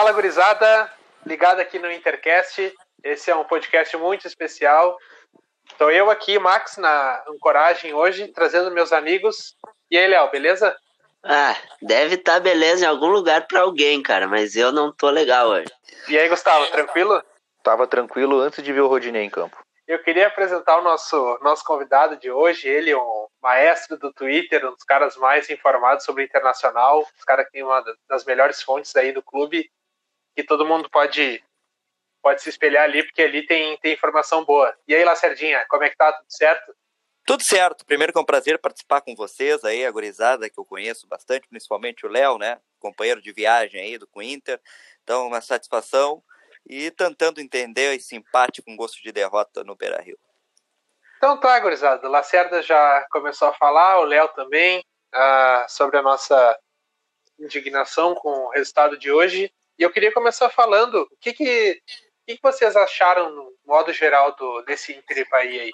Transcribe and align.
Fala, 0.00 0.12
gurizada, 0.12 0.90
ligado 1.26 1.60
aqui 1.60 1.78
no 1.78 1.92
Intercast. 1.92 2.72
Esse 3.04 3.30
é 3.30 3.36
um 3.36 3.44
podcast 3.44 3.94
muito 3.98 4.26
especial. 4.26 4.96
Estou 5.70 5.90
eu 5.90 6.10
aqui, 6.10 6.38
Max, 6.38 6.78
na 6.78 7.22
Ancoragem 7.28 7.92
hoje, 7.92 8.28
trazendo 8.28 8.70
meus 8.70 8.94
amigos. 8.94 9.54
E 9.90 9.98
aí, 9.98 10.06
Léo, 10.06 10.30
beleza? 10.30 10.74
Ah, 11.22 11.54
deve 11.82 12.14
estar 12.14 12.36
tá 12.36 12.40
beleza 12.40 12.86
em 12.86 12.88
algum 12.88 13.08
lugar 13.08 13.46
para 13.46 13.60
alguém, 13.60 14.02
cara, 14.02 14.26
mas 14.26 14.56
eu 14.56 14.72
não 14.72 14.90
tô 14.90 15.10
legal 15.10 15.50
hoje. 15.50 15.70
E 16.08 16.18
aí, 16.18 16.30
Gustavo, 16.30 16.66
tranquilo? 16.68 17.22
Tava 17.62 17.86
tranquilo 17.86 18.40
antes 18.40 18.64
de 18.64 18.72
ver 18.72 18.80
o 18.80 18.88
Rodinei 18.88 19.24
em 19.24 19.30
campo. 19.30 19.62
Eu 19.86 20.02
queria 20.02 20.28
apresentar 20.28 20.78
o 20.78 20.82
nosso, 20.82 21.38
nosso 21.42 21.62
convidado 21.62 22.16
de 22.16 22.30
hoje, 22.30 22.66
ele, 22.66 22.94
um 22.94 23.26
maestro 23.42 23.98
do 23.98 24.10
Twitter, 24.14 24.66
um 24.66 24.72
dos 24.72 24.84
caras 24.84 25.14
mais 25.18 25.50
informados 25.50 26.06
sobre 26.06 26.22
o 26.22 26.24
internacional, 26.24 27.00
os 27.00 27.24
caras 27.24 27.44
que 27.44 27.52
tem 27.52 27.62
uma 27.62 27.84
das 28.08 28.24
melhores 28.24 28.62
fontes 28.62 28.96
aí 28.96 29.12
do 29.12 29.22
clube, 29.22 29.68
que 30.34 30.44
todo 30.44 30.66
mundo 30.66 30.88
pode 30.90 31.42
pode 32.22 32.42
se 32.42 32.50
espelhar 32.50 32.84
ali, 32.84 33.02
porque 33.02 33.22
ali 33.22 33.46
tem, 33.46 33.78
tem 33.78 33.94
informação 33.94 34.44
boa. 34.44 34.76
E 34.86 34.94
aí, 34.94 35.02
Lacerdinha, 35.02 35.64
como 35.70 35.84
é 35.84 35.88
que 35.88 35.96
tá? 35.96 36.12
Tudo 36.12 36.26
certo? 36.28 36.76
Tudo 37.26 37.42
certo. 37.42 37.86
Primeiro 37.86 38.12
que 38.12 38.18
é 38.18 38.22
um 38.22 38.26
prazer 38.26 38.58
participar 38.58 39.00
com 39.00 39.14
vocês 39.14 39.64
aí, 39.64 39.86
a 39.86 39.90
gurizada 39.90 40.50
que 40.50 40.58
eu 40.58 40.64
conheço 40.64 41.06
bastante, 41.06 41.48
principalmente 41.48 42.04
o 42.04 42.10
Léo, 42.10 42.36
né? 42.36 42.60
Companheiro 42.78 43.22
de 43.22 43.32
viagem 43.32 43.80
aí 43.80 43.96
do 43.96 44.08
Inter. 44.20 44.60
Então, 45.02 45.26
uma 45.26 45.40
satisfação 45.40 46.22
e 46.68 46.90
tentando 46.90 47.40
entender 47.40 47.94
esse 47.94 48.16
empate 48.16 48.62
com 48.62 48.76
gosto 48.76 49.02
de 49.02 49.12
derrota 49.12 49.64
no 49.64 49.74
Beira 49.74 50.00
Rio. 50.00 50.18
Então 51.16 51.38
tá, 51.38 51.58
gurizada. 51.60 52.08
Lacerda 52.08 52.62
já 52.62 53.06
começou 53.10 53.48
a 53.48 53.54
falar, 53.54 54.00
o 54.00 54.04
Léo 54.04 54.28
também, 54.28 54.80
uh, 55.14 55.68
sobre 55.68 55.98
a 55.98 56.02
nossa 56.02 56.58
indignação 57.38 58.14
com 58.14 58.30
o 58.30 58.50
resultado 58.50 58.96
de 58.96 59.10
hoje. 59.10 59.52
E 59.80 59.82
eu 59.82 59.90
queria 59.90 60.12
começar 60.12 60.50
falando 60.50 60.96
o 60.96 61.16
que, 61.18 61.32
que, 61.32 61.80
que, 62.26 62.36
que 62.36 62.42
vocês 62.42 62.76
acharam, 62.76 63.34
no 63.34 63.50
modo 63.66 63.90
geral, 63.94 64.36
do, 64.36 64.60
desse 64.66 64.92
Inter 64.92 65.26
Bahia 65.30 65.62
aí. 65.62 65.72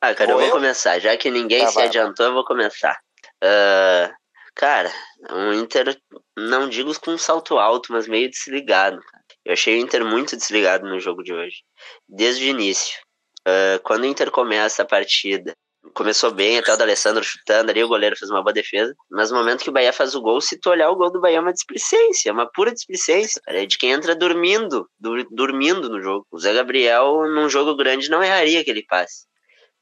Ah, 0.00 0.12
cara, 0.16 0.32
eu 0.32 0.38
vou 0.38 0.50
começar. 0.50 0.98
Já 0.98 1.16
que 1.16 1.30
ninguém 1.30 1.60
tá, 1.60 1.68
se 1.68 1.74
vai. 1.76 1.86
adiantou, 1.86 2.26
eu 2.26 2.34
vou 2.34 2.44
começar. 2.44 2.98
Uh, 3.36 4.12
cara, 4.52 4.92
um 5.30 5.52
Inter, 5.52 5.96
não 6.36 6.68
digo 6.68 6.92
com 6.98 7.12
um 7.12 7.18
salto 7.18 7.56
alto, 7.56 7.92
mas 7.92 8.08
meio 8.08 8.28
desligado. 8.28 9.00
Cara. 9.00 9.24
Eu 9.44 9.52
achei 9.52 9.78
o 9.78 9.80
Inter 9.80 10.04
muito 10.04 10.36
desligado 10.36 10.84
no 10.84 10.98
jogo 10.98 11.22
de 11.22 11.32
hoje, 11.32 11.62
desde 12.08 12.46
o 12.46 12.48
início. 12.48 12.98
Uh, 13.46 13.80
quando 13.84 14.02
o 14.02 14.06
Inter 14.06 14.32
começa 14.32 14.82
a 14.82 14.86
partida, 14.86 15.54
começou 15.96 16.30
bem, 16.30 16.58
até 16.58 16.72
o 16.74 16.76
D'Alessandro 16.76 17.24
chutando 17.24 17.70
ali, 17.70 17.82
o 17.82 17.88
goleiro 17.88 18.14
fez 18.16 18.30
uma 18.30 18.42
boa 18.42 18.52
defesa, 18.52 18.94
mas 19.10 19.30
no 19.30 19.38
momento 19.38 19.64
que 19.64 19.70
o 19.70 19.72
Bahia 19.72 19.94
faz 19.94 20.14
o 20.14 20.20
gol, 20.20 20.42
se 20.42 20.60
tu 20.60 20.68
olhar 20.68 20.90
o 20.90 20.94
gol 20.94 21.10
do 21.10 21.20
Bahia 21.20 21.38
é 21.38 21.40
uma 21.40 21.54
displicência, 21.54 22.28
é 22.28 22.32
uma 22.32 22.46
pura 22.46 22.70
displicência, 22.70 23.40
é 23.48 23.64
de 23.64 23.78
quem 23.78 23.92
entra 23.92 24.14
dormindo, 24.14 24.86
dormindo 25.30 25.88
no 25.88 26.02
jogo. 26.02 26.26
O 26.30 26.38
Zé 26.38 26.52
Gabriel, 26.52 27.22
num 27.34 27.48
jogo 27.48 27.74
grande, 27.74 28.10
não 28.10 28.22
erraria 28.22 28.60
aquele 28.60 28.84
passe. 28.84 29.26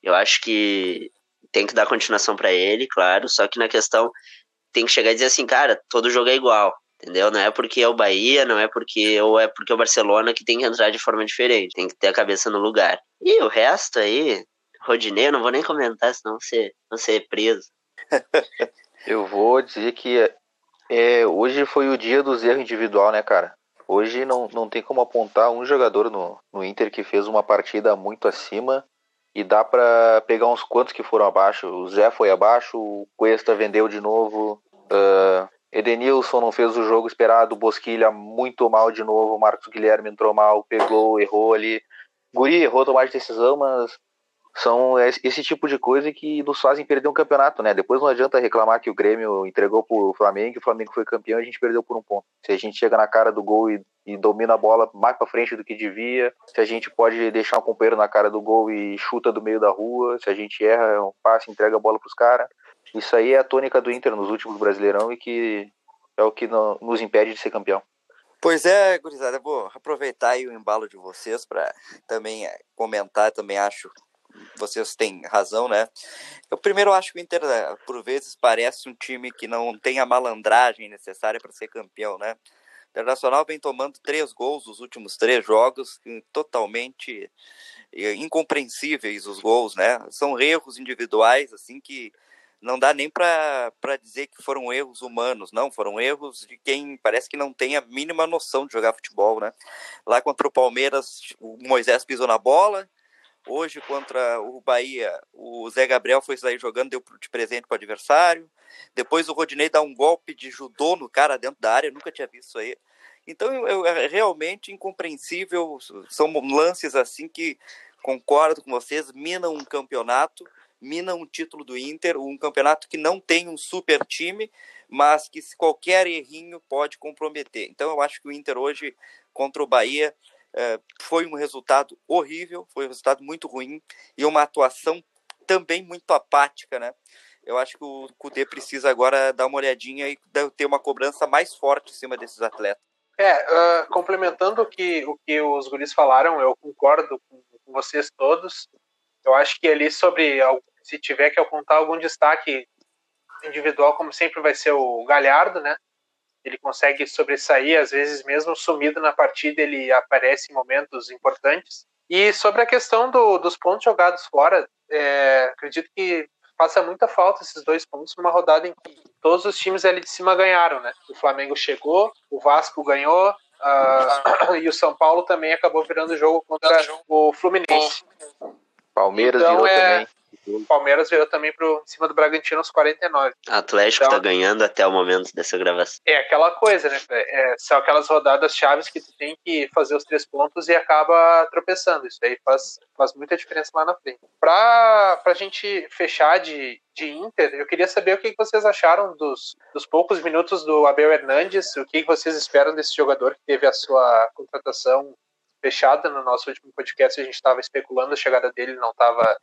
Eu 0.01 0.15
acho 0.15 0.41
que 0.41 1.11
tem 1.51 1.67
que 1.67 1.75
dar 1.75 1.87
continuação 1.87 2.37
para 2.37 2.53
ele, 2.53 2.87
claro, 2.87 3.29
só 3.29 3.49
que 3.49 3.59
na 3.59 3.69
questão 3.69 4.11
tem 4.73 4.87
que 4.87 4.93
chegar 4.93 5.11
e 5.11 5.15
dizer 5.15 5.27
assim, 5.27 5.47
cara, 5.47 5.81
todo 5.91 6.11
jogo 6.11 6.31
é 6.31 6.37
igual 6.37 6.73
entendeu? 7.03 7.31
Não 7.31 7.41
é 7.41 7.51
porque 7.51 7.83
é 7.83 7.89
o 7.89 7.95
Bahia, 7.95 8.47
não 8.47 8.59
é 8.59 8.67
porque 8.67 9.21
ou 9.21 9.39
é 9.39 9.47
porque 9.47 9.71
é 9.71 9.75
o 9.75 9.79
Barcelona 9.79 10.33
que 10.33 10.45
tem 10.45 10.59
que 10.59 10.65
entrar 10.65 10.91
de 10.91 10.99
forma 10.99 11.25
diferente, 11.25 11.75
tem 11.75 11.87
que 11.87 11.97
ter 11.97 12.09
a 12.09 12.13
cabeça 12.15 12.49
no 12.49 12.59
lugar. 12.59 12.99
E 13.21 13.43
o 13.43 13.49
resto 13.49 13.99
aí, 13.99 14.43
Rodinei, 14.85 15.29
eu 15.29 15.33
não 15.33 15.43
vou 15.43 15.51
nem 15.51 15.63
comentar, 15.63 16.15
senão 16.15 16.39
você 16.39 16.73
não 16.91 16.99
ser 16.99 17.27
preso. 17.29 17.69
eu 19.07 19.27
vou 19.27 19.63
dizer 19.63 19.93
que 19.93 20.31
é, 20.91 21.27
hoje 21.27 21.65
foi 21.65 21.89
o 21.89 21.97
dia 21.97 22.23
dos 22.23 22.45
erros 22.45 22.61
individual, 22.61 23.11
né, 23.11 23.23
cara? 23.23 23.55
Hoje 23.89 24.25
não, 24.25 24.49
não 24.53 24.69
tem 24.69 24.83
como 24.83 25.01
apontar 25.01 25.51
um 25.51 25.65
jogador 25.65 26.11
no, 26.11 26.39
no 26.53 26.65
Inter 26.65 26.91
que 26.91 27.03
fez 27.03 27.27
uma 27.27 27.43
partida 27.43 27.97
muito 27.97 28.29
acima 28.29 28.85
e 29.35 29.43
dá 29.43 29.65
para 29.65 30.23
pegar 30.27 30.47
uns 30.47 30.63
quantos 30.63 30.93
que 30.93 31.03
foram 31.03 31.27
abaixo. 31.27 31.67
O 31.67 31.89
Zé 31.89 32.11
foi 32.11 32.31
abaixo, 32.31 32.79
o 32.79 33.09
Cuesta 33.17 33.55
vendeu 33.55 33.89
de 33.89 34.01
novo, 34.01 34.63
uh, 34.73 35.49
Edenilson 35.73 36.41
não 36.41 36.53
fez 36.53 36.77
o 36.77 36.85
jogo 36.85 37.09
esperado, 37.09 37.57
Bosquilha 37.57 38.11
muito 38.11 38.71
mal 38.71 38.93
de 38.93 39.03
novo, 39.03 39.39
Marcos 39.39 39.67
Guilherme 39.67 40.09
entrou 40.09 40.33
mal, 40.33 40.65
pegou, 40.65 41.21
errou 41.21 41.53
ali. 41.53 41.83
Guri 42.33 42.63
errou 42.63 42.85
tomar 42.85 43.07
de 43.07 43.13
decisão, 43.13 43.57
mas 43.57 43.99
são 44.57 44.99
esse 44.99 45.43
tipo 45.43 45.67
de 45.67 45.79
coisa 45.79 46.13
que 46.13 46.43
nos 46.45 46.61
fazem 46.61 46.87
perder 46.87 47.09
um 47.09 47.13
campeonato, 47.13 47.63
né? 47.63 47.75
Depois 47.75 48.01
não 48.01 48.09
adianta 48.09 48.39
reclamar 48.39 48.81
que 48.81 48.89
o 48.89 48.95
Grêmio 48.95 49.45
entregou 49.47 49.83
pro 49.83 50.15
Flamengo, 50.17 50.55
e 50.55 50.59
o 50.59 50.63
Flamengo 50.63 50.93
foi 50.95 51.05
campeão 51.05 51.39
e 51.39 51.43
a 51.43 51.45
gente 51.45 51.59
perdeu 51.59 51.83
por 51.83 51.97
um 51.97 52.03
ponto. 52.03 52.25
Se 52.45 52.53
a 52.53 52.57
gente 52.57 52.79
chega 52.79 52.97
na 52.97 53.09
cara 53.09 53.33
do 53.33 53.43
gol 53.43 53.69
e, 53.69 53.83
e 54.07 54.17
domina 54.17 54.55
a 54.55 54.59
bola 54.59 54.89
mais 54.95 55.17
para 55.17 55.27
frente 55.27 55.57
do 55.57 55.65
que 55.65 55.75
devia, 55.75 56.33
se 56.47 56.61
a 56.61 56.65
gente 56.65 56.89
pode 56.89 57.33
deixar 57.33 57.59
um 57.59 57.63
companheiro 57.63 57.97
na 57.97 58.07
cara 58.07 58.31
do 58.31 58.41
gol 58.41 58.71
e 58.71 58.97
chuta 58.97 59.33
do 59.33 59.43
meio 59.43 59.59
da 59.59 59.71
rua, 59.71 60.19
se 60.21 60.31
a 60.31 60.35
gente 60.35 60.65
erra 60.65 61.03
um 61.03 61.13
passe, 61.21 61.51
entrega 61.51 61.77
a 61.77 61.81
bola 61.81 61.99
pros 61.99 62.15
caras, 62.15 62.49
isso 62.95 63.17
aí 63.17 63.33
é 63.33 63.39
a 63.39 63.45
tônica 63.45 63.81
do 63.81 63.91
Inter 63.91 64.15
nos 64.15 64.31
últimos 64.31 64.57
Brasileirão 64.57 65.11
e 65.11 65.17
que 65.17 65.69
é 66.17 66.23
o 66.23 66.31
que 66.31 66.47
no, 66.47 66.79
nos 66.81 67.01
impede 67.01 67.33
de 67.33 67.41
ser 67.41 67.51
campeão. 67.51 67.83
Pois 68.41 68.65
é, 68.67 68.99
gurizada, 68.99 69.41
vou 69.41 69.71
aproveitar 69.75 70.37
o 70.37 70.53
embalo 70.53 70.89
de 70.89 70.97
vocês 70.97 71.45
para 71.45 71.75
também 72.07 72.47
comentar, 72.77 73.33
também 73.33 73.59
acho 73.59 73.91
vocês 74.57 74.95
têm 74.95 75.23
razão, 75.27 75.69
né? 75.69 75.89
Eu 76.51 76.59
primeiro 76.59 76.93
acho 76.93 77.13
que 77.13 77.19
o 77.19 77.23
Inter, 77.23 77.45
é, 77.45 77.77
por 77.87 78.03
vezes, 78.03 78.37
parece 78.41 78.89
um 78.89 78.95
time 78.95 79.33
que 79.33 79.47
não 79.47 79.79
tem 79.79 79.99
a 79.99 80.07
malandragem 80.07 80.89
necessária 80.89 81.41
para 81.41 81.53
ser 81.53 81.69
campeão, 81.69 82.19
né? 82.19 82.35
O 82.35 82.91
Internacional 82.91 83.45
vem 83.45 83.59
tomando 83.59 83.99
três 84.01 84.33
gols 84.33 84.67
nos 84.67 84.81
últimos 84.81 85.17
três 85.17 85.45
jogos, 85.45 86.01
totalmente 86.33 87.31
é, 87.93 88.15
incompreensíveis 88.15 89.27
os 89.27 89.41
gols, 89.41 89.75
né? 89.75 89.99
São 90.11 90.39
erros 90.41 90.79
individuais, 90.79 91.53
assim, 91.53 91.81
que 91.81 92.13
não 92.65 92.79
dá 92.79 92.95
nem 92.95 93.11
para 93.11 93.73
dizer 94.03 94.27
que 94.29 94.43
foram 94.43 94.73
erros 94.73 95.03
humanos, 95.03 95.53
não, 95.53 95.71
foram 95.71 96.01
erros 96.01 96.47
de 96.49 96.57
quem 96.65 96.97
parece 96.97 97.29
que 97.29 97.37
não 97.37 97.53
tem 97.53 97.77
a 97.77 97.83
mínima 97.83 98.27
noção 98.27 98.67
de 98.67 98.73
jogar 98.73 98.95
futebol, 98.95 99.39
né? 99.39 99.53
Lá 100.07 100.21
contra 100.23 100.49
o 100.49 100.51
Palmeiras, 100.51 101.35
o 101.39 101.59
Moisés 101.61 102.07
pisou 102.07 102.27
na 102.27 102.39
bola, 102.39 102.89
hoje 103.47 103.81
contra 103.83 104.41
o 104.41 104.61
Bahia, 104.61 105.21
o 105.33 105.69
Zé 105.71 105.87
Gabriel 105.87 106.23
foi 106.23 106.37
sair 106.37 106.59
jogando, 106.59 106.91
deu 106.91 107.05
de 107.21 107.29
presente 107.29 107.67
para 107.67 107.75
o 107.75 107.79
adversário, 107.79 108.51
depois 108.95 109.29
o 109.29 109.33
Rodinei 109.33 109.69
dá 109.69 109.81
um 109.83 109.95
golpe 109.95 110.35
de 110.35 110.51
judô 110.51 110.97
no 110.97 111.09
cara 111.09 111.37
dentro 111.37 111.61
da 111.61 111.73
área, 111.73 111.91
nunca 111.91 112.11
tinha 112.11 112.27
visto 112.27 112.49
isso 112.49 112.59
aí. 112.59 112.77
Então 113.27 113.87
é 113.87 114.07
realmente 114.07 114.73
incompreensível, 114.73 115.79
são 116.09 116.33
lances 116.41 116.95
assim 116.95 117.29
que 117.29 117.59
concordo 118.03 118.63
com 118.63 118.71
vocês, 118.71 119.13
minam 119.13 119.55
um 119.55 119.65
campeonato, 119.65 120.45
mina 120.81 121.15
um 121.15 121.25
título 121.25 121.65
do 121.65 121.77
Inter, 121.79 122.19
um 122.19 122.37
campeonato 122.37 122.87
que 122.87 122.99
não 122.99 123.19
tem 123.19 123.49
um 123.49 123.57
super 123.57 124.05
time, 124.05 124.51
mas 124.89 125.29
que 125.29 125.41
qualquer 125.57 126.07
errinho 126.07 126.61
pode 126.69 126.99
comprometer. 126.99 127.69
Então 127.71 127.91
eu 127.91 128.01
acho 128.03 128.21
que 128.21 128.29
o 128.29 128.33
Inter 128.33 128.59
hoje 128.59 128.95
contra 129.33 129.63
o 129.63 129.67
Bahia 129.67 130.15
eh, 130.55 130.81
foi 131.03 131.27
um 131.27 131.35
resultado 131.35 131.99
horrível, 132.07 132.67
foi 132.73 132.87
um 132.87 132.89
resultado 132.89 133.23
muito 133.23 133.49
ruim 133.49 133.83
e 134.17 134.25
uma 134.25 134.43
atuação 134.43 135.03
também 135.47 135.83
muito 135.83 136.11
apática, 136.13 136.79
né? 136.79 136.95
Eu 137.45 137.59
acho 137.59 137.77
que 137.77 137.85
o 137.85 138.09
Cudê 138.17 138.47
precisa 138.47 138.89
agora 138.89 139.33
dar 139.33 139.47
uma 139.47 139.59
olhadinha 139.59 140.09
e 140.09 140.19
ter 140.57 140.65
uma 140.65 140.79
cobrança 140.79 141.27
mais 141.27 141.55
forte 141.55 141.91
em 141.91 141.95
cima 141.95 142.17
desses 142.17 142.41
atletas. 142.41 142.83
É, 143.19 143.83
uh, 143.83 143.89
complementando 143.91 144.63
o 144.63 144.67
que, 144.67 145.05
o 145.05 145.19
que 145.27 145.41
os 145.41 145.69
guris 145.69 145.93
falaram, 145.93 146.41
eu 146.41 146.57
concordo 146.57 147.21
com, 147.29 147.43
com 147.65 147.73
vocês 147.73 148.11
todos. 148.17 148.69
Eu 149.25 149.35
acho 149.35 149.61
que 149.61 149.69
ali 149.69 149.91
sobre 149.91 150.41
se 150.83 150.99
tiver 150.99 151.31
que 151.31 151.41
apontar 151.41 151.79
algum 151.79 151.99
destaque 151.99 152.67
individual, 153.45 153.97
como 153.97 154.13
sempre 154.13 154.41
vai 154.41 154.55
ser 154.55 154.73
o 154.73 155.05
Galhardo, 155.05 155.61
né? 155.61 155.77
Ele 156.45 156.59
consegue 156.59 157.07
sobressair, 157.07 157.81
às 157.81 157.91
vezes 157.91 158.23
mesmo 158.25 158.55
sumido 158.55 159.01
na 159.01 159.13
partida, 159.13 159.63
ele 159.63 159.91
aparece 159.91 160.53
em 160.53 160.55
momentos 160.55 161.11
importantes. 161.11 161.87
E 162.09 162.33
sobre 162.33 162.63
a 162.63 162.67
questão 162.67 163.11
do, 163.11 163.39
dos 163.39 163.57
pontos 163.57 163.85
jogados 163.85 164.27
fora, 164.27 164.69
é, 164.91 165.51
acredito 165.53 165.89
que 165.97 166.29
faça 166.57 166.83
muita 166.83 167.09
falta 167.09 167.43
esses 167.43 167.65
dois 167.65 167.85
pontos 167.85 168.15
numa 168.17 168.31
rodada 168.31 168.69
em 168.69 168.75
que 168.85 169.03
todos 169.21 169.45
os 169.45 169.59
times 169.59 169.85
ali 169.85 170.01
de 170.01 170.09
cima 170.09 170.35
ganharam, 170.35 170.81
né? 170.81 170.93
O 171.11 171.15
Flamengo 171.15 171.57
chegou, 171.57 172.13
o 172.31 172.39
Vasco 172.39 172.85
ganhou, 172.85 173.31
uh, 173.31 174.55
e 174.61 174.69
o 174.69 174.73
São 174.73 174.95
Paulo 174.95 175.23
também 175.23 175.53
acabou 175.53 175.85
virando 175.85 176.13
o 176.13 176.17
jogo 176.17 176.45
contra 176.47 176.81
o 177.09 177.33
Fluminense. 177.33 178.05
Palmeiras 178.95 179.43
então, 179.43 179.55
virou 179.55 179.67
é, 179.67 179.81
também. 179.81 180.09
O 180.47 180.65
Palmeiras 180.67 181.11
virou 181.11 181.27
também 181.27 181.53
pro, 181.53 181.83
em 181.85 181.91
cima 181.91 182.09
do 182.09 182.15
Bragantino 182.15 182.59
aos 182.59 182.71
49. 182.71 183.35
Atlético 183.49 184.05
então, 184.05 184.17
tá 184.17 184.23
ganhando 184.23 184.63
até 184.63 184.87
o 184.87 184.93
momento 184.93 185.31
dessa 185.35 185.57
gravação. 185.59 186.01
É 186.07 186.17
aquela 186.17 186.51
coisa, 186.53 186.89
né? 186.89 187.01
É, 187.11 187.55
são 187.59 187.79
aquelas 187.79 188.09
rodadas 188.09 188.55
chaves 188.55 188.89
que 188.89 189.01
tu 189.01 189.17
tem 189.17 189.37
que 189.45 189.69
fazer 189.75 189.95
os 189.97 190.05
três 190.05 190.25
pontos 190.25 190.69
e 190.69 190.75
acaba 190.75 191.47
tropeçando. 191.51 192.07
Isso 192.07 192.19
aí 192.23 192.39
faz, 192.45 192.79
faz 192.97 193.15
muita 193.15 193.37
diferença 193.37 193.71
lá 193.75 193.85
na 193.85 193.95
frente. 193.95 194.21
Pra, 194.41 195.21
pra 195.23 195.35
gente 195.35 195.87
fechar 195.91 196.39
de, 196.39 196.81
de 196.95 197.11
Inter, 197.11 197.55
eu 197.55 197.67
queria 197.67 197.89
saber 197.89 198.15
o 198.15 198.19
que 198.19 198.35
vocês 198.37 198.65
acharam 198.65 199.17
dos, 199.17 199.57
dos 199.73 199.87
poucos 199.87 200.23
minutos 200.23 200.65
do 200.65 200.87
Abel 200.87 201.13
Hernandes, 201.13 201.77
o 201.77 201.85
que 201.85 202.05
vocês 202.05 202.37
esperam 202.37 202.75
desse 202.75 202.95
jogador 202.95 203.35
que 203.35 203.41
teve 203.47 203.67
a 203.67 203.73
sua 203.73 204.29
contratação 204.35 205.15
fechada 205.65 206.11
no 206.11 206.23
nosso 206.23 206.51
último 206.51 206.71
podcast, 206.77 207.19
a 207.19 207.25
gente 207.25 207.35
estava 207.35 207.59
especulando 207.59 208.13
a 208.13 208.17
chegada 208.17 208.53
dele, 208.53 208.75
não 208.75 208.91
estava 208.91 209.35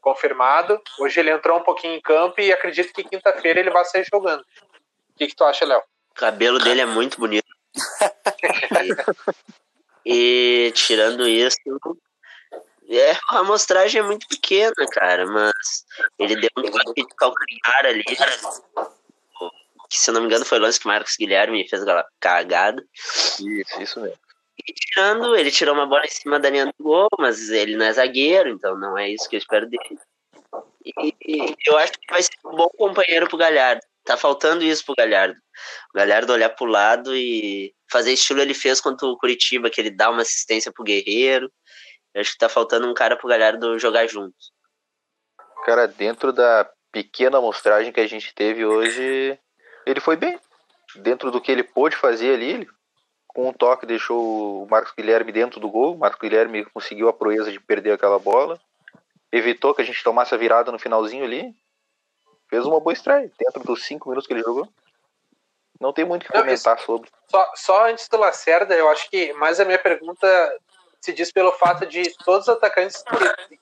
confirmado. 0.00 0.80
Hoje 0.98 1.20
ele 1.20 1.30
entrou 1.30 1.58
um 1.58 1.62
pouquinho 1.62 1.94
em 1.94 2.00
campo 2.00 2.40
e 2.40 2.52
acredito 2.52 2.92
que 2.92 3.04
quinta-feira 3.04 3.60
ele 3.60 3.70
vai 3.70 3.84
sair 3.84 4.06
jogando. 4.10 4.40
O 4.40 5.18
que, 5.18 5.28
que 5.28 5.36
tu 5.36 5.44
acha, 5.44 5.64
Léo? 5.64 5.82
O 6.10 6.14
cabelo 6.14 6.58
dele 6.58 6.80
é 6.80 6.86
muito 6.86 7.18
bonito. 7.18 7.48
e, 10.04 10.66
e 10.66 10.72
tirando 10.72 11.28
isso, 11.28 11.58
é, 12.88 13.12
a 13.30 13.38
amostragem 13.38 14.00
é 14.00 14.04
muito 14.04 14.26
pequena, 14.26 14.74
cara, 14.90 15.24
mas 15.26 15.84
ele 16.18 16.36
deu 16.36 16.50
um 16.58 16.62
toque 16.62 17.06
de 17.06 17.14
calcanhar 17.14 17.86
ali. 17.86 18.04
Que, 19.88 19.98
se 19.98 20.10
eu 20.10 20.14
não 20.14 20.20
me 20.20 20.26
engano, 20.26 20.44
foi 20.44 20.58
o 20.58 20.62
lance 20.62 20.78
que 20.78 20.86
o 20.86 20.88
Marcos 20.88 21.16
Guilherme 21.16 21.68
fez 21.68 21.82
aquela 21.82 22.06
cagada. 22.18 22.84
Isso, 22.94 23.82
isso 23.82 24.00
mesmo. 24.00 24.18
Tirando, 24.62 25.36
ele 25.36 25.50
tirou 25.50 25.74
uma 25.74 25.86
bola 25.86 26.04
em 26.04 26.10
cima 26.10 26.38
da 26.38 26.50
linha 26.50 26.66
do 26.66 26.74
gol, 26.78 27.08
mas 27.18 27.50
ele 27.50 27.76
não 27.76 27.86
é 27.86 27.92
zagueiro, 27.92 28.48
então 28.48 28.76
não 28.78 28.96
é 28.96 29.08
isso 29.08 29.28
que 29.28 29.36
eu 29.36 29.38
espero 29.38 29.68
dele. 29.68 29.98
E, 30.84 31.14
e 31.26 31.56
eu 31.66 31.76
acho 31.78 31.92
que 31.92 32.10
vai 32.10 32.22
ser 32.22 32.32
um 32.44 32.56
bom 32.56 32.68
companheiro 32.76 33.28
pro 33.28 33.38
Galhardo. 33.38 33.82
Tá 34.04 34.16
faltando 34.16 34.64
isso 34.64 34.84
pro 34.84 34.94
Galhardo. 34.96 35.38
O 35.94 35.98
Galhardo 35.98 36.32
olhar 36.32 36.48
pro 36.50 36.66
lado 36.66 37.14
e 37.14 37.74
fazer 37.90 38.12
estilo 38.12 38.40
ele 38.40 38.54
fez 38.54 38.80
contra 38.80 39.06
o 39.06 39.16
Curitiba, 39.16 39.70
que 39.70 39.80
ele 39.80 39.90
dá 39.90 40.10
uma 40.10 40.22
assistência 40.22 40.72
pro 40.72 40.84
Guerreiro. 40.84 41.50
Eu 42.14 42.20
acho 42.20 42.32
que 42.32 42.38
tá 42.38 42.48
faltando 42.48 42.88
um 42.88 42.94
cara 42.94 43.16
pro 43.16 43.28
Galhardo 43.28 43.78
jogar 43.78 44.06
juntos. 44.06 44.52
Cara, 45.64 45.86
dentro 45.86 46.32
da 46.32 46.68
pequena 46.90 47.38
amostragem 47.38 47.92
que 47.92 48.00
a 48.00 48.06
gente 48.06 48.34
teve 48.34 48.64
hoje, 48.64 49.38
ele 49.86 50.00
foi 50.00 50.16
bem. 50.16 50.38
Dentro 50.96 51.30
do 51.30 51.40
que 51.40 51.52
ele 51.52 51.62
pôde 51.62 51.94
fazer 51.94 52.34
ali, 52.34 52.50
ele, 52.50 52.68
com 53.34 53.48
um 53.48 53.52
toque 53.52 53.86
deixou 53.86 54.64
o 54.64 54.68
Marcos 54.68 54.92
Guilherme 54.96 55.32
dentro 55.32 55.60
do 55.60 55.68
gol. 55.68 55.94
O 55.94 55.98
Marcos 55.98 56.20
Guilherme 56.20 56.64
conseguiu 56.66 57.08
a 57.08 57.12
proeza 57.12 57.50
de 57.50 57.60
perder 57.60 57.92
aquela 57.92 58.18
bola. 58.18 58.60
Evitou 59.32 59.74
que 59.74 59.82
a 59.82 59.84
gente 59.84 60.02
tomasse 60.02 60.34
a 60.34 60.38
virada 60.38 60.72
no 60.72 60.78
finalzinho 60.78 61.24
ali. 61.24 61.54
Fez 62.48 62.66
uma 62.66 62.80
boa 62.80 62.92
estreia, 62.92 63.30
dentro 63.38 63.62
dos 63.62 63.84
cinco 63.84 64.08
minutos 64.08 64.26
que 64.26 64.32
ele 64.32 64.42
jogou. 64.42 64.68
Não 65.80 65.92
tem 65.92 66.04
muito 66.04 66.24
o 66.24 66.26
que 66.26 66.32
comentar 66.32 66.78
sobre. 66.80 67.08
Só, 67.28 67.52
só 67.54 67.88
antes 67.88 68.08
do 68.08 68.18
Lacerda, 68.18 68.74
eu 68.74 68.88
acho 68.88 69.08
que 69.08 69.32
mais 69.34 69.60
a 69.60 69.64
minha 69.64 69.78
pergunta 69.78 70.26
se 71.00 71.12
diz 71.12 71.32
pelo 71.32 71.52
fato 71.52 71.86
de 71.86 72.02
todos 72.24 72.48
os 72.48 72.54
atacantes 72.54 73.02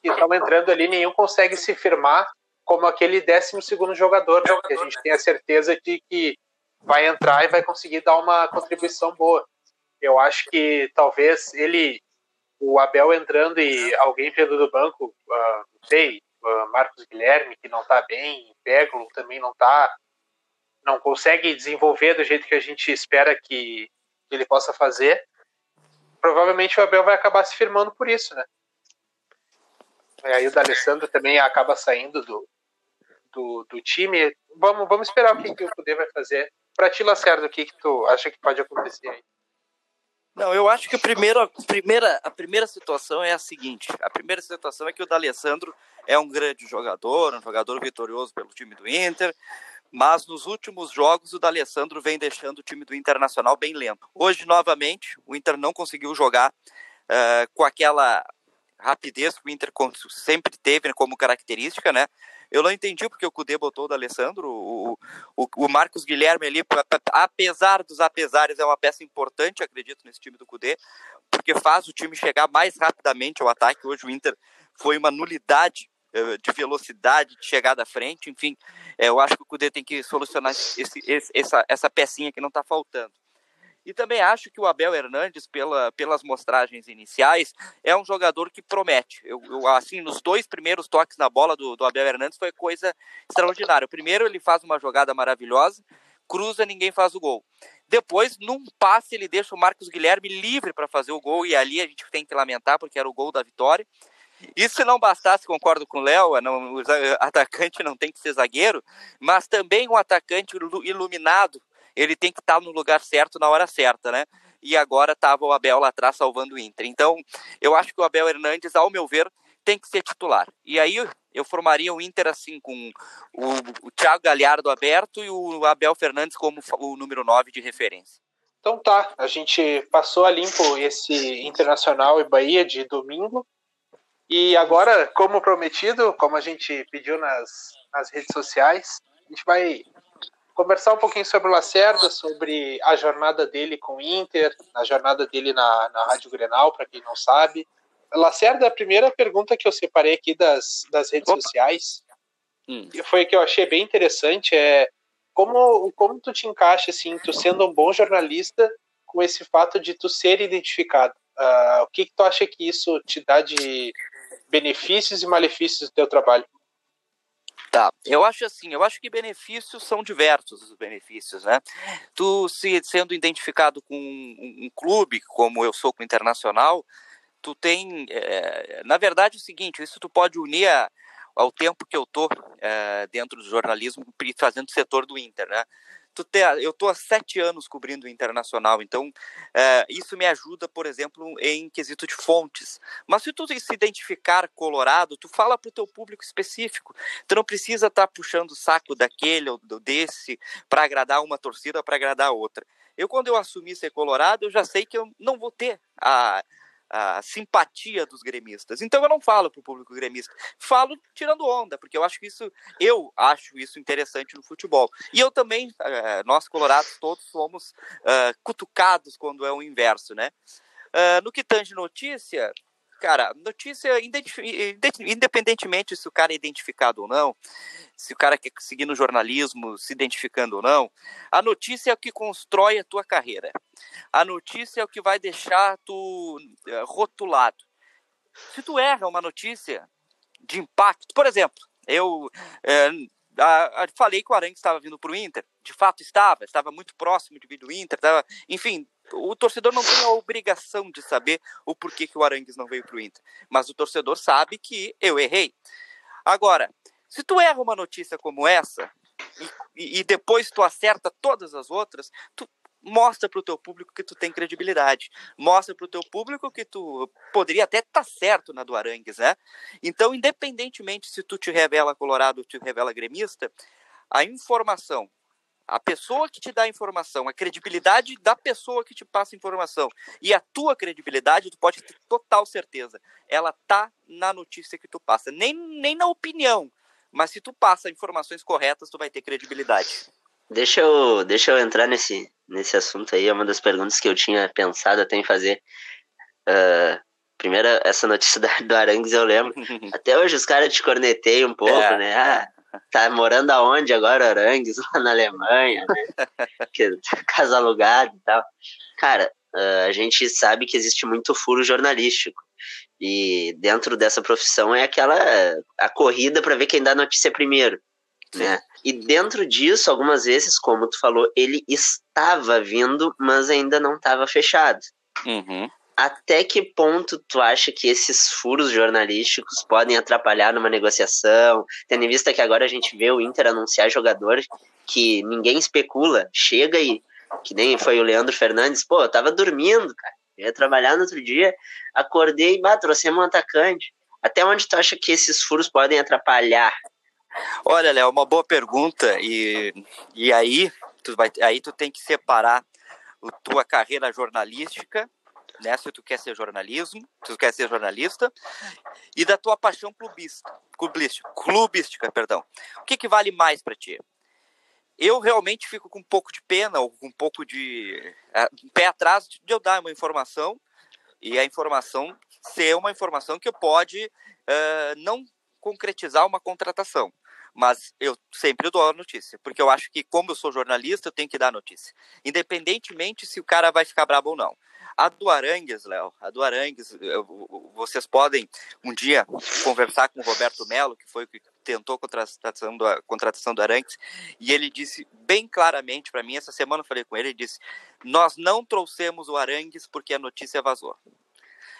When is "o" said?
12.60-12.78, 26.78-26.82, 30.46-30.50, 35.34-35.42, 35.64-35.70, 37.46-37.48, 45.02-45.06, 51.32-51.40, 52.60-52.62, 55.26-55.34, 59.44-59.50, 63.26-63.30, 63.84-63.88, 64.48-64.98, 65.36-65.48, 65.56-65.68, 71.88-71.92, 74.06-74.10, 79.42-79.46, 84.60-84.66, 93.86-93.88, 97.14-97.20, 99.54-99.58, 101.12-101.20, 103.08-103.14, 106.00-106.02, 106.32-106.82, 115.44-115.52, 116.54-116.58, 118.00-118.04, 121.92-122.00, 123.34-123.86, 123.86-123.90, 125.30-125.64, 126.78-126.96, 141.46-141.52, 143.94-144.00, 161.84-161.86, 176.02-176.04, 179.38-179.40, 184.66-184.72, 188.06-188.08, 195.68-195.72, 198.52-198.56, 209.60-209.62, 219.52-219.62, 226.08-226.12, 228.12-228.16, 231.94-231.96, 234.84-234.88, 244.32-244.34, 245.12-245.16, 249.12-249.34, 251.64-251.74, 252.18-252.24, 252.96-253.00, 253.68-253.74, 263.40-263.42, 265.84-265.88, 333.10-333.20, 337.98-338.04, 362.80-362.84, 383.40-383.44, 390.18-390.24, 391.22-391.28, 399.28-399.36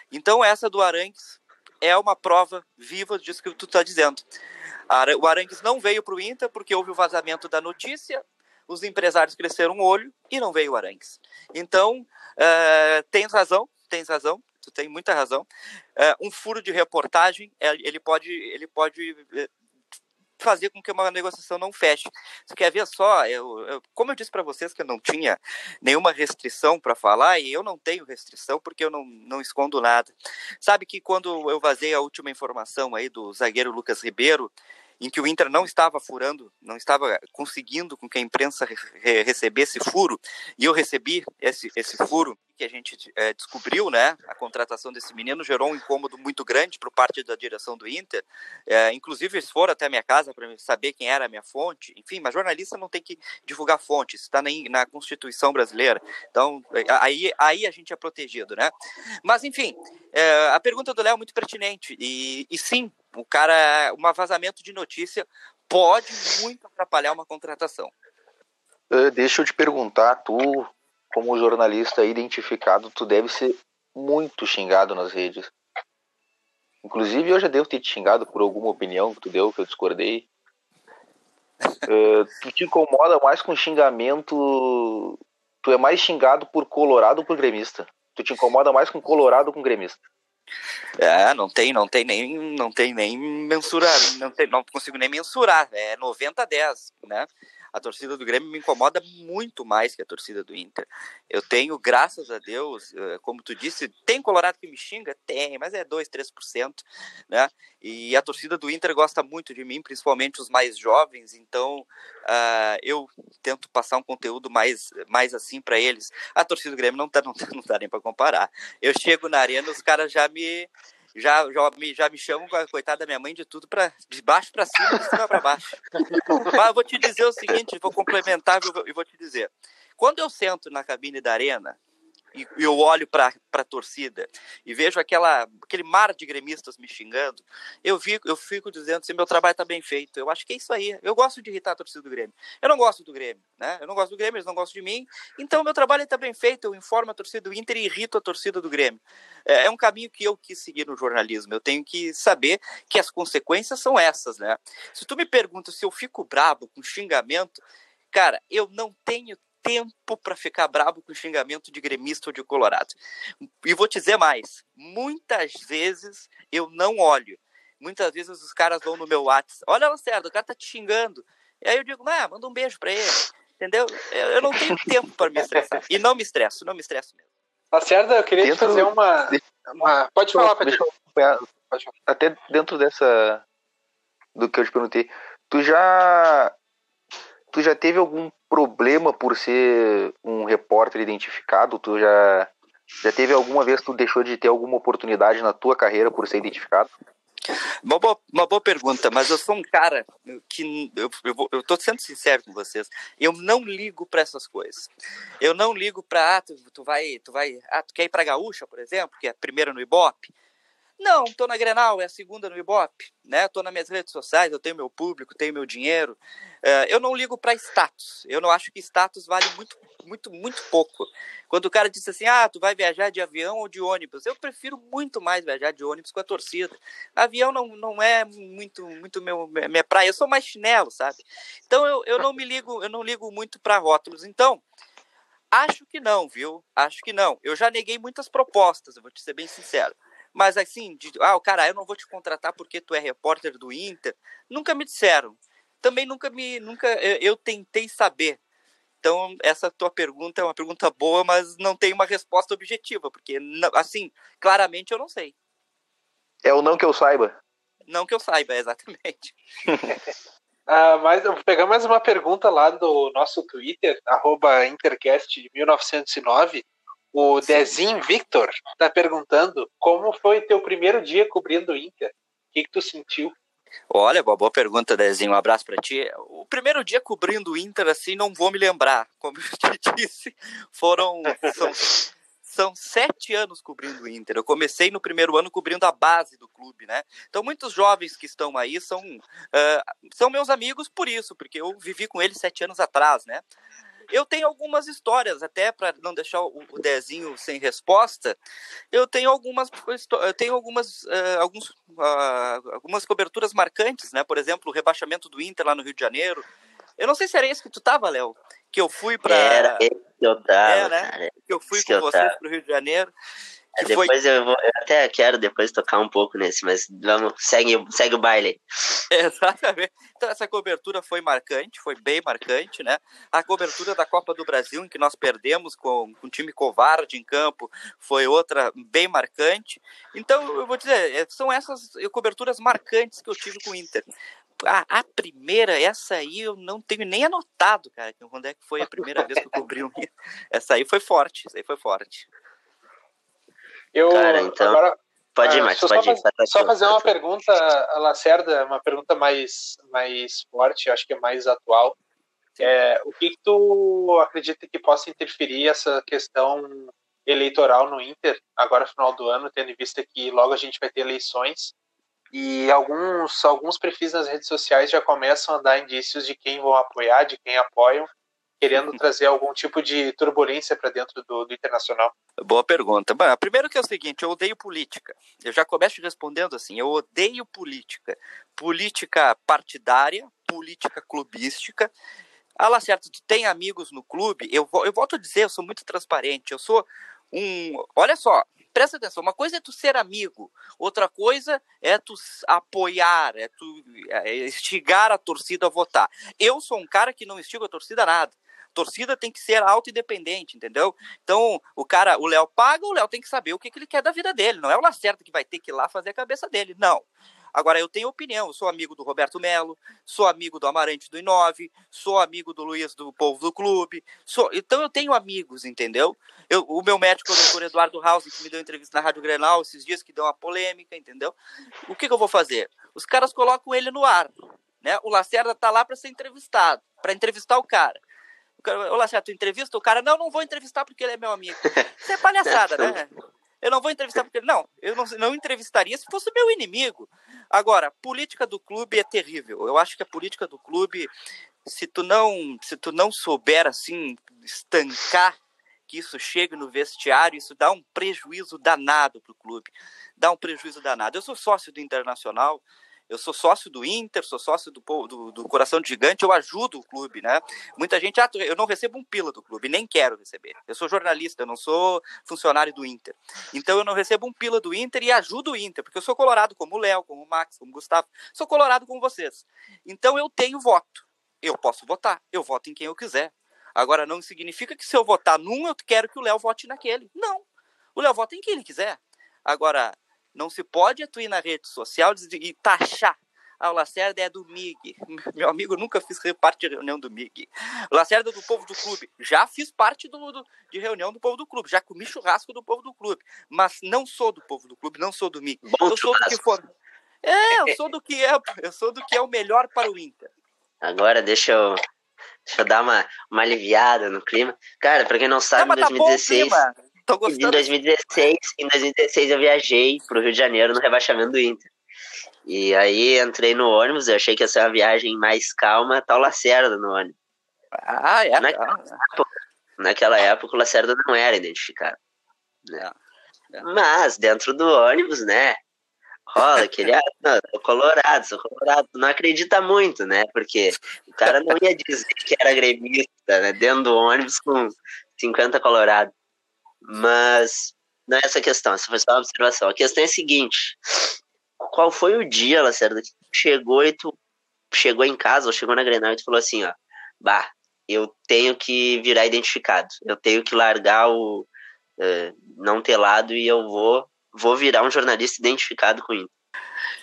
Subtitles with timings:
[0.09, 1.38] Então essa do Arangues
[1.81, 4.21] é uma prova viva disso que tu está dizendo.
[5.21, 8.23] O Arangues não veio para o Inter porque houve o vazamento da notícia,
[8.67, 11.19] os empresários cresceram o olho e não veio o Arangues.
[11.53, 15.41] Então, uh, tens razão, tens razão, tu tem muita razão.
[15.97, 19.49] Uh, um furo de reportagem, é, ele pode, ele pode eh,
[20.39, 22.09] fazer com que uma negociação não feche.
[22.45, 23.27] Você quer ver só?
[23.27, 25.39] Eu, eu como eu disse para vocês que eu não tinha
[25.81, 30.13] nenhuma restrição para falar, e eu não tenho restrição porque eu não, não escondo nada.
[30.59, 34.51] Sabe que quando eu vazei a última informação aí do zagueiro Lucas Ribeiro,
[35.01, 39.23] em que o Inter não estava furando, não estava conseguindo com que a imprensa re
[39.23, 40.19] recebesse furo,
[40.57, 44.17] e eu recebi esse, esse furo que a gente é, descobriu, né?
[44.27, 48.21] A contratação desse menino gerou um incômodo muito grande por parte da direção do Inter.
[48.67, 51.93] É, inclusive, eles foram até a minha casa para saber quem era a minha fonte.
[51.95, 56.01] Enfim, mas jornalista não tem que divulgar fontes, está na, na Constituição brasileira.
[56.29, 58.69] Então, é, aí, aí a gente é protegido, né?
[59.23, 59.73] Mas, enfim,
[60.11, 61.95] é, a pergunta do Léo é muito pertinente.
[61.97, 65.25] E, e sim, o cara, um vazamento de notícia
[65.69, 66.11] pode
[66.41, 67.89] muito atrapalhar uma contratação.
[68.91, 70.67] Uh, deixa eu te perguntar, tu,
[71.13, 73.55] como jornalista identificado, tu deve ser
[73.95, 75.51] muito xingado nas redes.
[76.83, 79.65] Inclusive, eu já devo ter te xingado por alguma opinião que tu deu, que eu
[79.65, 80.27] discordei.
[81.61, 85.19] Uh, tu te incomoda mais com xingamento.
[85.61, 87.85] Tu é mais xingado por colorado ou por gremista?
[88.15, 89.99] Tu te incomoda mais com colorado ou com gremista?
[90.97, 95.07] É, não tem, não tem nem, não tem nem mensurar, não, tem, não consigo nem
[95.07, 97.27] mensurar, é 90 a 10, né?
[97.71, 100.87] A torcida do Grêmio me incomoda muito mais que a torcida do Inter.
[101.29, 105.15] Eu tenho, graças a Deus, eh, como tu disse, tem Colorado que me xinga?
[105.25, 106.83] Tem, mas é 2, 3%,
[107.27, 107.49] né?
[107.81, 112.77] E a torcida do Inter gosta muito de mim, principalmente os mais jovens, então uh,
[112.83, 113.07] eu
[113.41, 116.11] tento passar um conteúdo mais, mais assim para eles.
[116.35, 118.51] A torcida do Grêmio não tá, não, não dá nem para comparar.
[118.81, 120.67] Eu chego na arena, os caras já me
[121.19, 124.51] já, já, me, já me chamam, coitada da minha mãe, de tudo para de baixo
[124.51, 125.77] para cima e de cima para baixo.
[126.55, 129.51] Mas eu vou te dizer o seguinte, vou complementar e vou te dizer.
[129.95, 131.77] Quando eu sento na cabine da arena,
[132.33, 134.27] e eu olho para a torcida
[134.65, 137.43] e vejo aquela, aquele mar de gremistas me xingando,
[137.83, 140.19] eu fico, eu fico dizendo assim, meu trabalho está bem feito.
[140.19, 140.97] Eu acho que é isso aí.
[141.01, 142.33] Eu gosto de irritar a torcida do Grêmio.
[142.61, 143.77] Eu não gosto do Grêmio, né?
[143.81, 145.07] Eu não gosto do Grêmio, eles não gostam de mim.
[145.37, 146.65] Então, meu trabalho está bem feito.
[146.65, 148.99] Eu informo a torcida do Inter e irrito a torcida do Grêmio.
[149.45, 151.53] É, é um caminho que eu quis seguir no jornalismo.
[151.53, 154.57] Eu tenho que saber que as consequências são essas, né?
[154.93, 157.61] Se tu me pergunta se eu fico brabo com xingamento,
[158.11, 159.37] cara, eu não tenho
[159.69, 162.93] tempo para ficar brabo com xingamento de gremista ou de colorado.
[163.65, 167.37] E vou te dizer mais: muitas vezes eu não olho.
[167.79, 171.23] Muitas vezes os caras vão no meu WhatsApp, olha, certo, o cara tá te xingando.
[171.61, 173.11] E aí eu digo, ah, manda um beijo para ele.
[173.55, 173.85] Entendeu?
[174.11, 175.83] Eu não tenho tempo para me estressar.
[175.89, 177.31] E não me estresso, não me estresso mesmo.
[177.71, 179.29] Lacerda, eu queria dentro, te fazer uma.
[179.67, 180.09] uma...
[180.13, 181.39] Pode falar, Pode falar.
[182.05, 183.45] Até dentro dessa.
[184.35, 185.09] do que eu te perguntei.
[185.49, 186.53] Tu já
[187.51, 191.77] tu já teve algum problema por ser um repórter identificado?
[191.79, 192.49] Tu já,
[193.03, 196.27] já teve alguma vez que tu deixou de ter alguma oportunidade na tua carreira por
[196.27, 196.89] ser identificado?
[197.81, 200.05] Uma boa, uma boa pergunta, mas eu sou um cara
[200.47, 202.89] que eu, eu, eu tô sendo sincero com vocês.
[203.19, 204.89] Eu não ligo para essas coisas.
[205.39, 208.23] Eu não ligo para ah, tu, tu, vai, tu vai, ah, tu quer ir para
[208.23, 210.33] Gaúcha, por exemplo, que é a primeira no Ibope.
[210.99, 213.45] Não, estou na Grenal, é a segunda no Ibope, né?
[213.45, 216.17] Estou nas minhas redes sociais, eu tenho meu público, tenho meu dinheiro.
[216.61, 218.23] Uh, eu não ligo para status.
[218.27, 221.05] Eu não acho que status vale muito, muito, muito pouco.
[221.47, 224.35] Quando o cara diz assim, ah, tu vai viajar de avião ou de ônibus, eu
[224.35, 226.77] prefiro muito mais viajar de ônibus com a torcida.
[227.15, 230.09] Avião não, não é muito, muito meu, minha praia.
[230.09, 231.23] Eu sou mais chinelo, sabe?
[231.65, 234.25] Então eu, eu não me ligo, eu não ligo muito para rótulos.
[234.25, 234.61] Então
[235.51, 236.63] Acho que não, viu?
[236.75, 237.39] Acho que não.
[237.41, 239.95] Eu já neguei muitas propostas, eu vou te ser bem sincero.
[240.39, 243.73] Mas assim, de, ah, cara, eu não vou te contratar porque tu é repórter do
[243.73, 244.15] Inter.
[244.49, 245.37] Nunca me disseram.
[245.81, 248.39] Também nunca me, nunca eu, eu tentei saber.
[248.97, 253.37] Então, essa tua pergunta é uma pergunta boa, mas não tem uma resposta objetiva, porque
[253.73, 255.35] assim, claramente eu não sei.
[256.41, 257.37] É o não que eu saiba.
[257.85, 259.35] Não que eu saiba, exatamente.
[260.65, 266.63] ah, mas eu vou pegar mais uma pergunta lá do nosso Twitter, arroba Intercast1909.
[267.11, 272.09] O Dezin Victor está perguntando como foi teu primeiro dia cobrindo o Inter?
[272.09, 273.31] O que, que tu sentiu?
[273.89, 275.31] Olha, boa, pergunta, Dezinho.
[275.31, 276.09] Um abraço para ti.
[276.17, 279.07] O primeiro dia cobrindo o Inter, assim, não vou me lembrar.
[279.17, 280.35] Como eu te disse,
[280.71, 281.21] foram.
[281.53, 281.71] São,
[282.41, 284.37] são sete anos cobrindo o Inter.
[284.37, 287.03] Eu comecei no primeiro ano cobrindo a base do clube, né?
[287.29, 291.77] Então, muitos jovens que estão aí são, uh, são meus amigos por isso, porque eu
[291.79, 293.41] vivi com eles sete anos atrás, né?
[294.11, 298.37] Eu tenho algumas histórias, até para não deixar o Dezinho sem resposta,
[298.91, 299.69] eu tenho algumas,
[300.23, 304.23] eu tenho algumas, uh, alguns, uh, algumas coberturas marcantes, né?
[304.23, 306.43] Por exemplo, o rebaixamento do Inter lá no Rio de Janeiro.
[306.97, 308.35] Eu não sei se era esse que tu tava, Léo,
[308.71, 311.11] que eu fui para Era esse que eu tava, é, né?
[311.11, 313.13] Cara, que eu fui com vocês para o Rio de Janeiro.
[313.85, 314.31] Depois foi...
[314.31, 318.19] eu, vou, eu até quero depois tocar um pouco nesse, mas vamos, segue, segue o
[318.19, 318.59] baile.
[319.11, 319.91] Exatamente.
[320.15, 322.97] Então essa cobertura foi marcante, foi bem marcante, né?
[323.31, 327.17] A cobertura da Copa do Brasil, em que nós perdemos com, com um time covarde
[327.17, 329.81] em campo, foi outra bem marcante.
[330.15, 334.03] Então, eu vou dizer, é, são essas coberturas marcantes que eu tive com o Inter.
[334.65, 338.81] A, a, primeira, essa aí eu não tenho nem anotado, cara, quando é que foi
[338.81, 339.91] a primeira vez que eu cobri um
[340.51, 342.27] Essa aí foi forte, essa aí foi forte.
[343.93, 344.69] Eu, Cara, então.
[344.69, 344.97] Agora,
[345.33, 346.03] pode ir, ah, mais, pode só, ir.
[346.03, 351.13] Faz, tá só fazer uma pergunta, a Lacerda, uma pergunta mais, mais forte, acho que
[351.13, 351.95] é mais atual.
[352.59, 356.89] É, o que, que tu acredita que possa interferir essa questão
[357.25, 360.89] eleitoral no Inter, agora final do ano, tendo em vista que logo a gente vai
[360.89, 361.73] ter eleições
[362.31, 366.75] e alguns, alguns perfis nas redes sociais já começam a dar indícios de quem vão
[366.75, 368.07] apoiar, de quem apoiam,
[368.59, 372.13] querendo trazer algum tipo de turbulência para dentro do, do, internacional?
[372.43, 373.13] Boa pergunta.
[373.13, 375.15] Bom, primeiro que é o seguinte, eu odeio política.
[375.43, 378.17] Eu já começo respondendo assim, eu odeio política.
[378.55, 381.89] Política partidária, política clubística.
[382.57, 385.85] Ah, certo, tu tem amigos no clube, eu, eu volto a dizer, eu sou muito
[385.85, 386.85] transparente, eu sou
[387.31, 387.81] um...
[387.95, 388.43] Olha só,
[388.73, 392.13] presta atenção, uma coisa é tu ser amigo, outra coisa é tu
[392.45, 396.09] apoiar, é tu é instigar a torcida a votar.
[396.37, 398.33] Eu sou um cara que não instigo a torcida a nada.
[398.83, 400.95] Torcida tem que ser auto-independente, entendeu?
[401.23, 403.87] Então, o cara, o Léo paga, o Léo tem que saber o que, que ele
[403.87, 404.59] quer da vida dele.
[404.59, 406.75] Não é o Lacerda que vai ter que ir lá fazer a cabeça dele.
[406.77, 407.03] Não.
[407.53, 411.17] Agora, eu tenho opinião, eu sou amigo do Roberto Melo, sou amigo do Amarante do
[411.17, 414.49] Inove, sou amigo do Luiz do Povo do Clube, sou...
[414.53, 416.15] então eu tenho amigos, entendeu?
[416.49, 419.61] Eu, o meu médico o doutor Eduardo House, que me deu entrevista na Rádio Grenal
[419.61, 421.33] esses dias, que deu uma polêmica, entendeu?
[421.87, 422.69] O que, que eu vou fazer?
[422.93, 424.31] Os caras colocam ele no ar,
[424.81, 424.99] né?
[425.03, 427.99] O Lacerda tá lá para ser entrevistado, para entrevistar o cara.
[428.59, 430.01] O cara, ô Lacerda, tu entrevista o cara?
[430.01, 431.57] Não, não vou entrevistar porque ele é meu amigo.
[431.97, 433.09] Isso é palhaçada, né?
[433.61, 434.41] Eu não vou entrevistar porque.
[434.41, 437.09] Não, eu não, não entrevistaria se fosse meu inimigo.
[437.49, 439.65] Agora, política do clube é terrível.
[439.65, 441.07] Eu acho que a política do clube,
[441.65, 445.37] se tu não, se tu não souber assim, estancar
[445.87, 449.71] que isso chegue no vestiário, isso dá um prejuízo danado para o clube.
[450.15, 451.17] Dá um prejuízo danado.
[451.17, 452.61] Eu sou sócio do Internacional,
[453.09, 456.79] eu sou sócio do Inter, sou sócio do, do, do, Coração de Gigante, eu ajudo
[456.79, 457.41] o clube, né?
[457.77, 460.55] Muita gente, ah, eu não recebo um pila do clube, nem quero receber.
[460.67, 463.15] Eu sou jornalista, eu não sou funcionário do Inter.
[463.53, 466.15] Então eu não recebo um pila do Inter e ajudo o Inter, porque eu sou
[466.15, 468.07] colorado como o Léo, como o Max, como o Gustavo.
[468.31, 469.43] Sou colorado como vocês.
[469.85, 471.03] Então eu tenho voto.
[471.41, 473.33] Eu posso votar, eu voto em quem eu quiser.
[473.73, 477.09] Agora não significa que se eu votar num, eu quero que o Léo vote naquele.
[477.15, 477.41] Não.
[477.95, 478.99] O Léo vota em quem ele quiser.
[479.43, 479.93] Agora,
[480.39, 483.19] não se pode atuar na rede social e taxar.
[483.59, 484.95] Ah, o Lacerda é do MIG.
[485.35, 487.49] Meu amigo, nunca fiz parte de reunião do MIG.
[487.91, 489.11] O Lacerda é do povo do clube.
[489.19, 491.69] Já fiz parte do, do, de reunião do povo do clube.
[491.69, 493.21] Já comi churrasco do povo do clube.
[493.49, 495.59] Mas não sou do povo do clube, não sou do MIG.
[495.61, 496.63] Bom eu sou do que for.
[497.21, 498.31] É, eu sou do que é,
[498.63, 500.31] eu sou do que é o melhor para o Inter.
[500.79, 501.75] Agora deixa eu,
[502.45, 504.57] deixa eu dar uma, uma aliviada no clima.
[504.79, 506.49] Cara, para quem não sabe, não, em 2016.
[506.49, 507.47] Tá bom, Tô gostando.
[507.47, 511.71] Em 2016, em 2016 eu viajei pro Rio de Janeiro no rebaixamento do Inter.
[512.45, 516.15] E aí entrei no ônibus, eu achei que ia ser uma viagem mais calma, tá
[516.15, 517.17] o Lacerda no ônibus.
[517.71, 518.39] Ah, é?
[518.39, 519.31] Naquela, ah, época,
[519.79, 521.97] naquela época o Lacerda não era identificado.
[522.69, 522.91] Né?
[523.53, 523.61] É, é.
[523.63, 525.55] Mas dentro do ônibus, né?
[526.27, 528.87] Rola aquele, ah, não, sou colorado, sou colorado.
[528.93, 530.25] Não acredita muito, né?
[530.31, 530.71] Porque
[531.07, 533.51] o cara não ia dizer que era gremista, né?
[533.51, 534.69] Dentro do ônibus com
[535.17, 536.18] 50 colorados.
[536.81, 537.73] Mas
[538.07, 539.69] não é essa questão, essa foi só uma observação.
[539.69, 540.77] A questão é a seguinte:
[541.57, 544.17] qual foi o dia, Lacerda, que chegou e tu
[544.73, 546.73] chegou em casa ou chegou na Grenal e tu falou assim, ó,
[547.19, 547.49] bah,
[547.87, 551.41] eu tenho que virar identificado, eu tenho que largar o
[551.99, 556.29] uh, não ter lado e eu vou vou virar um jornalista identificado com isso.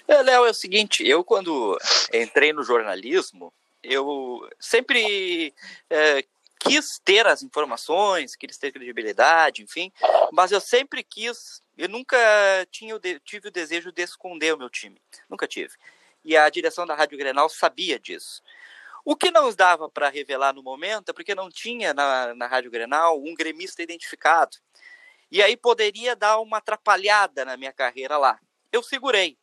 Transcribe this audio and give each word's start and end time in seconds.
É, 0.07 0.23
Léo, 0.23 0.47
é 0.47 0.51
o 0.51 0.55
seguinte, 0.55 1.07
eu 1.07 1.25
quando 1.25 1.77
entrei 2.15 2.53
no 2.53 2.63
jornalismo, 2.63 3.53
eu 3.83 4.49
sempre 4.61 5.53
é, 5.91 6.25
quis 6.67 7.01
ter 7.05 7.27
as 7.27 7.43
informações, 7.43 8.37
quis 8.37 8.59
ter 8.59 8.73
credibilidade, 8.73 9.63
enfim, 9.63 9.93
mas 10.33 10.53
eu 10.53 10.61
sempre 10.61 11.03
quis, 11.03 11.63
eu 11.77 11.89
nunca 11.89 12.17
tinha, 12.71 12.99
tive 13.25 13.49
o 13.49 13.53
desejo 13.53 13.93
de 13.93 14.03
esconder 14.03 14.55
o 14.55 14.59
meu 14.59 14.69
time, 14.69 15.01
nunca 15.29 15.47
tive. 15.47 15.75
E 16.25 16.37
a 16.37 16.49
direção 16.51 16.87
da 16.87 16.95
Rádio 16.95 17.17
Grenal 17.17 17.49
sabia 17.49 17.99
disso. 17.99 18.43
O 19.05 19.15
que 19.15 19.31
não 19.31 19.53
dava 19.55 19.89
para 19.89 20.09
revelar 20.09 20.53
no 20.53 20.63
momento 20.63 21.11
é 21.11 21.13
porque 21.13 21.35
não 21.35 21.49
tinha 21.49 21.95
na, 21.95 22.35
na 22.35 22.47
Rádio 22.49 22.71
Grenal 22.71 23.23
um 23.23 23.35
gremista 23.35 23.81
identificado. 23.81 24.57
E 25.31 25.41
aí 25.41 25.57
poderia 25.57 26.17
dar 26.17 26.41
uma 26.41 26.59
atrapalhada 26.59 27.45
na 27.45 27.57
minha 27.57 27.73
carreira 27.73 28.19
lá. 28.19 28.41
Eu 28.73 28.83
segurei. 28.83 29.39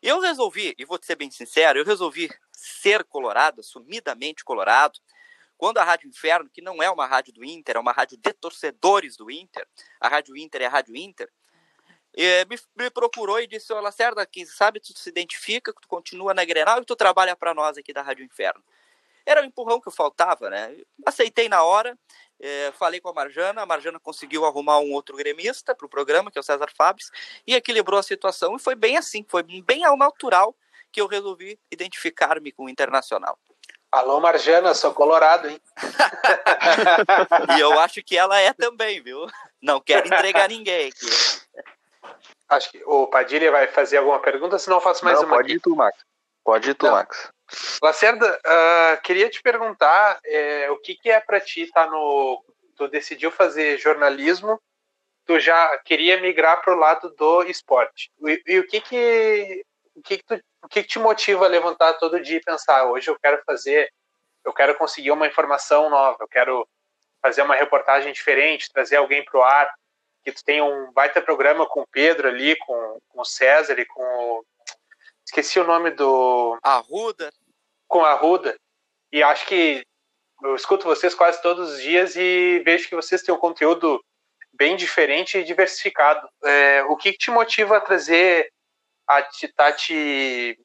Eu 0.00 0.20
resolvi, 0.20 0.74
e 0.78 0.84
vou 0.84 0.98
ser 1.02 1.16
bem 1.16 1.30
sincero, 1.30 1.78
eu 1.78 1.84
resolvi 1.84 2.30
ser 2.52 3.02
colorado, 3.04 3.60
assumidamente 3.60 4.44
colorado, 4.44 5.00
quando 5.56 5.78
a 5.78 5.84
Rádio 5.84 6.08
Inferno, 6.08 6.50
que 6.50 6.60
não 6.60 6.82
é 6.82 6.90
uma 6.90 7.06
rádio 7.06 7.32
do 7.32 7.44
Inter, 7.44 7.76
é 7.76 7.80
uma 7.80 7.92
rádio 7.92 8.18
de 8.18 8.32
torcedores 8.32 9.16
do 9.16 9.30
Inter, 9.30 9.66
a 10.00 10.08
Rádio 10.08 10.36
Inter 10.36 10.62
é 10.62 10.66
a 10.66 10.70
Rádio 10.70 10.96
Inter, 10.96 11.30
eh, 12.16 12.44
me, 12.44 12.56
me, 12.76 12.90
procurou 12.90 13.40
e 13.40 13.46
disse: 13.46 13.72
Ô 13.72 13.80
Lacerda, 13.80 14.24
quem 14.24 14.46
sabe 14.46 14.78
tu 14.80 14.96
se 14.96 15.08
identifica, 15.08 15.72
tu 15.72 15.88
continua 15.88 16.32
na 16.32 16.44
Grenal 16.44 16.80
e 16.80 16.84
tu 16.84 16.94
trabalha 16.94 17.34
para 17.34 17.52
nós 17.52 17.76
aqui 17.76 17.92
da 17.92 18.02
Rádio 18.02 18.24
Inferno. 18.24 18.62
Era 19.26 19.42
o 19.42 19.44
empurrão 19.44 19.80
que 19.80 19.90
faltava, 19.90 20.50
né? 20.50 20.76
Aceitei 21.04 21.48
na 21.48 21.62
hora, 21.64 21.98
eh, 22.38 22.72
falei 22.78 23.00
com 23.00 23.08
a 23.08 23.12
Marjana, 23.14 23.62
a 23.62 23.66
Marjana 23.66 23.98
conseguiu 23.98 24.44
arrumar 24.44 24.78
um 24.78 24.92
outro 24.92 25.16
gremista 25.16 25.74
para 25.74 25.86
o 25.86 25.88
programa, 25.88 26.30
que 26.30 26.38
é 26.38 26.40
o 26.40 26.44
César 26.44 26.70
Fabres, 26.76 27.10
e 27.46 27.54
equilibrou 27.54 27.98
a 27.98 28.02
situação, 28.02 28.54
e 28.54 28.58
foi 28.60 28.74
bem 28.74 28.96
assim, 28.96 29.24
foi 29.28 29.42
bem 29.42 29.84
ao 29.84 29.96
natural 29.96 30.54
que 30.92 31.00
eu 31.00 31.06
resolvi 31.06 31.58
identificar-me 31.70 32.52
com 32.52 32.66
o 32.66 32.68
Internacional. 32.68 33.38
Alô, 33.94 34.18
Marjana, 34.18 34.74
sou 34.74 34.92
colorado, 34.92 35.48
hein? 35.48 35.60
e 37.56 37.60
eu 37.60 37.78
acho 37.78 38.02
que 38.02 38.18
ela 38.18 38.40
é 38.40 38.52
também, 38.52 39.00
viu? 39.00 39.24
Não 39.62 39.80
quero 39.80 40.08
entregar 40.08 40.48
ninguém 40.48 40.88
aqui. 40.88 41.06
Acho 42.48 42.72
que 42.72 42.82
o 42.84 43.06
Padilha 43.06 43.52
vai 43.52 43.68
fazer 43.68 43.98
alguma 43.98 44.18
pergunta, 44.18 44.58
senão 44.58 44.78
eu 44.78 44.80
faço 44.80 45.04
mais 45.04 45.20
Não, 45.20 45.28
uma. 45.28 45.36
Pode 45.36 45.46
aqui. 45.46 45.58
ir 45.58 45.60
tu, 45.60 45.76
Max. 45.76 45.96
Pode 46.42 46.70
ir 46.70 46.74
tu, 46.74 46.86
Não. 46.86 46.92
Max. 46.92 47.30
Lacerda, 47.80 48.36
uh, 48.44 49.00
queria 49.02 49.30
te 49.30 49.40
perguntar 49.40 50.18
é, 50.24 50.68
o 50.72 50.78
que, 50.78 50.96
que 50.96 51.08
é 51.08 51.20
para 51.20 51.38
ti 51.38 51.62
estar 51.62 51.84
tá 51.84 51.90
no. 51.92 52.44
Tu 52.74 52.88
decidiu 52.88 53.30
fazer 53.30 53.78
jornalismo, 53.78 54.60
tu 55.24 55.38
já 55.38 55.78
queria 55.84 56.20
migrar 56.20 56.60
para 56.62 56.74
o 56.74 56.78
lado 56.78 57.14
do 57.14 57.44
esporte. 57.44 58.10
E, 58.26 58.42
e, 58.44 58.58
o 58.58 58.66
que 58.66 58.80
que 58.80 59.64
o 59.94 60.02
que 60.02 60.18
que, 60.18 60.24
tu, 60.24 60.40
o 60.64 60.68
que 60.68 60.82
te 60.82 60.98
motiva 60.98 61.44
a 61.44 61.48
levantar 61.48 61.92
todo 61.94 62.20
dia 62.20 62.38
e 62.38 62.42
pensar 62.42 62.86
hoje 62.86 63.08
eu 63.08 63.18
quero 63.20 63.42
fazer, 63.44 63.92
eu 64.42 64.52
quero 64.52 64.74
conseguir 64.76 65.10
uma 65.10 65.26
informação 65.26 65.90
nova, 65.90 66.16
eu 66.20 66.28
quero 66.28 66.66
fazer 67.22 67.42
uma 67.42 67.54
reportagem 67.54 68.12
diferente, 68.12 68.72
trazer 68.72 68.96
alguém 68.96 69.22
para 69.24 69.38
o 69.38 69.42
ar, 69.42 69.70
que 70.24 70.32
tu 70.32 70.42
tenha 70.42 70.64
um 70.64 70.90
baita 70.92 71.20
programa 71.20 71.66
com 71.66 71.82
o 71.82 71.86
Pedro 71.86 72.28
ali, 72.28 72.56
com, 72.56 72.98
com 73.08 73.20
o 73.20 73.24
César 73.26 73.78
e 73.78 73.84
com 73.84 74.02
o... 74.02 74.44
esqueci 75.24 75.60
o 75.60 75.64
nome 75.64 75.90
do 75.90 76.58
Arruda, 76.62 77.30
com 77.86 78.02
a 78.02 78.12
Arruda. 78.12 78.56
E 79.12 79.22
acho 79.22 79.46
que 79.46 79.82
eu 80.42 80.54
escuto 80.54 80.86
vocês 80.86 81.14
quase 81.14 81.42
todos 81.42 81.74
os 81.74 81.82
dias 81.82 82.16
e 82.16 82.62
vejo 82.64 82.88
que 82.88 82.96
vocês 82.96 83.22
têm 83.22 83.34
um 83.34 83.38
conteúdo 83.38 84.02
bem 84.54 84.76
diferente 84.76 85.38
e 85.38 85.44
diversificado. 85.44 86.26
É, 86.42 86.82
o 86.84 86.96
que, 86.96 87.12
que 87.12 87.18
te 87.18 87.30
motiva 87.30 87.76
a 87.76 87.80
trazer 87.80 88.50
a 89.06 89.22
te 89.22 90.58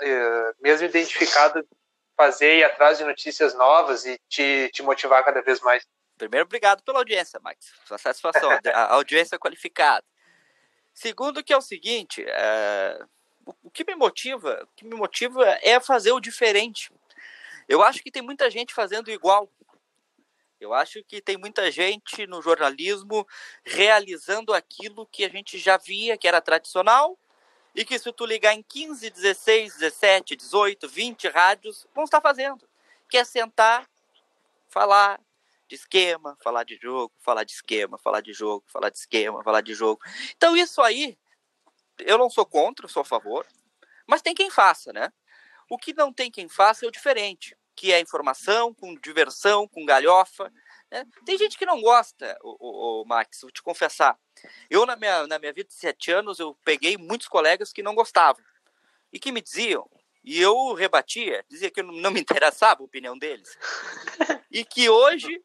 é, 0.00 0.52
mesmo 0.60 0.86
identificado 0.86 1.66
fazer 2.16 2.58
e 2.58 2.64
atrás 2.64 2.98
de 2.98 3.04
notícias 3.04 3.54
novas 3.54 4.06
e 4.06 4.18
te, 4.28 4.70
te 4.72 4.82
motivar 4.82 5.24
cada 5.24 5.42
vez 5.42 5.60
mais. 5.60 5.86
Primeiro, 6.16 6.46
obrigado 6.46 6.82
pela 6.82 6.98
audiência, 6.98 7.38
Max. 7.40 7.72
Sua 7.84 7.98
satisfação. 7.98 8.50
a 8.72 8.94
audiência 8.94 9.38
qualificada. 9.38 10.04
Segundo 10.94 11.44
que 11.44 11.52
é 11.52 11.56
o 11.56 11.60
seguinte, 11.60 12.24
é, 12.26 12.98
o 13.62 13.70
que 13.70 13.84
me 13.84 13.94
motiva, 13.94 14.62
o 14.64 14.68
que 14.74 14.84
me 14.86 14.94
motiva 14.94 15.44
é 15.60 15.78
fazer 15.78 16.12
o 16.12 16.20
diferente. 16.20 16.90
Eu 17.68 17.82
acho 17.82 18.02
que 18.02 18.10
tem 18.10 18.22
muita 18.22 18.50
gente 18.50 18.72
fazendo 18.72 19.10
igual. 19.10 19.50
Eu 20.58 20.72
acho 20.72 21.04
que 21.04 21.20
tem 21.20 21.36
muita 21.36 21.70
gente 21.70 22.26
no 22.26 22.40
jornalismo 22.40 23.26
realizando 23.62 24.54
aquilo 24.54 25.06
que 25.06 25.22
a 25.22 25.28
gente 25.28 25.58
já 25.58 25.76
via 25.76 26.16
que 26.16 26.26
era 26.26 26.40
tradicional 26.40 27.18
e 27.76 27.84
que 27.84 27.98
se 27.98 28.10
tu 28.10 28.24
ligar 28.24 28.54
em 28.54 28.62
15, 28.62 29.10
16, 29.10 29.74
17, 29.74 30.34
18, 30.34 30.88
20 30.88 31.28
rádios, 31.28 31.86
vão 31.94 32.04
estar 32.04 32.22
fazendo. 32.22 32.66
Que 33.06 33.18
é 33.18 33.24
sentar, 33.24 33.86
falar 34.66 35.20
de 35.68 35.74
esquema, 35.74 36.38
falar 36.42 36.64
de 36.64 36.76
jogo, 36.76 37.12
falar 37.20 37.44
de 37.44 37.52
esquema, 37.52 37.98
falar 37.98 38.22
de 38.22 38.32
jogo, 38.32 38.64
falar 38.66 38.88
de 38.88 38.96
esquema, 38.96 39.44
falar 39.44 39.60
de 39.60 39.74
jogo. 39.74 40.00
Então 40.34 40.56
isso 40.56 40.80
aí, 40.80 41.18
eu 41.98 42.16
não 42.16 42.30
sou 42.30 42.46
contra, 42.46 42.88
sou 42.88 43.02
a 43.02 43.04
favor, 43.04 43.46
mas 44.06 44.22
tem 44.22 44.34
quem 44.34 44.50
faça, 44.50 44.90
né? 44.90 45.12
O 45.68 45.76
que 45.76 45.92
não 45.92 46.10
tem 46.10 46.30
quem 46.30 46.48
faça 46.48 46.86
é 46.86 46.88
o 46.88 46.92
diferente, 46.92 47.54
que 47.74 47.92
é 47.92 48.00
informação, 48.00 48.72
com 48.72 48.94
diversão, 48.94 49.68
com 49.68 49.84
galhofa. 49.84 50.50
Né? 50.90 51.04
Tem 51.24 51.36
gente 51.36 51.58
que 51.58 51.66
não 51.66 51.80
gosta, 51.80 52.38
o, 52.42 52.56
o, 52.58 53.02
o 53.02 53.04
Max, 53.04 53.40
vou 53.42 53.50
te 53.50 53.62
confessar. 53.62 54.18
Eu, 54.70 54.86
na 54.86 54.96
minha, 54.96 55.26
na 55.26 55.38
minha 55.38 55.52
vida 55.52 55.68
de 55.68 55.74
sete 55.74 56.10
anos, 56.10 56.38
eu 56.38 56.56
peguei 56.64 56.96
muitos 56.96 57.28
colegas 57.28 57.72
que 57.72 57.82
não 57.82 57.94
gostavam 57.94 58.44
e 59.12 59.18
que 59.18 59.32
me 59.32 59.40
diziam, 59.40 59.88
e 60.22 60.40
eu 60.40 60.74
rebatia, 60.74 61.44
dizia 61.48 61.70
que 61.70 61.82
não 61.82 62.10
me 62.10 62.20
interessava 62.20 62.82
a 62.82 62.84
opinião 62.84 63.16
deles. 63.16 63.56
E 64.50 64.64
que 64.64 64.88
hoje, 64.88 65.42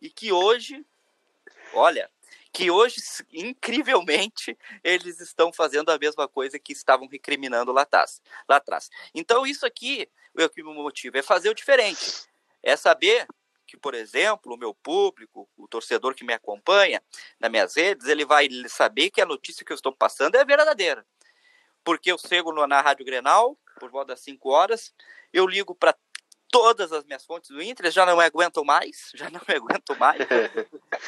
e 0.00 0.08
que 0.08 0.32
hoje, 0.32 0.84
olha, 1.74 2.10
que 2.52 2.70
hoje, 2.70 2.96
incrivelmente, 3.32 4.56
eles 4.84 5.20
estão 5.20 5.52
fazendo 5.52 5.90
a 5.90 5.98
mesma 5.98 6.28
coisa 6.28 6.58
que 6.58 6.72
estavam 6.72 7.08
recriminando 7.08 7.72
lá 7.72 7.82
atrás. 7.82 8.20
Lá 8.48 8.56
atrás. 8.56 8.90
Então, 9.14 9.46
isso 9.46 9.66
aqui, 9.66 10.08
o 10.34 10.48
que 10.48 10.62
me 10.62 10.74
motiva 10.74 11.18
é 11.18 11.22
fazer 11.22 11.48
o 11.48 11.54
diferente. 11.54 12.26
É 12.62 12.76
saber 12.76 13.26
que, 13.72 13.76
por 13.78 13.94
exemplo, 13.94 14.54
o 14.54 14.58
meu 14.58 14.74
público, 14.74 15.48
o 15.56 15.66
torcedor 15.66 16.14
que 16.14 16.24
me 16.24 16.34
acompanha 16.34 17.02
nas 17.40 17.50
minhas 17.50 17.74
redes, 17.74 18.06
ele 18.06 18.22
vai 18.22 18.46
saber 18.68 19.10
que 19.10 19.18
a 19.18 19.24
notícia 19.24 19.64
que 19.64 19.72
eu 19.72 19.74
estou 19.74 19.90
passando 19.90 20.34
é 20.34 20.44
verdadeira. 20.44 21.06
Porque 21.82 22.12
eu 22.12 22.18
chego 22.18 22.52
na 22.66 22.82
Rádio 22.82 23.06
Grenal, 23.06 23.56
por 23.80 23.90
volta 23.90 24.08
das 24.08 24.20
5 24.20 24.46
horas, 24.50 24.94
eu 25.32 25.46
ligo 25.46 25.74
para 25.74 25.96
todas 26.52 26.92
as 26.92 27.02
minhas 27.04 27.24
fontes 27.24 27.50
do 27.50 27.62
Inter, 27.62 27.90
já 27.90 28.04
não 28.04 28.20
aguento 28.20 28.62
mais, 28.62 29.10
já 29.16 29.30
não 29.30 29.40
aguento 29.48 29.98
mais. 29.98 30.20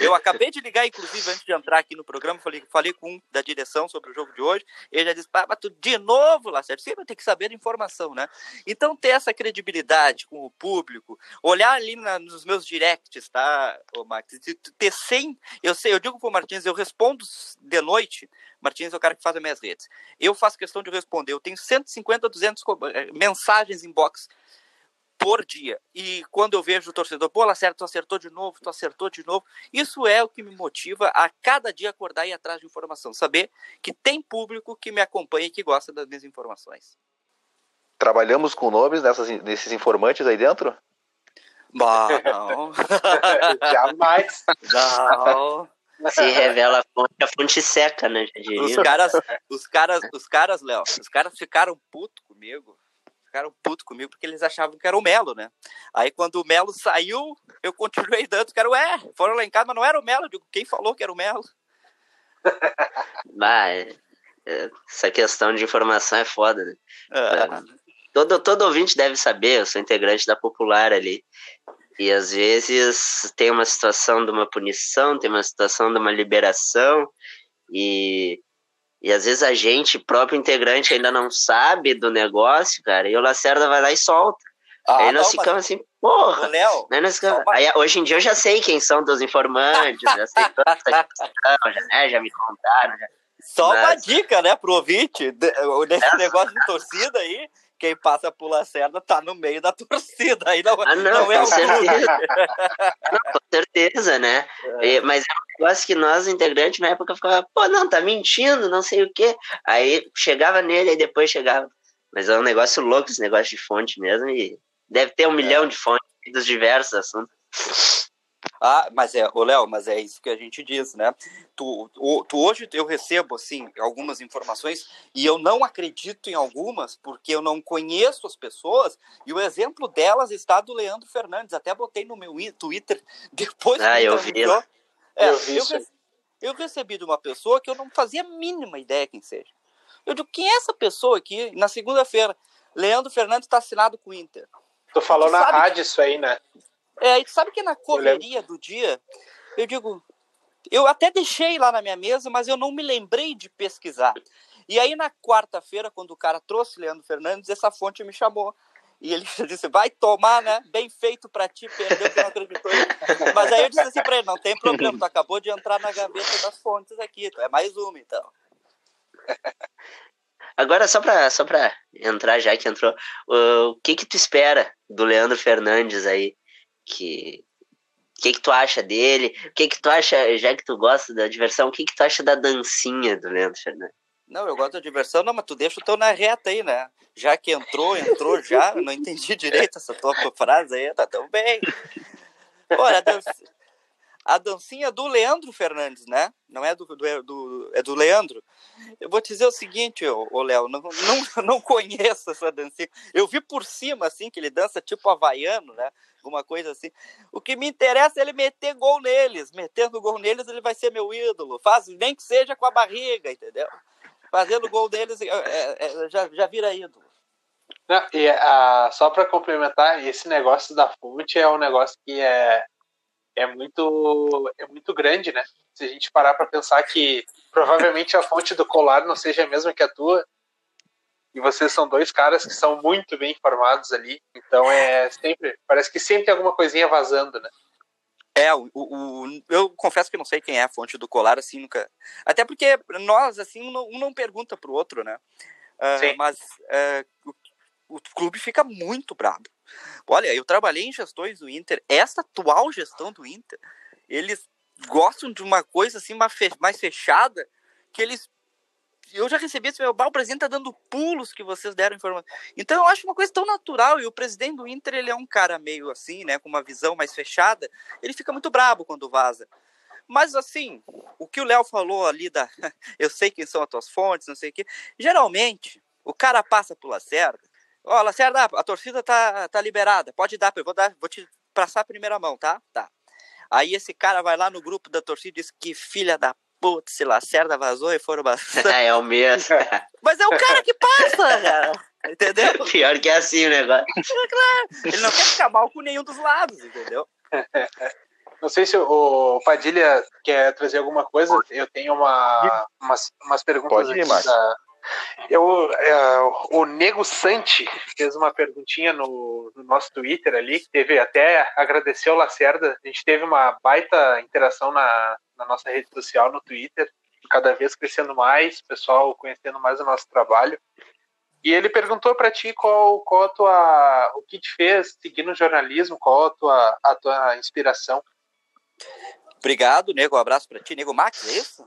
Eu 0.00 0.14
acabei 0.14 0.50
de 0.50 0.58
ligar, 0.60 0.86
inclusive, 0.86 1.30
antes 1.30 1.44
de 1.44 1.52
entrar 1.52 1.78
aqui 1.78 1.94
no 1.94 2.02
programa, 2.02 2.40
falei, 2.40 2.64
falei 2.72 2.94
com 2.94 3.12
um 3.12 3.22
da 3.30 3.42
direção 3.42 3.86
sobre 3.86 4.10
o 4.10 4.14
jogo 4.14 4.32
de 4.32 4.40
hoje, 4.40 4.64
ele 4.90 5.04
já 5.04 5.12
disse, 5.12 5.28
ah, 5.34 5.44
mas 5.46 5.58
tu 5.60 5.68
de 5.68 5.98
novo, 5.98 6.48
Lacerda, 6.48 6.82
vai 6.96 7.04
ter 7.04 7.14
que 7.14 7.22
saber 7.22 7.50
a 7.50 7.54
informação, 7.54 8.14
né? 8.14 8.26
Então, 8.66 8.96
ter 8.96 9.08
essa 9.08 9.34
credibilidade 9.34 10.26
com 10.26 10.46
o 10.46 10.50
público, 10.50 11.18
olhar 11.42 11.72
ali 11.72 11.94
na, 11.94 12.18
nos 12.18 12.46
meus 12.46 12.64
directs, 12.64 13.28
tá, 13.28 13.78
ô 13.94 14.04
Max, 14.04 14.38
ter 14.78 14.90
100, 14.90 15.38
eu 15.62 15.74
sei, 15.74 15.92
eu 15.92 16.00
digo 16.00 16.18
pro 16.18 16.30
Martins, 16.30 16.64
eu 16.64 16.72
respondo 16.72 17.22
de 17.60 17.80
noite, 17.82 18.30
Martins 18.62 18.94
é 18.94 18.96
o 18.96 19.00
cara 19.00 19.14
que 19.14 19.22
faz 19.22 19.36
as 19.36 19.42
minhas 19.42 19.60
redes, 19.60 19.90
eu 20.18 20.34
faço 20.34 20.56
questão 20.56 20.82
de 20.82 20.90
responder, 20.90 21.32
eu 21.32 21.40
tenho 21.40 21.58
150, 21.58 22.30
200 22.30 22.64
eh, 22.94 23.12
mensagens 23.12 23.84
em 23.84 23.92
box 23.92 24.26
por 25.18 25.44
dia. 25.44 25.80
E 25.94 26.24
quando 26.30 26.54
eu 26.54 26.62
vejo 26.62 26.90
o 26.90 26.92
torcedor, 26.92 27.30
pô, 27.30 27.44
Lacerda, 27.44 27.74
tu 27.74 27.84
acertou 27.84 28.18
de 28.18 28.30
novo, 28.30 28.58
tu 28.62 28.68
acertou 28.68 29.08
de 29.08 29.24
novo, 29.26 29.44
isso 29.72 30.06
é 30.06 30.22
o 30.22 30.28
que 30.28 30.42
me 30.42 30.54
motiva 30.54 31.08
a 31.14 31.30
cada 31.42 31.72
dia 31.72 31.90
acordar 31.90 32.26
e 32.26 32.30
ir 32.30 32.32
atrás 32.32 32.60
de 32.60 32.66
informação. 32.66 33.12
Saber 33.12 33.50
que 33.82 33.92
tem 33.92 34.20
público 34.20 34.76
que 34.76 34.92
me 34.92 35.00
acompanha 35.00 35.46
e 35.46 35.50
que 35.50 35.62
gosta 35.62 35.92
das 35.92 36.06
minhas 36.06 36.24
informações. 36.24 36.98
Trabalhamos 37.98 38.54
com 38.54 38.70
nomes 38.70 39.02
nessas, 39.02 39.28
nesses 39.42 39.72
informantes 39.72 40.26
aí 40.26 40.36
dentro? 40.36 40.76
Bah, 41.72 42.08
não. 42.24 42.72
Jamais. 43.72 44.44
Não. 44.72 45.68
Se 46.10 46.28
revela 46.30 46.80
a 46.80 46.84
fonte, 46.94 47.14
a 47.22 47.26
fonte 47.28 47.62
seca, 47.62 48.08
né? 48.08 48.26
Os 48.60 48.74
caras, 48.76 49.12
os 49.48 49.66
caras, 49.66 50.00
os 50.12 50.26
caras, 50.26 50.60
Léo, 50.60 50.82
os 50.82 51.08
caras 51.08 51.32
ficaram 51.38 51.80
puto 51.90 52.22
comigo 52.24 52.76
ficaram 53.34 53.52
puto 53.64 53.84
comigo 53.84 54.10
porque 54.10 54.24
eles 54.24 54.44
achavam 54.44 54.78
que 54.78 54.86
era 54.86 54.96
o 54.96 55.02
Melo, 55.02 55.34
né? 55.34 55.50
Aí 55.92 56.12
quando 56.12 56.36
o 56.36 56.46
Melo 56.46 56.72
saiu, 56.72 57.36
eu 57.64 57.72
continuei 57.72 58.28
dando, 58.28 58.46
os 58.46 58.52
caras, 58.52 58.70
ué, 58.70 59.00
foram 59.16 59.34
lá 59.34 59.44
em 59.44 59.50
casa, 59.50 59.66
mas 59.66 59.74
não 59.74 59.84
era 59.84 59.98
o 59.98 60.04
Melo. 60.04 60.26
Eu 60.26 60.28
digo, 60.28 60.46
quem 60.52 60.64
falou 60.64 60.94
que 60.94 61.02
era 61.02 61.12
o 61.12 61.16
Melo? 61.16 61.42
Mas 63.34 63.98
é, 64.46 64.70
essa 64.88 65.10
questão 65.10 65.52
de 65.54 65.64
informação 65.64 66.18
é 66.18 66.24
foda, 66.24 66.64
né? 66.64 66.74
É. 67.12 67.74
Todo, 68.12 68.38
todo 68.38 68.62
ouvinte 68.62 68.96
deve 68.96 69.16
saber, 69.16 69.60
eu 69.60 69.66
sou 69.66 69.80
integrante 69.80 70.26
da 70.26 70.36
Popular 70.36 70.92
ali. 70.92 71.24
E 71.98 72.12
às 72.12 72.32
vezes 72.32 73.32
tem 73.34 73.50
uma 73.50 73.64
situação 73.64 74.24
de 74.24 74.30
uma 74.30 74.48
punição, 74.48 75.18
tem 75.18 75.30
uma 75.30 75.42
situação 75.42 75.92
de 75.92 75.98
uma 75.98 76.12
liberação, 76.12 77.08
e 77.72 78.40
e 79.04 79.12
às 79.12 79.26
vezes 79.26 79.42
a 79.42 79.52
gente, 79.52 79.98
próprio 79.98 80.38
integrante, 80.38 80.94
ainda 80.94 81.12
não 81.12 81.30
sabe 81.30 81.92
do 81.92 82.10
negócio, 82.10 82.82
cara, 82.82 83.06
e 83.06 83.14
o 83.14 83.20
Lacerda 83.20 83.68
vai 83.68 83.82
lá 83.82 83.92
e 83.92 83.98
solta. 83.98 84.42
Ah, 84.88 84.96
aí 84.96 85.12
nós 85.12 85.24
não, 85.24 85.30
ficamos 85.30 85.52
mas... 85.52 85.64
assim, 85.66 85.80
porra. 86.00 86.46
Léo, 86.46 86.86
né, 86.90 87.02
nós 87.02 87.16
ficamos... 87.16 87.44
aí, 87.52 87.70
hoje 87.74 87.98
em 87.98 88.04
dia 88.04 88.16
eu 88.16 88.20
já 88.20 88.34
sei 88.34 88.62
quem 88.62 88.80
são 88.80 89.04
dos 89.04 89.20
informantes, 89.20 90.00
já 90.00 90.26
sei 90.26 90.44
toda 90.56 90.70
essa 90.70 91.04
questão, 91.04 91.28
já, 91.66 91.80
né, 91.92 92.08
já 92.08 92.18
me 92.18 92.30
contaram. 92.30 92.98
Já. 92.98 93.06
Só 93.54 93.68
mas... 93.68 93.84
uma 93.84 93.94
dica, 93.96 94.40
né, 94.40 94.56
pro 94.56 94.72
ouvinte, 94.72 95.30
nesse 95.86 96.14
é. 96.14 96.16
negócio 96.16 96.54
de 96.54 96.64
torcida 96.64 97.18
aí, 97.18 97.46
quem 97.78 97.94
passa 97.94 98.32
por 98.32 98.48
Lacerda 98.48 99.02
tá 99.02 99.20
no 99.20 99.34
meio 99.34 99.60
da 99.60 99.70
torcida. 99.76 100.48
Aí 100.48 100.62
não, 100.62 100.80
ah, 100.80 100.96
não, 100.96 101.02
não 101.02 101.32
é 101.32 101.38
com 101.40 101.46
certeza. 101.46 102.18
não, 103.12 103.32
com 103.32 103.38
certeza, 103.52 104.18
né? 104.18 104.48
É. 104.80 104.86
E, 104.86 105.00
mas 105.02 105.22
é 105.22 105.26
negócio 105.58 105.86
que 105.86 105.94
nós, 105.94 106.26
integrantes, 106.28 106.80
na 106.80 106.88
época, 106.88 107.14
ficava, 107.14 107.46
pô, 107.54 107.68
não, 107.68 107.88
tá 107.88 108.00
mentindo, 108.00 108.68
não 108.68 108.82
sei 108.82 109.02
o 109.02 109.12
quê. 109.12 109.36
Aí 109.66 110.10
chegava 110.16 110.62
nele, 110.62 110.90
aí 110.90 110.96
depois 110.96 111.30
chegava. 111.30 111.68
Mas 112.12 112.28
é 112.28 112.38
um 112.38 112.42
negócio 112.42 112.82
louco 112.82 113.10
esse 113.10 113.20
negócio 113.20 113.56
de 113.56 113.58
fonte 113.58 114.00
mesmo, 114.00 114.28
e 114.28 114.58
deve 114.88 115.12
ter 115.12 115.26
um 115.26 115.32
é. 115.32 115.36
milhão 115.36 115.66
de 115.66 115.76
fontes 115.76 116.08
dos 116.32 116.46
diversos 116.46 116.94
assuntos. 116.94 117.34
Ah, 118.60 118.88
mas 118.94 119.14
é, 119.14 119.28
ô 119.34 119.44
Léo, 119.44 119.66
mas 119.66 119.88
é 119.88 120.00
isso 120.00 120.20
que 120.22 120.30
a 120.30 120.36
gente 120.36 120.62
diz, 120.62 120.94
né? 120.94 121.14
Tu, 121.54 121.90
o, 121.96 122.24
tu, 122.24 122.38
hoje 122.38 122.68
eu 122.72 122.86
recebo, 122.86 123.34
assim, 123.34 123.70
algumas 123.78 124.20
informações 124.20 124.88
e 125.14 125.24
eu 125.24 125.38
não 125.38 125.62
acredito 125.62 126.30
em 126.30 126.34
algumas 126.34 126.96
porque 126.96 127.34
eu 127.34 127.42
não 127.42 127.60
conheço 127.60 128.26
as 128.26 128.36
pessoas 128.36 128.98
e 129.26 129.32
o 129.32 129.40
exemplo 129.40 129.86
delas 129.88 130.30
está 130.30 130.60
do 130.60 130.72
Leandro 130.72 131.08
Fernandes. 131.08 131.52
Até 131.52 131.74
botei 131.74 132.04
no 132.04 132.16
meu 132.16 132.34
Twitter 132.58 133.02
depois 133.32 133.80
ah, 133.82 133.98
que 133.98 134.04
eu 134.04 134.18
vi. 134.18 134.32
É, 135.16 135.28
eu, 135.28 135.38
vi 135.38 135.56
eu, 135.56 135.64
eu 136.42 136.54
recebi 136.54 136.98
de 136.98 137.04
uma 137.04 137.18
pessoa 137.18 137.60
que 137.60 137.70
eu 137.70 137.74
não 137.74 137.90
fazia 137.90 138.22
a 138.22 138.28
mínima 138.28 138.78
ideia 138.78 139.06
quem 139.06 139.20
seja. 139.20 139.52
Eu 140.04 140.14
digo, 140.14 140.28
quem 140.30 140.48
é 140.48 140.56
essa 140.56 140.72
pessoa 140.72 141.18
aqui? 141.18 141.50
Na 141.56 141.68
segunda-feira, 141.68 142.36
Leandro 142.74 143.10
Fernandes 143.10 143.46
está 143.46 143.58
assinado 143.58 143.96
com 143.96 144.10
o 144.10 144.14
Inter. 144.14 144.48
Tu 144.92 145.00
falou 145.00 145.28
tu 145.28 145.32
na 145.32 145.42
rádio 145.42 145.76
que... 145.76 145.80
isso 145.82 146.00
aí, 146.00 146.18
né? 146.18 146.38
É, 147.00 147.18
e 147.18 147.24
sabe 147.26 147.50
que 147.50 147.62
na 147.62 147.74
correria 147.74 148.42
do 148.42 148.58
dia, 148.58 149.00
eu 149.56 149.66
digo, 149.66 150.02
eu 150.70 150.86
até 150.86 151.10
deixei 151.10 151.58
lá 151.58 151.72
na 151.72 151.82
minha 151.82 151.96
mesa, 151.96 152.30
mas 152.30 152.48
eu 152.48 152.56
não 152.56 152.70
me 152.70 152.82
lembrei 152.82 153.34
de 153.34 153.48
pesquisar. 153.48 154.14
E 154.68 154.78
aí 154.78 154.94
na 154.94 155.10
quarta-feira, 155.10 155.90
quando 155.90 156.12
o 156.12 156.16
cara 156.16 156.40
trouxe 156.40 156.80
Leandro 156.80 157.04
Fernandes, 157.04 157.50
essa 157.50 157.70
fonte 157.70 158.04
me 158.04 158.12
chamou. 158.12 158.54
E 159.00 159.12
ele 159.12 159.24
disse, 159.48 159.68
vai 159.68 159.90
tomar, 159.90 160.42
né? 160.42 160.60
Bem 160.70 160.88
feito 160.88 161.28
para 161.28 161.48
ti, 161.48 161.68
perdeu 161.76 162.10
que 162.10 162.20
não 162.20 162.28
acreditou. 162.28 162.72
Mas 163.34 163.52
aí 163.52 163.62
eu 163.62 163.68
disse 163.68 163.82
assim 163.82 164.02
para 164.02 164.16
ele, 164.16 164.26
não 164.26 164.38
tem 164.38 164.56
problema, 164.58 164.98
tu 164.98 165.04
acabou 165.04 165.40
de 165.40 165.50
entrar 165.50 165.78
na 165.80 165.92
gaveta 165.92 166.38
das 166.42 166.58
fontes 166.58 166.98
aqui, 166.98 167.30
tu 167.30 167.40
é 167.40 167.48
mais 167.48 167.76
uma 167.76 167.98
então. 167.98 168.24
Agora, 170.56 170.86
só 170.86 171.00
para 171.00 171.28
só 171.30 171.44
pra 171.44 171.74
entrar, 171.92 172.38
já 172.38 172.56
que 172.56 172.68
entrou, 172.68 172.94
o 173.26 173.74
que 173.82 173.96
que 173.96 174.06
tu 174.06 174.16
espera 174.16 174.72
do 174.88 175.04
Leandro 175.04 175.36
Fernandes 175.36 176.06
aí? 176.06 176.36
que 176.84 177.44
o 178.16 178.22
que, 178.22 178.32
que 178.32 178.40
tu 178.40 178.52
acha 178.52 178.82
dele? 178.82 179.34
O 179.46 179.52
que, 179.52 179.68
que 179.68 179.82
tu 179.82 179.90
acha, 179.90 180.38
já 180.38 180.56
que 180.56 180.64
tu 180.64 180.78
gosta 180.78 181.12
da 181.12 181.28
diversão, 181.28 181.68
o 181.68 181.72
que, 181.72 181.84
que 181.84 181.94
tu 181.94 182.02
acha 182.02 182.22
da 182.22 182.34
dancinha 182.34 183.18
do 183.18 183.28
Leandro 183.28 183.60
Fernandes? 183.60 183.96
Não, 184.34 184.48
eu 184.48 184.56
gosto 184.56 184.72
da 184.72 184.80
diversão, 184.80 185.22
não, 185.22 185.32
mas 185.32 185.44
tu 185.44 185.54
deixa 185.54 185.78
o 185.78 185.84
teu 185.84 185.96
na 185.96 186.10
reta 186.10 186.50
aí, 186.50 186.60
né? 186.60 186.90
Já 187.14 187.36
que 187.36 187.52
entrou, 187.52 187.96
entrou 187.96 188.42
já, 188.42 188.74
não 188.74 188.92
entendi 188.92 189.36
direito 189.36 189.78
essa 189.78 189.94
tua 189.94 190.12
frase 190.34 190.74
aí, 190.74 190.92
tá 190.92 191.06
tão 191.06 191.30
bem. 191.30 191.60
Olha, 192.76 192.98
a, 192.98 194.34
a 194.34 194.38
dancinha 194.38 194.90
do 194.90 195.06
Leandro 195.06 195.52
Fernandes, 195.52 196.04
né? 196.06 196.34
Não 196.48 196.64
é 196.64 196.74
do, 196.74 196.84
do, 196.84 196.96
do 197.22 197.70
é 197.74 197.80
do 197.80 197.94
Leandro. 197.94 198.42
Eu 199.00 199.08
vou 199.08 199.20
te 199.20 199.28
dizer 199.28 199.46
o 199.46 199.52
seguinte, 199.52 200.04
ô 200.04 200.42
Léo, 200.42 200.66
não, 200.66 200.82
não, 200.82 201.42
não 201.44 201.60
conheço 201.60 202.28
essa 202.32 202.50
dancinha. 202.50 202.88
Eu 203.14 203.28
vi 203.28 203.40
por 203.40 203.64
cima, 203.64 204.08
assim, 204.08 204.30
que 204.30 204.40
ele 204.40 204.50
dança 204.50 204.80
tipo 204.80 205.08
havaiano, 205.08 205.72
né? 205.74 205.92
Alguma 206.16 206.42
coisa 206.42 206.72
assim. 206.72 206.90
O 207.30 207.40
que 207.40 207.54
me 207.54 207.68
interessa 207.68 208.18
é 208.18 208.22
ele 208.22 208.32
meter 208.32 208.74
gol 208.74 209.00
neles. 209.00 209.52
Metendo 209.52 210.00
gol 210.00 210.18
neles, 210.18 210.48
ele 210.48 210.60
vai 210.60 210.74
ser 210.74 210.90
meu 210.90 211.14
ídolo. 211.14 211.60
Faz, 211.62 211.86
nem 211.86 212.16
que 212.16 212.22
seja 212.24 212.56
com 212.56 212.66
a 212.66 212.72
barriga, 212.72 213.30
entendeu? 213.30 213.68
Fazendo 214.34 214.68
gol 214.68 214.88
deles, 214.88 215.20
é, 215.20 215.26
é, 215.28 215.76
é 215.78 216.08
já, 216.10 216.28
já 216.32 216.48
vira 216.48 216.74
ídolo. 216.74 217.04
Não, 217.88 218.04
e 218.12 218.28
a, 218.28 218.90
só 218.92 219.08
para 219.08 219.24
complementar, 219.24 220.04
esse 220.04 220.28
negócio 220.28 220.74
da 220.74 220.92
fonte 221.00 221.38
é 221.38 221.48
um 221.48 221.56
negócio 221.56 221.96
que 222.04 222.20
é 222.20 222.64
é 223.36 223.46
muito 223.46 224.52
é 224.58 224.66
muito 224.66 224.92
grande, 224.92 225.30
né? 225.30 225.44
Se 225.72 225.84
a 225.84 225.86
gente 225.86 226.10
parar 226.10 226.34
para 226.34 226.46
pensar 226.46 226.82
que 226.82 227.24
provavelmente 227.52 228.16
a 228.16 228.24
fonte 228.24 228.56
do 228.56 228.66
colar 228.66 229.06
não 229.06 229.14
seja 229.14 229.44
a 229.44 229.46
mesma 229.46 229.72
que 229.72 229.84
a 229.84 229.88
tua, 229.88 230.26
e 231.32 231.40
vocês 231.40 231.70
são 231.70 231.86
dois 231.88 232.10
caras 232.10 232.44
que 232.44 232.54
são 232.54 232.82
muito 232.82 233.16
bem 233.16 233.30
informados 233.30 233.92
ali, 233.92 234.20
então 234.34 234.68
é 234.68 235.08
sempre 235.10 235.56
parece 235.64 235.92
que 235.92 236.00
sempre 236.00 236.24
tem 236.24 236.32
alguma 236.32 236.56
coisinha 236.56 236.88
vazando, 236.88 237.38
né? 237.38 237.48
É, 238.36 238.52
o, 238.52 238.68
o, 238.74 239.42
eu 239.48 239.70
confesso 239.70 240.10
que 240.10 240.16
não 240.16 240.24
sei 240.24 240.40
quem 240.40 240.58
é 240.58 240.64
a 240.64 240.68
fonte 240.68 240.98
do 240.98 241.06
colar, 241.06 241.38
assim, 241.38 241.60
nunca. 241.60 241.88
Até 242.26 242.44
porque 242.44 242.78
nós, 243.00 243.38
assim, 243.38 243.62
um 243.62 243.70
não, 243.70 243.86
um 243.88 243.98
não 243.98 244.12
pergunta 244.12 244.56
pro 244.56 244.72
outro, 244.72 245.04
né? 245.04 245.16
Uh, 245.78 246.16
mas 246.16 246.36
uh, 246.36 247.30
o, 247.88 247.96
o 247.96 248.00
clube 248.14 248.38
fica 248.38 248.64
muito 248.64 249.14
brabo. 249.14 249.48
Olha, 250.06 250.34
eu 250.34 250.44
trabalhei 250.44 250.84
em 250.84 250.92
gestões 250.92 251.38
do 251.38 251.48
Inter. 251.48 251.82
Essa 251.88 252.22
atual 252.22 252.72
gestão 252.72 253.12
do 253.12 253.24
Inter, 253.24 253.58
eles 254.08 254.48
gostam 254.88 255.32
de 255.32 255.42
uma 255.42 255.62
coisa 255.62 255.98
assim 255.98 256.14
mais 256.14 256.78
fechada, 256.78 257.48
que 257.92 258.02
eles 258.02 258.28
eu 259.12 259.28
já 259.28 259.36
recebi 259.36 259.68
esse 259.68 259.80
meu 259.80 259.90
o 259.90 260.10
presidente 260.12 260.40
tá 260.40 260.48
dando 260.48 260.72
pulos 260.90 261.32
que 261.32 261.42
vocês 261.42 261.74
deram 261.74 261.96
informação. 261.96 262.24
Então 262.56 262.82
eu 262.82 262.86
acho 262.86 263.06
uma 263.06 263.14
coisa 263.14 263.32
tão 263.32 263.44
natural 263.46 264.00
e 264.00 264.06
o 264.06 264.12
presidente 264.12 264.56
do 264.56 264.66
Inter, 264.66 264.94
ele 264.94 265.10
é 265.10 265.14
um 265.14 265.26
cara 265.26 265.58
meio 265.58 265.90
assim, 265.90 266.24
né, 266.24 266.38
com 266.38 266.48
uma 266.48 266.62
visão 266.62 266.96
mais 266.96 267.14
fechada, 267.14 267.68
ele 268.02 268.12
fica 268.12 268.32
muito 268.32 268.50
brabo 268.50 268.84
quando 268.84 269.10
vaza. 269.10 269.48
Mas 270.06 270.34
assim, 270.34 270.82
o 271.18 271.26
que 271.26 271.40
o 271.40 271.44
Léo 271.44 271.64
falou 271.64 272.06
ali 272.06 272.28
da 272.30 272.48
eu 272.98 273.10
sei 273.10 273.30
quem 273.30 273.46
são 273.46 273.62
as 273.62 273.68
tuas 273.68 273.88
fontes, 273.88 274.28
não 274.28 274.36
sei 274.36 274.50
o 274.50 274.52
quê, 274.52 274.66
geralmente 274.98 275.82
o 276.04 276.12
cara 276.12 276.42
passa 276.42 276.76
por 276.76 276.88
Lacerda, 276.88 277.48
Ó, 277.86 278.00
Lacerda, 278.02 278.44
a 278.44 278.62
torcida 278.62 279.02
tá, 279.02 279.46
tá 279.48 279.60
liberada. 279.60 280.12
Pode 280.14 280.38
dar, 280.38 280.52
eu 280.56 280.64
vou 280.64 280.72
dar, 280.72 280.96
vou 280.98 281.08
te 281.08 281.28
passar 281.52 281.80
a 281.80 281.84
primeira 281.84 282.18
mão, 282.18 282.36
tá? 282.38 282.60
Tá. 282.72 282.90
Aí 283.50 283.74
esse 283.74 283.92
cara 283.92 284.22
vai 284.22 284.36
lá 284.36 284.50
no 284.50 284.62
grupo 284.62 284.88
da 284.88 285.02
torcida 285.02 285.38
e 285.38 285.42
diz 285.42 285.50
que 285.50 285.74
filha 285.74 286.16
da 286.16 286.34
puta, 286.64 286.90
se 286.90 287.04
Lacerda 287.04 287.58
vazou 287.58 287.92
e 287.92 287.98
foram 287.98 288.22
bastante. 288.22 288.68
é 288.72 288.94
o 288.94 289.02
mesmo. 289.02 289.54
Mas 290.02 290.18
é 290.18 290.26
o 290.26 290.30
cara 290.30 290.62
que 290.62 290.72
passa, 290.72 291.42
cara. 291.42 291.72
Entendeu? 292.08 292.64
Pior 292.64 292.98
que 292.98 293.08
é 293.10 293.16
assim 293.16 293.46
o 293.46 293.50
negócio. 293.50 293.84
É 293.84 294.28
claro. 294.28 294.68
Ele 294.86 294.96
não 294.96 295.10
quer 295.10 295.24
ficar 295.24 295.50
mal 295.50 295.70
com 295.70 295.82
nenhum 295.82 296.02
dos 296.02 296.16
lados, 296.16 296.58
entendeu? 296.64 297.06
Não 298.40 298.48
sei 298.48 298.64
se 298.64 298.78
o 298.78 299.40
Padilha 299.44 300.02
quer 300.22 300.54
trazer 300.54 300.78
alguma 300.78 301.04
coisa. 301.04 301.38
Eu 301.50 301.66
tenho 301.66 301.92
uma, 301.92 302.66
umas, 302.80 303.10
umas 303.24 303.42
perguntas 303.42 303.86
Pode 303.86 303.98
ir, 303.98 304.02
aqui 304.02 304.24
da, 304.26 304.56
eu, 305.30 305.70
é, 305.72 306.20
o 306.50 306.64
Nego 306.66 307.04
Santi 307.04 307.66
fez 307.96 308.14
uma 308.14 308.32
perguntinha 308.32 308.92
no, 308.92 309.50
no, 309.56 309.64
nosso 309.64 309.92
Twitter 309.92 310.34
ali, 310.34 310.60
que 310.60 310.70
teve 310.70 310.98
até 310.98 311.50
agradecer 311.56 312.10
ao 312.10 312.16
Lacerda. 312.16 312.78
A 312.84 312.86
gente 312.86 313.04
teve 313.04 313.24
uma 313.24 313.58
baita 313.62 314.20
interação 314.20 314.70
na, 314.70 315.16
na 315.36 315.44
nossa 315.44 315.70
rede 315.70 315.88
social, 315.90 316.32
no 316.32 316.40
Twitter, 316.40 316.92
cada 317.30 317.54
vez 317.54 317.74
crescendo 317.74 318.14
mais, 318.14 318.60
pessoal 318.60 319.14
conhecendo 319.14 319.58
mais 319.60 319.80
o 319.80 319.84
nosso 319.84 320.08
trabalho. 320.08 320.58
E 321.42 321.52
ele 321.52 321.68
perguntou 321.68 322.14
para 322.14 322.30
ti 322.30 322.52
qual, 322.54 323.00
qual 323.00 323.24
a 323.24 323.28
tua, 323.28 324.12
o 324.16 324.22
que 324.22 324.38
te 324.38 324.54
fez 324.54 324.96
seguir 325.00 325.22
no 325.22 325.34
jornalismo, 325.34 325.98
qual 325.98 326.26
a 326.26 326.30
tua, 326.30 326.78
a 326.82 326.94
tua 326.94 327.36
inspiração. 327.36 328.02
Obrigado, 329.36 329.92
Nego. 329.92 330.16
Um 330.16 330.20
abraço 330.20 330.48
para 330.48 330.60
ti. 330.60 330.74
Nego 330.74 330.94
Max, 330.94 331.28
é 331.28 331.32
isso? 331.32 331.66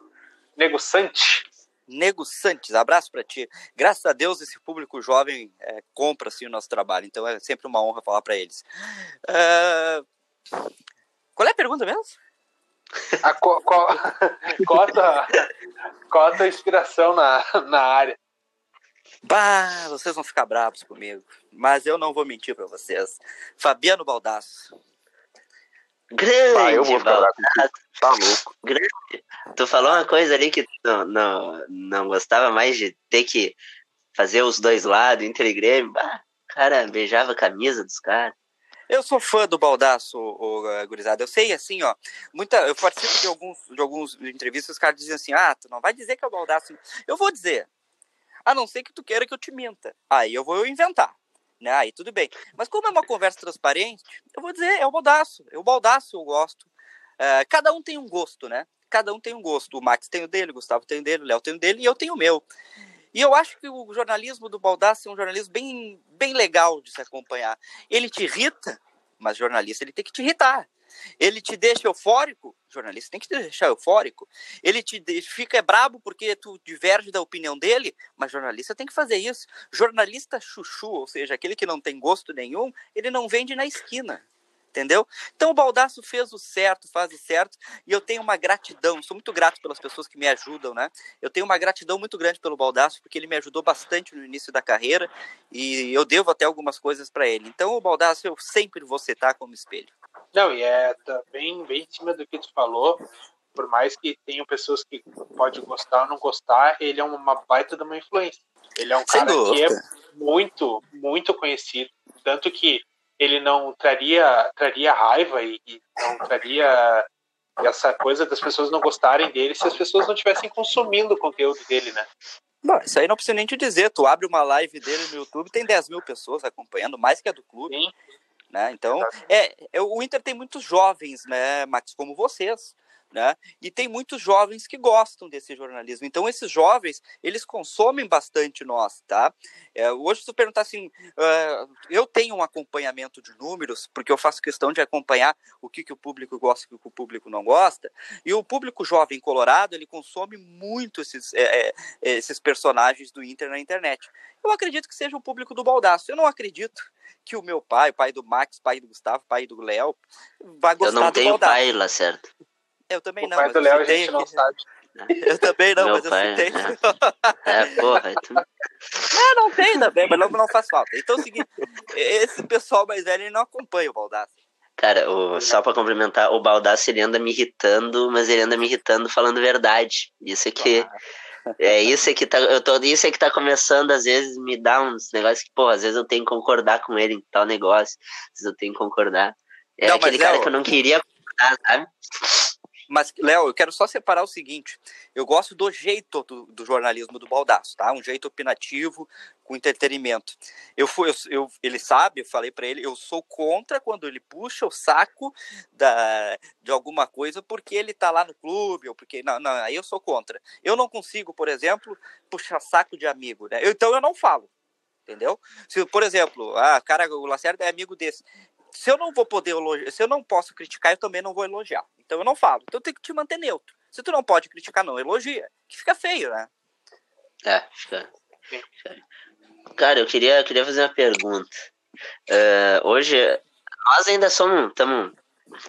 Nego 0.56 0.80
Santi. 0.80 1.47
Nego 1.88 2.25
Santos, 2.25 2.75
abraço 2.75 3.10
para 3.10 3.23
ti. 3.23 3.49
Graças 3.75 4.06
a 4.06 4.12
Deus 4.12 4.41
esse 4.41 4.60
público 4.60 5.01
jovem 5.01 5.53
é, 5.60 5.82
compra 5.93 6.27
assim, 6.27 6.45
o 6.45 6.49
nosso 6.49 6.67
trabalho, 6.67 7.06
então 7.06 7.25
é 7.25 7.39
sempre 7.39 7.65
uma 7.65 7.82
honra 7.82 8.01
falar 8.01 8.21
para 8.21 8.36
eles. 8.36 8.62
Uh... 9.30 10.06
Qual 11.34 11.47
é 11.47 11.51
a 11.51 11.56
pergunta 11.56 11.86
mesmo? 11.86 12.03
A, 13.21 13.34
qual, 13.34 13.62
qual, 13.62 13.88
qual, 14.65 14.82
a 14.82 14.88
tua, 14.88 15.28
qual 16.10 16.28
a 16.28 16.38
tua 16.38 16.47
inspiração 16.47 17.15
na, 17.15 17.43
na 17.67 17.82
área? 17.82 18.17
Bah, 19.23 19.88
vocês 19.89 20.15
vão 20.15 20.23
ficar 20.23 20.45
bravos 20.45 20.84
comigo, 20.84 21.23
mas 21.52 21.86
eu 21.86 21.97
não 21.97 22.13
vou 22.13 22.26
mentir 22.26 22.56
para 22.56 22.65
vocês. 22.65 23.17
Fabiano 23.58 24.06
Baldasso. 24.06 24.80
Grande, 26.12 26.58
ah, 26.60 26.71
eu 26.71 26.84
vou 26.84 27.00
ficar 27.00 27.21
Tá 28.00 28.12
louco. 28.12 28.56
Grande. 28.63 28.88
Tu 29.56 29.67
falou 29.67 29.91
uma 29.91 30.06
coisa 30.06 30.36
ali 30.36 30.50
que 30.50 30.65
não, 30.84 31.06
não, 31.06 31.65
não 31.67 32.08
gostava 32.08 32.50
mais 32.52 32.78
de 32.78 32.95
ter 33.10 33.23
que 33.23 33.56
fazer 34.15 34.41
os 34.41 34.60
dois 34.60 34.86
lados, 34.86 35.26
Inter 35.26 35.47
e 35.47 35.54
Grêmio. 35.54 35.91
Bah, 35.91 36.21
cara, 36.47 36.88
beijava 36.88 37.34
a 37.34 37.36
camisa 37.36 37.84
dos 37.84 38.00
caras. 38.00 38.34
Eu 38.89 39.04
sou 39.04 39.19
fã 39.19 39.47
do 39.47 39.58
Baldaço, 39.58 40.17
o, 40.17 40.88
gurizada. 40.88 41.21
Eu 41.21 41.28
sei, 41.28 41.52
assim, 41.52 41.84
ó. 41.84 41.93
Muita, 42.34 42.58
eu 42.67 42.76
participo 42.76 43.19
de 43.19 43.28
alguns, 43.28 43.58
de 43.69 43.82
alguns 43.82 44.15
entrevistas, 44.21 44.76
os 44.76 44.80
caras 44.80 44.97
dizem 44.97 45.15
assim: 45.15 45.34
ah, 45.34 45.56
tu 45.56 45.69
não 45.69 45.82
vai 45.82 45.93
dizer 45.93 46.15
que 46.15 46.23
é 46.23 46.28
o 46.28 46.32
Baldaço. 46.32 46.78
Eu 47.06 47.17
vou 47.17 47.32
dizer. 47.32 47.67
A 48.45 48.56
não 48.56 48.65
ser 48.65 48.82
que 48.82 48.93
tu 48.93 49.04
queira 49.04 49.26
que 49.26 49.34
eu 49.34 49.38
te 49.38 49.52
minta. 49.52 49.93
Aí 50.10 50.34
eu 50.34 50.43
vou 50.43 50.65
inventar. 50.65 51.13
Né? 51.60 51.71
Aí 51.71 51.91
tudo 51.91 52.12
bem. 52.12 52.30
Mas 52.56 52.69
como 52.69 52.88
é 52.88 52.91
uma 52.91 53.04
conversa 53.04 53.39
transparente, 53.39 54.04
eu 54.36 54.41
vou 54.41 54.54
dizer, 54.54 54.80
é 54.80 54.86
o 54.86 54.91
baldaço. 54.91 55.43
É 55.52 55.58
o 55.58 55.63
baldaço 55.63 56.15
eu 56.15 56.23
gosto. 56.23 56.65
Uh, 56.65 57.43
cada 57.50 57.73
um 57.73 57.82
tem 57.82 57.97
um 57.97 58.08
gosto, 58.08 58.47
né? 58.47 58.65
Cada 58.89 59.13
um 59.13 59.19
tem 59.19 59.34
um 59.34 59.41
gosto. 59.41 59.78
O 59.78 59.82
Max 59.82 60.08
tem 60.08 60.23
o 60.23 60.28
dele, 60.28 60.52
o 60.52 60.54
Gustavo 60.54 60.86
tem 60.86 61.00
o 61.00 61.04
dele, 61.04 61.23
o 61.23 61.26
Léo 61.26 61.41
tem 61.41 61.56
o 61.56 61.60
dele 61.60 61.82
e 61.82 61.86
eu 61.86 61.95
tenho 61.95 62.13
o 62.13 62.17
meu. 62.17 62.41
E 63.17 63.21
eu 63.21 63.34
acho 63.34 63.58
que 63.58 63.67
o 63.67 63.91
jornalismo 63.95 64.47
do 64.47 64.60
Baldaço 64.60 65.10
é 65.10 65.12
um 65.12 65.15
jornalismo 65.15 65.51
bem, 65.51 65.99
bem 66.10 66.36
legal 66.36 66.80
de 66.80 66.91
se 66.91 67.01
acompanhar. 67.01 67.58
Ele 67.89 68.12
te 68.12 68.25
irrita, 68.25 68.80
mas 69.17 69.36
jornalista 69.36 69.84
ele 69.84 69.91
tem 69.91 70.06
que 70.06 70.12
te 70.12 70.21
irritar. 70.21 70.69
Ele 71.19 71.41
te 71.41 71.58
deixa 71.58 71.88
eufórico, 71.88 72.56
jornalista 72.69 73.10
tem 73.10 73.19
que 73.19 73.27
te 73.27 73.36
deixar 73.39 73.69
eufórico. 73.69 74.30
Ele 74.62 74.84
te 74.84 75.03
fica 75.23 75.63
brabo 75.63 75.99
porque 75.99 76.36
tu 76.36 76.60
diverge 76.63 77.10
da 77.10 77.19
opinião 77.19 77.58
dele, 77.58 77.95
mas 78.15 78.32
jornalista 78.32 78.75
tem 78.75 78.86
que 78.86 78.93
fazer 78.93 79.17
isso. 79.17 79.47
Jornalista 79.73 80.39
chuchu, 80.39 80.86
ou 80.86 81.08
seja, 81.08 81.34
aquele 81.34 81.56
que 81.56 81.65
não 81.65 81.82
tem 81.82 81.99
gosto 81.99 82.32
nenhum, 82.34 82.71
ele 82.93 83.10
não 83.10 83.27
vende 83.27 83.56
na 83.56 83.65
esquina 83.65 84.23
entendeu? 84.78 85.08
Então 85.36 85.50
o 85.50 85.54
Baldaço 85.54 86.04
fez 86.04 86.32
o 86.32 86.38
certo, 86.38 86.88
faz 86.92 87.12
o 87.12 87.18
certo, 87.18 87.58
e 87.86 87.92
eu 87.92 88.00
tenho 88.00 88.22
uma 88.22 88.38
gratidão, 88.38 89.02
sou 89.02 89.16
muito 89.16 89.34
grato 89.34 89.60
pelas 89.60 89.80
pessoas 89.80 90.08
que 90.08 90.18
me 90.18 90.28
ajudam, 90.28 90.74
né? 90.74 90.90
Eu 91.20 91.30
tenho 91.32 91.46
uma 91.46 91.58
gratidão 91.58 91.98
muito 91.98 92.18
grande 92.18 92.40
pelo 92.40 92.56
Baldaço, 92.56 93.02
porque 93.02 93.18
ele 93.18 93.28
me 93.28 93.38
ajudou 93.38 93.63
bastante 93.63 94.16
no 94.16 94.24
início 94.24 94.54
da 94.54 94.62
carreira, 94.62 95.10
e 95.52 95.92
eu 95.92 96.06
devo 96.06 96.30
até 96.30 96.46
algumas 96.46 96.78
coisas 96.78 97.10
para 97.10 97.28
ele. 97.28 97.50
Então 97.50 97.74
o 97.74 97.82
Baldaço 97.82 98.28
eu 98.28 98.36
sempre 98.40 98.86
vou 98.86 99.00
citar 99.00 99.34
como 99.34 99.54
espelho. 99.54 99.90
Não, 100.34 100.54
e 100.54 100.62
é 100.62 100.96
bem, 101.32 101.66
bem 101.66 101.84
em 101.84 101.88
cima 101.90 102.13
do 102.13 102.28
que 102.28 102.38
tu 102.38 102.52
falou, 102.54 103.00
por 103.56 103.68
mais 103.68 103.98
que 103.98 104.16
tenham 104.26 104.46
pessoas 104.46 104.84
que 104.84 105.02
pode 105.36 105.60
gostar 105.62 106.04
ou 106.04 106.10
não 106.10 106.20
gostar, 106.20 106.78
ele 106.80 107.02
é 107.02 107.04
uma 107.04 107.36
baita 107.48 107.76
de 107.76 107.82
uma 107.82 107.98
influência. 107.98 108.44
Ele 108.78 108.94
é 108.94 108.98
um 108.98 109.06
cara 109.06 109.32
que 109.32 109.63
é 109.63 109.68
muito, 110.13 110.84
muito 110.94 111.34
conhecido, 111.34 111.90
tanto 112.24 112.52
que 112.52 112.82
ele 113.19 113.39
não 113.39 113.73
traria, 113.73 114.51
traria 114.56 114.93
raiva 114.93 115.41
e, 115.41 115.60
e 115.67 115.82
não 116.01 116.17
traria 116.19 117.06
essa 117.60 117.93
coisa 117.93 118.25
das 118.25 118.39
pessoas 118.39 118.69
não 118.69 118.80
gostarem 118.80 119.32
dele 119.32 119.56
se 119.56 119.67
as 119.67 119.75
pessoas 119.75 120.06
não 120.06 120.13
estivessem 120.13 120.49
consumindo 120.49 121.13
o 121.13 121.17
conteúdo 121.17 121.60
dele, 121.67 121.91
né? 121.91 122.06
Bom, 122.63 122.80
isso 122.80 122.99
aí 122.99 123.08
não 123.08 123.15
precisa 123.15 123.34
nem 123.34 123.45
te 123.45 123.56
dizer. 123.56 123.89
Tu 123.89 124.06
abre 124.06 124.27
uma 124.27 124.43
live 124.43 124.80
dele 124.80 125.08
no 125.08 125.17
YouTube, 125.17 125.49
tem 125.49 125.65
10 125.65 125.89
mil 125.89 126.01
pessoas 126.01 126.43
acompanhando, 126.43 126.97
mais 126.97 127.21
que 127.21 127.30
a 127.30 127.32
do 127.32 127.43
clube. 127.43 127.75
Sim. 127.75 127.91
Né? 128.49 128.71
Então, 128.71 129.01
é, 129.27 129.56
é, 129.73 129.82
o 129.82 130.01
Inter 130.01 130.21
tem 130.21 130.34
muitos 130.34 130.63
jovens, 130.63 131.23
né, 131.25 131.65
Max, 131.65 131.93
como 131.93 132.15
vocês, 132.15 132.73
né? 133.12 133.36
E 133.62 133.72
tem 133.72 133.88
muitos 133.88 134.22
jovens 134.22 134.67
que 134.67 134.78
gostam 134.78 135.30
desse 135.30 135.56
jornalismo. 135.56 136.06
Então, 136.06 136.28
esses 136.28 136.52
jovens, 136.52 137.02
eles 137.24 137.46
consomem 137.46 138.08
bastante 138.08 138.65
nós, 138.65 139.02
tá? 139.08 139.34
É, 139.74 139.91
hoje, 139.91 140.22
se 140.22 140.26
tu 140.26 140.34
perguntar 140.34 140.62
assim, 140.62 140.88
uh, 140.88 141.76
eu 141.89 142.06
tenho 142.06 142.36
um 142.36 142.41
acompanhamento 142.41 143.22
de 143.22 143.38
números, 143.38 143.89
porque 143.93 144.12
eu 144.12 144.17
faço 144.17 144.41
questão 144.41 144.74
de 144.74 144.82
acompanhar 144.82 145.36
o 145.62 145.70
que, 145.70 145.84
que 145.84 145.93
o 145.93 145.98
público 145.98 146.38
gosta 146.38 146.67
e 146.70 146.76
o 146.76 146.80
que 146.80 146.88
o 146.88 146.91
público 146.91 147.30
não 147.30 147.43
gosta, 147.43 147.91
e 148.26 148.34
o 148.34 148.43
público 148.43 148.84
jovem 148.84 149.20
colorado, 149.20 149.74
ele 149.74 149.86
consome 149.86 150.38
muito 150.38 151.02
esses, 151.02 151.34
é, 151.34 151.70
é, 151.70 151.74
esses 152.01 152.39
personagens 152.39 153.12
do 153.12 153.24
Inter 153.24 153.49
na 153.49 153.60
internet. 153.60 154.10
Eu 154.43 154.51
acredito 154.51 154.88
que 154.88 154.95
seja 154.95 155.16
o 155.16 155.22
público 155.22 155.53
do 155.53 155.64
Baldaço. 155.64 156.12
Eu 156.12 156.16
não 156.16 156.26
acredito 156.26 156.82
que 157.26 157.36
o 157.36 157.41
meu 157.41 157.62
pai, 157.62 157.91
pai 157.91 158.12
do 158.14 158.24
Max, 158.24 158.60
pai 158.60 158.80
do 158.80 158.88
Gustavo, 158.88 159.24
pai 159.28 159.45
do 159.45 159.60
Léo, 159.62 159.95
vai 160.60 160.76
gostar 160.76 160.91
do 160.91 160.97
Eu 160.97 161.03
não 161.03 161.12
tenho 161.12 161.39
pai 161.39 161.72
lá, 161.74 161.88
certo? 161.88 162.34
Eu 162.90 163.02
também 163.02 163.26
o 163.26 163.30
não. 163.30 163.38
pai 163.38 163.46
mas 163.46 163.54
do 163.54 163.60
eu 163.60 163.64
Léo 163.64 163.80
a 163.80 163.84
gente 163.84 164.12
não 164.12 164.20
aqui. 164.22 164.32
sabe. 164.32 164.58
Eu 165.28 165.38
também 165.38 165.76
não, 165.76 165.86
Meu 165.86 165.94
mas 165.94 166.06
eu 166.06 166.10
pai, 166.10 166.36
citei. 166.36 166.52
É, 167.46 167.66
porra. 167.80 168.14
Tu... 168.24 168.34
É, 168.34 169.36
não 169.36 169.52
tem 169.52 169.66
ainda 169.74 169.92
bem, 169.92 170.08
mas 170.10 170.18
não, 170.18 170.28
não 170.28 170.48
faz 170.48 170.66
falta. 170.72 170.90
Então 170.98 171.18
é 171.18 171.20
o 171.20 171.24
seguinte, 171.24 171.48
esse 171.96 172.42
pessoal 172.48 172.84
mais 172.88 173.04
velho 173.04 173.22
ele 173.24 173.30
não 173.30 173.42
acompanha 173.42 173.92
o 173.92 173.94
Baldassi. 173.94 174.34
Cara, 174.76 175.08
o, 175.10 175.40
só 175.40 175.62
pra 175.62 175.74
complementar, 175.74 176.32
o 176.32 176.42
Baldassi 176.42 176.90
ele 176.90 177.02
anda 177.02 177.20
me 177.20 177.32
irritando, 177.32 178.10
mas 178.12 178.28
ele 178.28 178.42
anda 178.42 178.58
me 178.58 178.66
irritando 178.66 179.08
falando 179.08 179.40
verdade. 179.40 180.12
Isso 180.20 180.48
é 180.48 180.52
que. 180.52 180.86
É 181.60 181.82
isso 181.82 182.10
é 182.10 182.14
que 182.14 182.26
tá. 182.26 182.40
Eu 182.40 182.60
tô, 182.60 182.76
isso 182.78 183.06
é 183.08 183.12
que 183.12 183.20
tá 183.20 183.30
começando, 183.32 183.92
às 183.92 184.04
vezes, 184.04 184.36
me 184.38 184.58
dá 184.58 184.82
uns 184.82 185.10
negócios 185.14 185.44
que, 185.44 185.52
pô, 185.56 185.68
às 185.68 185.84
vezes 185.84 185.96
eu 185.96 186.06
tenho 186.06 186.26
que 186.26 186.30
concordar 186.30 186.82
com 186.82 186.98
ele 186.98 187.14
em 187.14 187.24
tal 187.32 187.46
negócio. 187.46 187.96
Às 188.34 188.42
vezes 188.42 188.52
eu 188.52 188.56
tenho 188.56 188.74
que 188.74 188.80
concordar. 188.80 189.36
É 189.80 189.88
Não, 189.90 189.96
aquele 189.98 190.18
cara 190.18 190.34
Léo, 190.34 190.42
que 190.42 190.48
eu 190.48 190.52
não 190.52 190.64
queria 190.64 191.00
concordar, 191.00 191.58
sabe? 191.68 191.88
Mas, 192.90 193.14
Léo, 193.20 193.48
eu 193.48 193.54
quero 193.54 193.72
só 193.72 193.86
separar 193.88 194.24
o 194.24 194.28
seguinte. 194.28 194.80
Eu 195.14 195.26
gosto 195.26 195.54
do 195.56 195.70
jeito 195.72 196.24
do, 196.24 196.46
do 196.48 196.66
jornalismo 196.66 197.20
do 197.20 197.28
Baldaço, 197.28 197.76
tá? 197.76 197.92
Um 197.94 198.02
jeito 198.02 198.26
opinativo, 198.28 199.08
com 199.44 199.56
entretenimento. 199.56 200.34
Eu 200.76 200.88
fui, 200.88 201.10
eu, 201.10 201.16
eu- 201.30 201.52
ele 201.62 201.80
sabe, 201.80 202.22
eu 202.22 202.26
falei 202.26 202.52
pra 202.52 202.66
ele, 202.68 202.86
eu 202.86 202.96
sou 202.96 203.22
contra 203.24 203.80
quando 203.80 204.08
ele 204.08 204.20
puxa 204.20 204.66
o 204.66 204.72
saco 204.72 205.34
da, 205.72 206.38
de 206.62 206.72
alguma 206.72 207.08
coisa 207.08 207.42
porque 207.42 207.76
ele 207.76 207.94
tá 207.94 208.12
lá 208.12 208.24
no 208.26 208.34
clube, 208.36 208.90
ou 208.90 208.96
porque. 208.96 209.22
Não, 209.24 209.40
não, 209.40 209.52
aí 209.52 209.76
eu 209.76 209.84
sou 209.84 210.00
contra. 210.00 210.42
Eu 210.64 210.76
não 210.76 210.88
consigo, 210.90 211.34
por 211.34 211.48
exemplo, 211.48 211.98
puxar 212.30 212.60
saco 212.60 212.98
de 212.98 213.08
amigo, 213.08 213.48
né? 213.50 213.64
Eu- 213.66 213.72
então 213.72 213.94
eu 213.94 214.02
não 214.02 214.16
falo. 214.16 214.50
Entendeu? 215.04 215.40
Se, 215.70 215.86
por 215.86 216.04
exemplo, 216.04 216.56
ah, 216.58 216.82
cara, 216.82 217.08
o 217.16 217.26
Lacerda 217.26 217.64
é 217.66 217.70
amigo 217.70 217.96
desse. 217.96 218.24
Se 218.72 218.91
eu 218.91 218.97
não 218.97 219.11
vou 219.13 219.26
poder 219.26 219.51
elogiar, 219.51 219.91
se 219.91 220.03
eu 220.03 220.07
não 220.07 220.24
posso 220.24 220.53
criticar, 220.53 220.91
eu 220.93 220.97
também 220.97 221.22
não 221.22 221.34
vou 221.34 221.45
elogiar. 221.45 221.84
Então 221.99 222.20
eu 222.20 222.26
não 222.26 222.36
falo. 222.36 222.63
Então 222.68 222.80
tem 222.82 222.93
que 222.93 223.01
te 223.01 223.13
manter 223.13 223.38
neutro. 223.38 223.76
Se 223.91 224.03
tu 224.03 224.11
não 224.11 224.24
pode 224.24 224.49
criticar, 224.49 224.84
não 224.84 224.99
elogia. 224.99 225.47
Que 225.68 225.78
fica 225.78 225.95
feio, 225.95 226.30
né? 226.30 226.47
É, 227.45 227.63
fica. 227.74 228.11
fica- 228.43 228.68
Cara, 229.76 229.99
eu 229.99 230.05
queria, 230.05 230.39
eu 230.39 230.43
queria 230.43 230.65
fazer 230.65 230.82
uma 230.82 230.93
pergunta. 230.93 231.49
É, 232.30 232.82
hoje, 232.84 233.18
nós 233.86 234.07
ainda 234.07 234.30
somos. 234.30 234.70
Estamos 234.70 235.13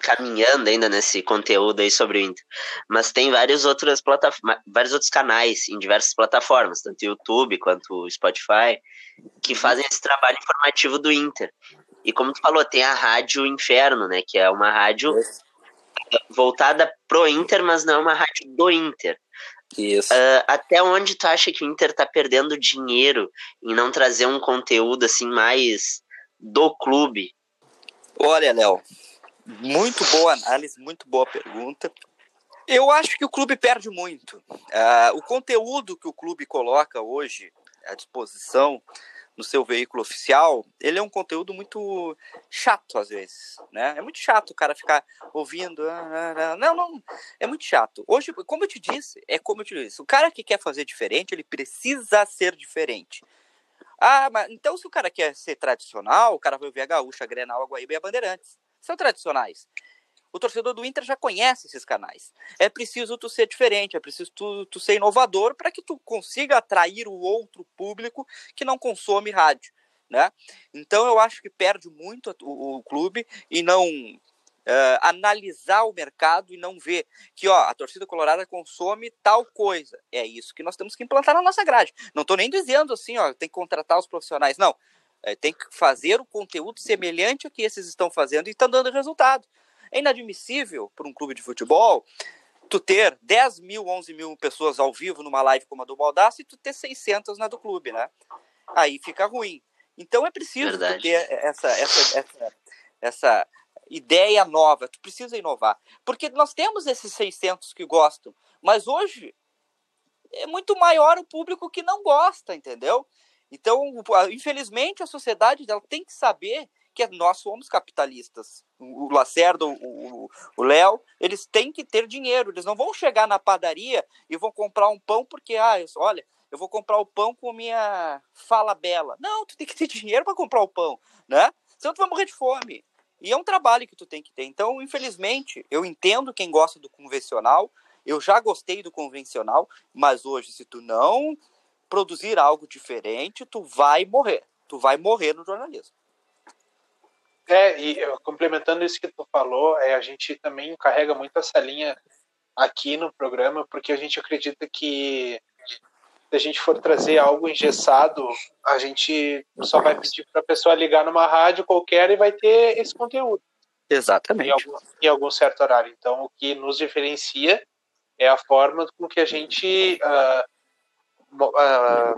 caminhando 0.02 0.68
ainda 0.68 0.88
nesse 0.88 1.22
conteúdo 1.22 1.80
aí 1.80 1.90
sobre 1.90 2.18
o 2.18 2.20
Inter. 2.22 2.44
Mas 2.88 3.12
tem 3.12 3.30
várias 3.30 3.64
outras 3.64 4.00
plataformas, 4.00 4.60
vários 4.66 4.92
outros 4.92 5.08
canais 5.08 5.68
em 5.68 5.78
diversas 5.78 6.14
plataformas, 6.14 6.82
tanto 6.82 7.04
YouTube 7.04 7.58
quanto 7.58 7.86
o 7.94 8.10
Spotify, 8.10 8.80
que 9.42 9.54
fazem 9.54 9.84
esse 9.88 10.00
trabalho 10.00 10.36
informativo 10.36 10.98
do 10.98 11.12
Inter. 11.12 11.52
E 12.08 12.12
como 12.12 12.32
tu 12.32 12.40
falou, 12.40 12.64
tem 12.64 12.82
a 12.82 12.94
Rádio 12.94 13.44
Inferno, 13.44 14.08
né? 14.08 14.22
Que 14.26 14.38
é 14.38 14.48
uma 14.48 14.70
rádio 14.70 15.14
voltada 16.30 16.90
pro 17.06 17.28
Inter, 17.28 17.62
mas 17.62 17.84
não 17.84 17.96
é 17.96 17.98
uma 17.98 18.14
rádio 18.14 18.46
do 18.46 18.70
Inter. 18.70 19.20
Isso. 19.76 20.08
Ah, 20.10 20.54
até 20.54 20.82
onde 20.82 21.16
tu 21.16 21.26
acha 21.26 21.52
que 21.52 21.62
o 21.62 21.70
Inter 21.70 21.92
tá 21.92 22.06
perdendo 22.06 22.58
dinheiro 22.58 23.30
em 23.62 23.74
não 23.74 23.92
trazer 23.92 24.24
um 24.24 24.40
conteúdo 24.40 25.04
assim 25.04 25.28
mais 25.28 26.02
do 26.40 26.74
clube? 26.76 27.34
Olha, 28.18 28.54
Léo, 28.54 28.80
muito 29.44 30.02
boa 30.06 30.32
análise, 30.32 30.80
muito 30.80 31.06
boa 31.06 31.26
pergunta. 31.26 31.92
Eu 32.66 32.90
acho 32.90 33.18
que 33.18 33.24
o 33.26 33.30
clube 33.30 33.54
perde 33.54 33.90
muito. 33.90 34.42
Ah, 34.72 35.10
o 35.14 35.20
conteúdo 35.20 35.94
que 35.94 36.08
o 36.08 36.14
clube 36.14 36.46
coloca 36.46 37.02
hoje 37.02 37.52
à 37.84 37.94
disposição 37.94 38.80
no 39.38 39.44
seu 39.44 39.64
veículo 39.64 40.02
oficial, 40.02 40.66
ele 40.80 40.98
é 40.98 41.02
um 41.02 41.08
conteúdo 41.08 41.54
muito 41.54 42.16
chato 42.50 42.98
às 42.98 43.08
vezes, 43.08 43.56
né? 43.70 43.94
É 43.96 44.02
muito 44.02 44.18
chato 44.18 44.50
o 44.50 44.54
cara 44.54 44.74
ficar 44.74 45.04
ouvindo, 45.32 45.88
ah, 45.88 46.34
ah, 46.36 46.52
ah. 46.52 46.56
não, 46.56 46.74
não, 46.74 47.02
é 47.38 47.46
muito 47.46 47.62
chato. 47.62 48.02
Hoje, 48.08 48.32
como 48.32 48.64
eu 48.64 48.68
te 48.68 48.80
disse, 48.80 49.22
é 49.28 49.38
como 49.38 49.60
eu 49.60 49.64
te 49.64 49.76
disse, 49.76 50.02
o 50.02 50.04
cara 50.04 50.28
que 50.28 50.42
quer 50.42 50.60
fazer 50.60 50.84
diferente, 50.84 51.32
ele 51.32 51.44
precisa 51.44 52.26
ser 52.26 52.56
diferente. 52.56 53.24
Ah, 54.00 54.28
mas 54.28 54.50
então 54.50 54.76
se 54.76 54.86
o 54.88 54.90
cara 54.90 55.08
quer 55.08 55.36
ser 55.36 55.54
tradicional, 55.54 56.34
o 56.34 56.40
cara 56.40 56.58
vai 56.58 56.72
ver 56.72 56.80
a 56.80 56.86
Gaúcha, 56.86 57.22
a 57.22 57.26
Grenal, 57.26 57.62
a 57.62 57.66
Guaíba 57.66 57.92
e 57.92 57.96
a 57.96 58.00
Bandeirantes. 58.00 58.58
São 58.80 58.96
tradicionais. 58.96 59.68
O 60.32 60.38
torcedor 60.38 60.74
do 60.74 60.84
Inter 60.84 61.04
já 61.04 61.16
conhece 61.16 61.66
esses 61.66 61.84
canais. 61.84 62.32
É 62.58 62.68
preciso 62.68 63.16
tu 63.16 63.28
ser 63.28 63.46
diferente, 63.46 63.96
é 63.96 64.00
preciso 64.00 64.30
tu, 64.32 64.66
tu 64.66 64.78
ser 64.78 64.94
inovador 64.94 65.54
para 65.54 65.70
que 65.70 65.82
tu 65.82 65.98
consiga 66.04 66.58
atrair 66.58 67.08
o 67.08 67.12
outro 67.12 67.66
público 67.76 68.26
que 68.54 68.64
não 68.64 68.78
consome 68.78 69.30
rádio, 69.30 69.72
né? 70.08 70.30
Então 70.72 71.06
eu 71.06 71.18
acho 71.18 71.40
que 71.40 71.48
perde 71.48 71.88
muito 71.88 72.34
o, 72.42 72.76
o 72.76 72.82
clube 72.82 73.26
e 73.50 73.62
não 73.62 73.86
eh, 74.70 74.98
analisar 75.00 75.84
o 75.84 75.94
mercado 75.94 76.52
e 76.52 76.58
não 76.58 76.78
ver 76.78 77.06
que 77.34 77.48
ó, 77.48 77.56
a 77.62 77.72
torcida 77.72 78.06
colorada 78.06 78.44
consome 78.44 79.10
tal 79.22 79.42
coisa. 79.46 79.98
É 80.12 80.26
isso 80.26 80.54
que 80.54 80.62
nós 80.62 80.76
temos 80.76 80.94
que 80.94 81.02
implantar 81.02 81.34
na 81.34 81.40
nossa 81.40 81.64
grade. 81.64 81.94
Não 82.14 82.20
estou 82.20 82.36
nem 82.36 82.50
dizendo 82.50 82.92
assim, 82.92 83.16
ó, 83.16 83.32
tem 83.32 83.48
que 83.48 83.54
contratar 83.54 83.98
os 83.98 84.06
profissionais. 84.06 84.58
Não. 84.58 84.76
É, 85.22 85.34
tem 85.34 85.54
que 85.54 85.64
fazer 85.70 86.20
o 86.20 86.26
conteúdo 86.26 86.80
semelhante 86.80 87.46
ao 87.46 87.50
que 87.50 87.62
esses 87.62 87.88
estão 87.88 88.10
fazendo 88.10 88.48
e 88.48 88.50
estão 88.50 88.68
dando 88.68 88.92
resultado. 88.92 89.48
É 89.90 89.98
inadmissível 89.98 90.90
para 90.94 91.08
um 91.08 91.12
clube 91.12 91.34
de 91.34 91.42
futebol 91.42 92.04
tu 92.68 92.78
ter 92.78 93.18
10 93.22 93.60
mil, 93.60 93.86
11 93.86 94.12
mil 94.12 94.36
pessoas 94.36 94.78
ao 94.78 94.92
vivo 94.92 95.22
numa 95.22 95.42
live 95.42 95.66
como 95.66 95.82
a 95.82 95.84
do 95.84 95.96
Baldassi 95.96 96.42
e 96.42 96.44
tu 96.44 96.56
ter 96.56 96.72
600 96.72 97.38
na 97.38 97.48
do 97.48 97.58
clube, 97.58 97.92
né? 97.92 98.10
Aí 98.76 99.00
fica 99.02 99.26
ruim. 99.26 99.62
Então 99.96 100.26
é 100.26 100.30
preciso 100.30 100.78
ter 100.78 101.30
essa, 101.30 101.68
essa, 101.68 102.18
essa, 102.18 102.56
essa 103.00 103.48
ideia 103.90 104.44
nova. 104.44 104.86
Tu 104.86 105.00
precisa 105.00 105.36
inovar. 105.36 105.78
Porque 106.04 106.28
nós 106.30 106.54
temos 106.54 106.86
esses 106.86 107.12
600 107.14 107.72
que 107.72 107.84
gostam, 107.86 108.34
mas 108.62 108.86
hoje 108.86 109.34
é 110.32 110.46
muito 110.46 110.78
maior 110.78 111.18
o 111.18 111.24
público 111.24 111.70
que 111.70 111.82
não 111.82 112.02
gosta, 112.02 112.54
entendeu? 112.54 113.06
Então, 113.50 113.82
infelizmente, 114.30 115.02
a 115.02 115.06
sociedade 115.06 115.64
ela 115.66 115.80
tem 115.88 116.04
que 116.04 116.12
saber 116.12 116.68
que 117.06 117.16
nós 117.16 117.36
somos 117.38 117.68
capitalistas. 117.68 118.64
O 118.78 119.08
Lacerda, 119.12 119.64
o- 119.66 120.28
Léo, 120.58 121.00
eles 121.20 121.46
têm 121.46 121.70
que 121.70 121.84
ter 121.84 122.06
dinheiro. 122.06 122.50
Eles 122.50 122.64
não 122.64 122.74
vão 122.74 122.92
chegar 122.92 123.28
na 123.28 123.38
padaria 123.38 124.04
e 124.28 124.36
vão 124.36 124.50
comprar 124.50 124.88
um 124.88 124.98
pão 124.98 125.24
porque, 125.24 125.56
ah, 125.56 125.78
eu- 125.80 125.86
olha, 125.98 126.26
eu 126.50 126.58
vou 126.58 126.68
comprar 126.68 126.98
o 126.98 127.06
pão 127.06 127.34
com 127.34 127.52
minha 127.52 128.20
fala 128.32 128.74
bela. 128.74 129.16
Não, 129.20 129.44
tu 129.46 129.56
tem 129.56 129.66
que 129.66 129.76
ter 129.76 129.86
dinheiro 130.10 130.24
para 130.24 130.34
comprar 130.34 130.62
o 130.62 130.68
pão, 130.68 130.98
né? 131.28 131.52
Senão 131.78 131.94
tu 131.94 131.98
vai 131.98 132.08
morrer 132.08 132.24
de 132.24 132.32
fome. 132.32 132.84
E 133.20 133.32
é 133.32 133.36
um 133.36 133.44
trabalho 133.44 133.86
que 133.86 133.96
tu 133.96 134.06
tem 134.06 134.22
que 134.22 134.32
ter. 134.32 134.44
Então, 134.44 134.80
infelizmente, 134.80 135.64
eu 135.70 135.84
entendo 135.84 136.32
quem 136.32 136.50
gosta 136.50 136.78
do 136.78 136.88
convencional. 136.88 137.70
Eu 138.06 138.20
já 138.20 138.40
gostei 138.40 138.82
do 138.82 138.90
convencional, 138.90 139.68
mas 139.92 140.24
hoje, 140.24 140.52
se 140.52 140.64
tu 140.64 140.80
não 140.80 141.36
produzir 141.88 142.38
algo 142.38 142.66
diferente, 142.66 143.44
tu 143.44 143.62
vai 143.62 144.04
morrer. 144.04 144.44
Tu 144.68 144.78
vai 144.78 144.96
morrer 144.96 145.34
no 145.34 145.44
jornalismo. 145.44 145.96
É, 147.48 147.80
e 147.80 147.98
eu, 147.98 148.18
complementando 148.20 148.84
isso 148.84 149.00
que 149.00 149.08
tu 149.08 149.26
falou, 149.32 149.78
é, 149.78 149.94
a 149.94 150.00
gente 150.00 150.34
também 150.36 150.76
carrega 150.76 151.14
muito 151.14 151.36
essa 151.38 151.58
linha 151.58 151.96
aqui 152.54 152.96
no 152.96 153.12
programa, 153.12 153.66
porque 153.70 153.92
a 153.92 153.96
gente 153.96 154.20
acredita 154.20 154.68
que 154.70 155.40
se 156.30 156.36
a 156.36 156.38
gente 156.38 156.60
for 156.60 156.78
trazer 156.78 157.16
algo 157.18 157.48
engessado, 157.48 158.28
a 158.66 158.78
gente 158.78 159.46
só 159.62 159.80
vai 159.80 159.98
pedir 159.98 160.26
para 160.30 160.42
a 160.42 160.44
pessoa 160.44 160.74
ligar 160.74 161.04
numa 161.04 161.26
rádio 161.26 161.64
qualquer 161.64 162.10
e 162.10 162.16
vai 162.16 162.32
ter 162.32 162.78
esse 162.78 162.94
conteúdo 162.94 163.42
em 163.90 163.94
Exatamente. 163.94 164.50
algum, 164.50 164.78
em 165.00 165.06
algum 165.06 165.30
certo 165.30 165.62
horário. 165.62 165.94
Então, 165.98 166.24
o 166.24 166.28
que 166.28 166.54
nos 166.54 166.76
diferencia 166.76 167.66
é 168.18 168.28
a 168.28 168.36
forma 168.36 168.86
com 168.98 169.08
que 169.08 169.20
a 169.20 169.24
gente 169.24 169.98
mo- 171.30 171.52
ah, 171.56 172.14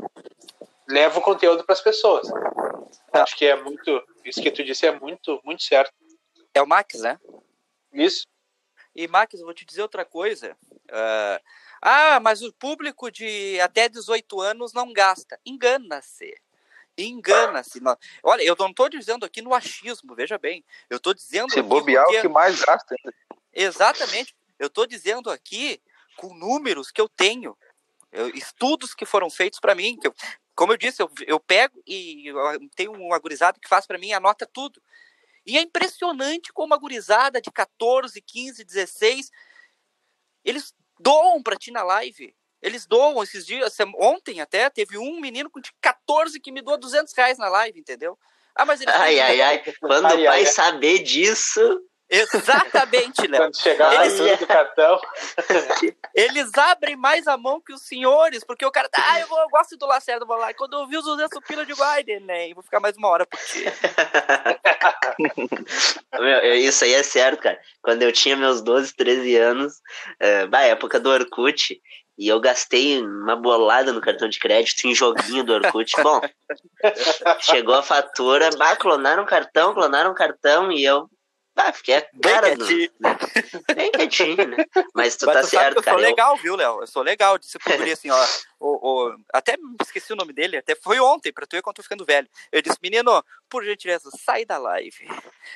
leva 0.88 1.20
o 1.20 1.22
conteúdo 1.22 1.62
para 1.62 1.74
as 1.74 1.80
pessoas. 1.80 2.28
Acho 3.12 3.36
que 3.36 3.46
é 3.46 3.54
muito. 3.54 4.02
Isso 4.24 4.42
que 4.42 4.50
tu 4.50 4.62
disse 4.64 4.86
é 4.86 4.98
muito, 4.98 5.40
muito 5.44 5.62
certo. 5.62 5.92
É 6.54 6.60
o 6.62 6.66
Max, 6.66 7.00
né? 7.00 7.18
Isso. 7.92 8.26
E, 8.94 9.06
Max, 9.06 9.34
eu 9.38 9.44
vou 9.44 9.54
te 9.54 9.64
dizer 9.64 9.82
outra 9.82 10.04
coisa. 10.04 10.56
Ah, 10.90 11.40
ah, 11.80 12.20
mas 12.20 12.42
o 12.42 12.52
público 12.52 13.10
de 13.10 13.58
até 13.60 13.88
18 13.88 14.40
anos 14.40 14.72
não 14.72 14.92
gasta. 14.92 15.38
Engana-se. 15.46 16.34
Engana-se. 16.98 17.80
Olha, 18.22 18.42
eu 18.42 18.56
não 18.58 18.70
estou 18.70 18.88
dizendo 18.88 19.24
aqui 19.24 19.40
no 19.40 19.54
achismo, 19.54 20.14
veja 20.14 20.36
bem. 20.38 20.64
Eu 20.90 20.96
estou 20.98 21.14
dizendo 21.14 21.50
Se 21.52 21.62
bobear, 21.62 22.04
porque- 22.04 22.18
o 22.18 22.22
que 22.22 22.28
mais 22.28 22.60
gasta. 22.60 22.94
Exatamente. 23.52 24.34
Eu 24.58 24.66
estou 24.66 24.86
dizendo 24.86 25.30
aqui 25.30 25.80
com 26.16 26.34
números 26.34 26.90
que 26.90 27.00
eu 27.00 27.08
tenho, 27.08 27.56
eu- 28.12 28.28
estudos 28.30 28.92
que 28.94 29.06
foram 29.06 29.30
feitos 29.30 29.58
para 29.60 29.74
mim. 29.74 29.96
Que 29.98 30.08
eu- 30.08 30.14
como 30.54 30.72
eu 30.72 30.76
disse, 30.76 31.02
eu, 31.02 31.10
eu 31.26 31.40
pego 31.40 31.82
e 31.86 32.26
eu 32.26 32.36
tenho 32.74 32.92
um 32.92 33.12
agorizado 33.12 33.60
que 33.60 33.68
faz 33.68 33.86
para 33.86 33.98
mim, 33.98 34.12
anota 34.12 34.46
tudo. 34.46 34.82
E 35.46 35.56
é 35.56 35.62
impressionante 35.62 36.52
como 36.52 36.74
a 36.74 36.78
gurizada 36.78 37.40
de 37.40 37.50
14, 37.50 38.20
15, 38.20 38.64
16, 38.64 39.30
eles 40.44 40.74
doam 40.98 41.42
para 41.42 41.56
ti 41.56 41.70
na 41.70 41.82
live. 41.82 42.34
Eles 42.60 42.86
doam 42.86 43.22
esses 43.22 43.46
dias. 43.46 43.74
Ontem 43.96 44.40
até 44.40 44.68
teve 44.68 44.98
um 44.98 45.18
menino 45.18 45.50
de 45.62 45.72
14 45.80 46.38
que 46.38 46.52
me 46.52 46.60
doou 46.60 46.78
200 46.78 47.12
reais 47.14 47.38
na 47.38 47.48
live, 47.48 47.80
entendeu? 47.80 48.18
Ah, 48.54 48.66
mas 48.66 48.80
têm 48.80 48.88
Ai, 48.88 49.18
ai, 49.18 49.40
ai. 49.40 49.64
Quando 49.80 50.06
Ai, 50.06 50.22
o 50.22 50.24
pai 50.26 50.40
ai, 50.40 50.40
ai. 50.40 50.46
saber 50.46 50.98
disso, 50.98 51.80
Exatamente, 52.10 53.26
Léo. 53.28 53.42
Quando 53.42 53.56
chegar 53.56 53.90
a 53.90 54.04
eles... 54.04 54.38
do 54.38 54.46
cartão. 54.46 55.00
Eles 56.12 56.50
abrem 56.58 56.96
mais 56.96 57.28
a 57.28 57.36
mão 57.36 57.60
que 57.60 57.72
os 57.72 57.82
senhores, 57.82 58.42
porque 58.42 58.66
o 58.66 58.70
cara 58.70 58.88
tá, 58.88 59.00
ah, 59.12 59.20
eu, 59.20 59.28
vou, 59.28 59.38
eu 59.38 59.48
gosto 59.48 59.76
do 59.76 59.86
Lacerda, 59.86 60.24
vou 60.24 60.36
lá. 60.36 60.50
E 60.50 60.54
quando 60.54 60.72
eu 60.72 60.88
vi 60.88 60.96
os 60.96 61.04
200 61.04 61.38
pila 61.46 61.64
de 61.64 61.72
guarda, 61.72 62.18
nem, 62.20 62.52
vou 62.52 62.64
ficar 62.64 62.80
mais 62.80 62.96
uma 62.96 63.08
hora 63.08 63.24
por 63.24 63.38
ti. 63.38 63.62
Meu, 66.18 66.54
isso 66.56 66.84
aí 66.84 66.94
é 66.94 67.02
certo, 67.04 67.40
cara. 67.40 67.60
Quando 67.80 68.02
eu 68.02 68.10
tinha 68.10 68.36
meus 68.36 68.60
12, 68.60 68.96
13 68.96 69.36
anos, 69.36 69.74
é, 70.18 70.46
na 70.46 70.62
época 70.62 70.98
do 70.98 71.10
Orkut, 71.10 71.80
e 72.18 72.28
eu 72.28 72.40
gastei 72.40 73.00
uma 73.00 73.36
bolada 73.36 73.92
no 73.92 74.00
cartão 74.00 74.28
de 74.28 74.40
crédito 74.40 74.86
em 74.86 74.94
joguinho 74.94 75.44
do 75.44 75.54
Orkut. 75.54 75.92
Bom, 76.02 76.20
chegou 77.40 77.74
a 77.74 77.82
fatura, 77.82 78.50
bah, 78.58 78.76
clonaram 78.76 79.22
um 79.22 79.26
cartão, 79.26 79.72
clonaram 79.72 80.10
um 80.10 80.14
cartão 80.14 80.72
e 80.72 80.84
eu 80.84 81.08
ah, 81.68 81.72
fiquei 81.72 82.00
cara 82.22 82.48
bem 82.48 82.56
quietinho. 82.56 82.90
Do... 83.00 83.74
Bem 83.74 83.92
quietinho, 83.92 84.48
né? 84.48 84.64
Mas 84.94 85.16
tu 85.16 85.26
Mas 85.26 85.34
tá 85.34 85.42
tu 85.42 85.48
certo, 85.48 85.76
eu 85.76 85.82
cara. 85.82 85.96
Eu 85.96 86.00
sou 86.00 86.10
legal, 86.10 86.36
viu, 86.36 86.56
Léo? 86.56 86.80
Eu 86.80 86.86
sou 86.86 87.02
legal. 87.02 87.38
Disse 87.38 87.58
pro 87.58 87.76
guri 87.76 87.92
assim, 87.92 88.10
ó. 88.10 88.26
O, 88.58 89.08
o, 89.08 89.16
até 89.32 89.56
esqueci 89.80 90.12
o 90.12 90.16
nome 90.16 90.34
dele, 90.34 90.58
até 90.58 90.74
foi 90.74 91.00
ontem, 91.00 91.32
pra 91.32 91.46
tu 91.46 91.56
ver 91.56 91.62
quando 91.62 91.76
tô 91.76 91.82
ficando 91.82 92.04
velho. 92.04 92.28
Eu 92.52 92.60
disse, 92.60 92.76
menino, 92.82 93.24
por 93.48 93.64
gentileza, 93.64 94.10
sai 94.22 94.44
da 94.44 94.58
live. 94.58 95.08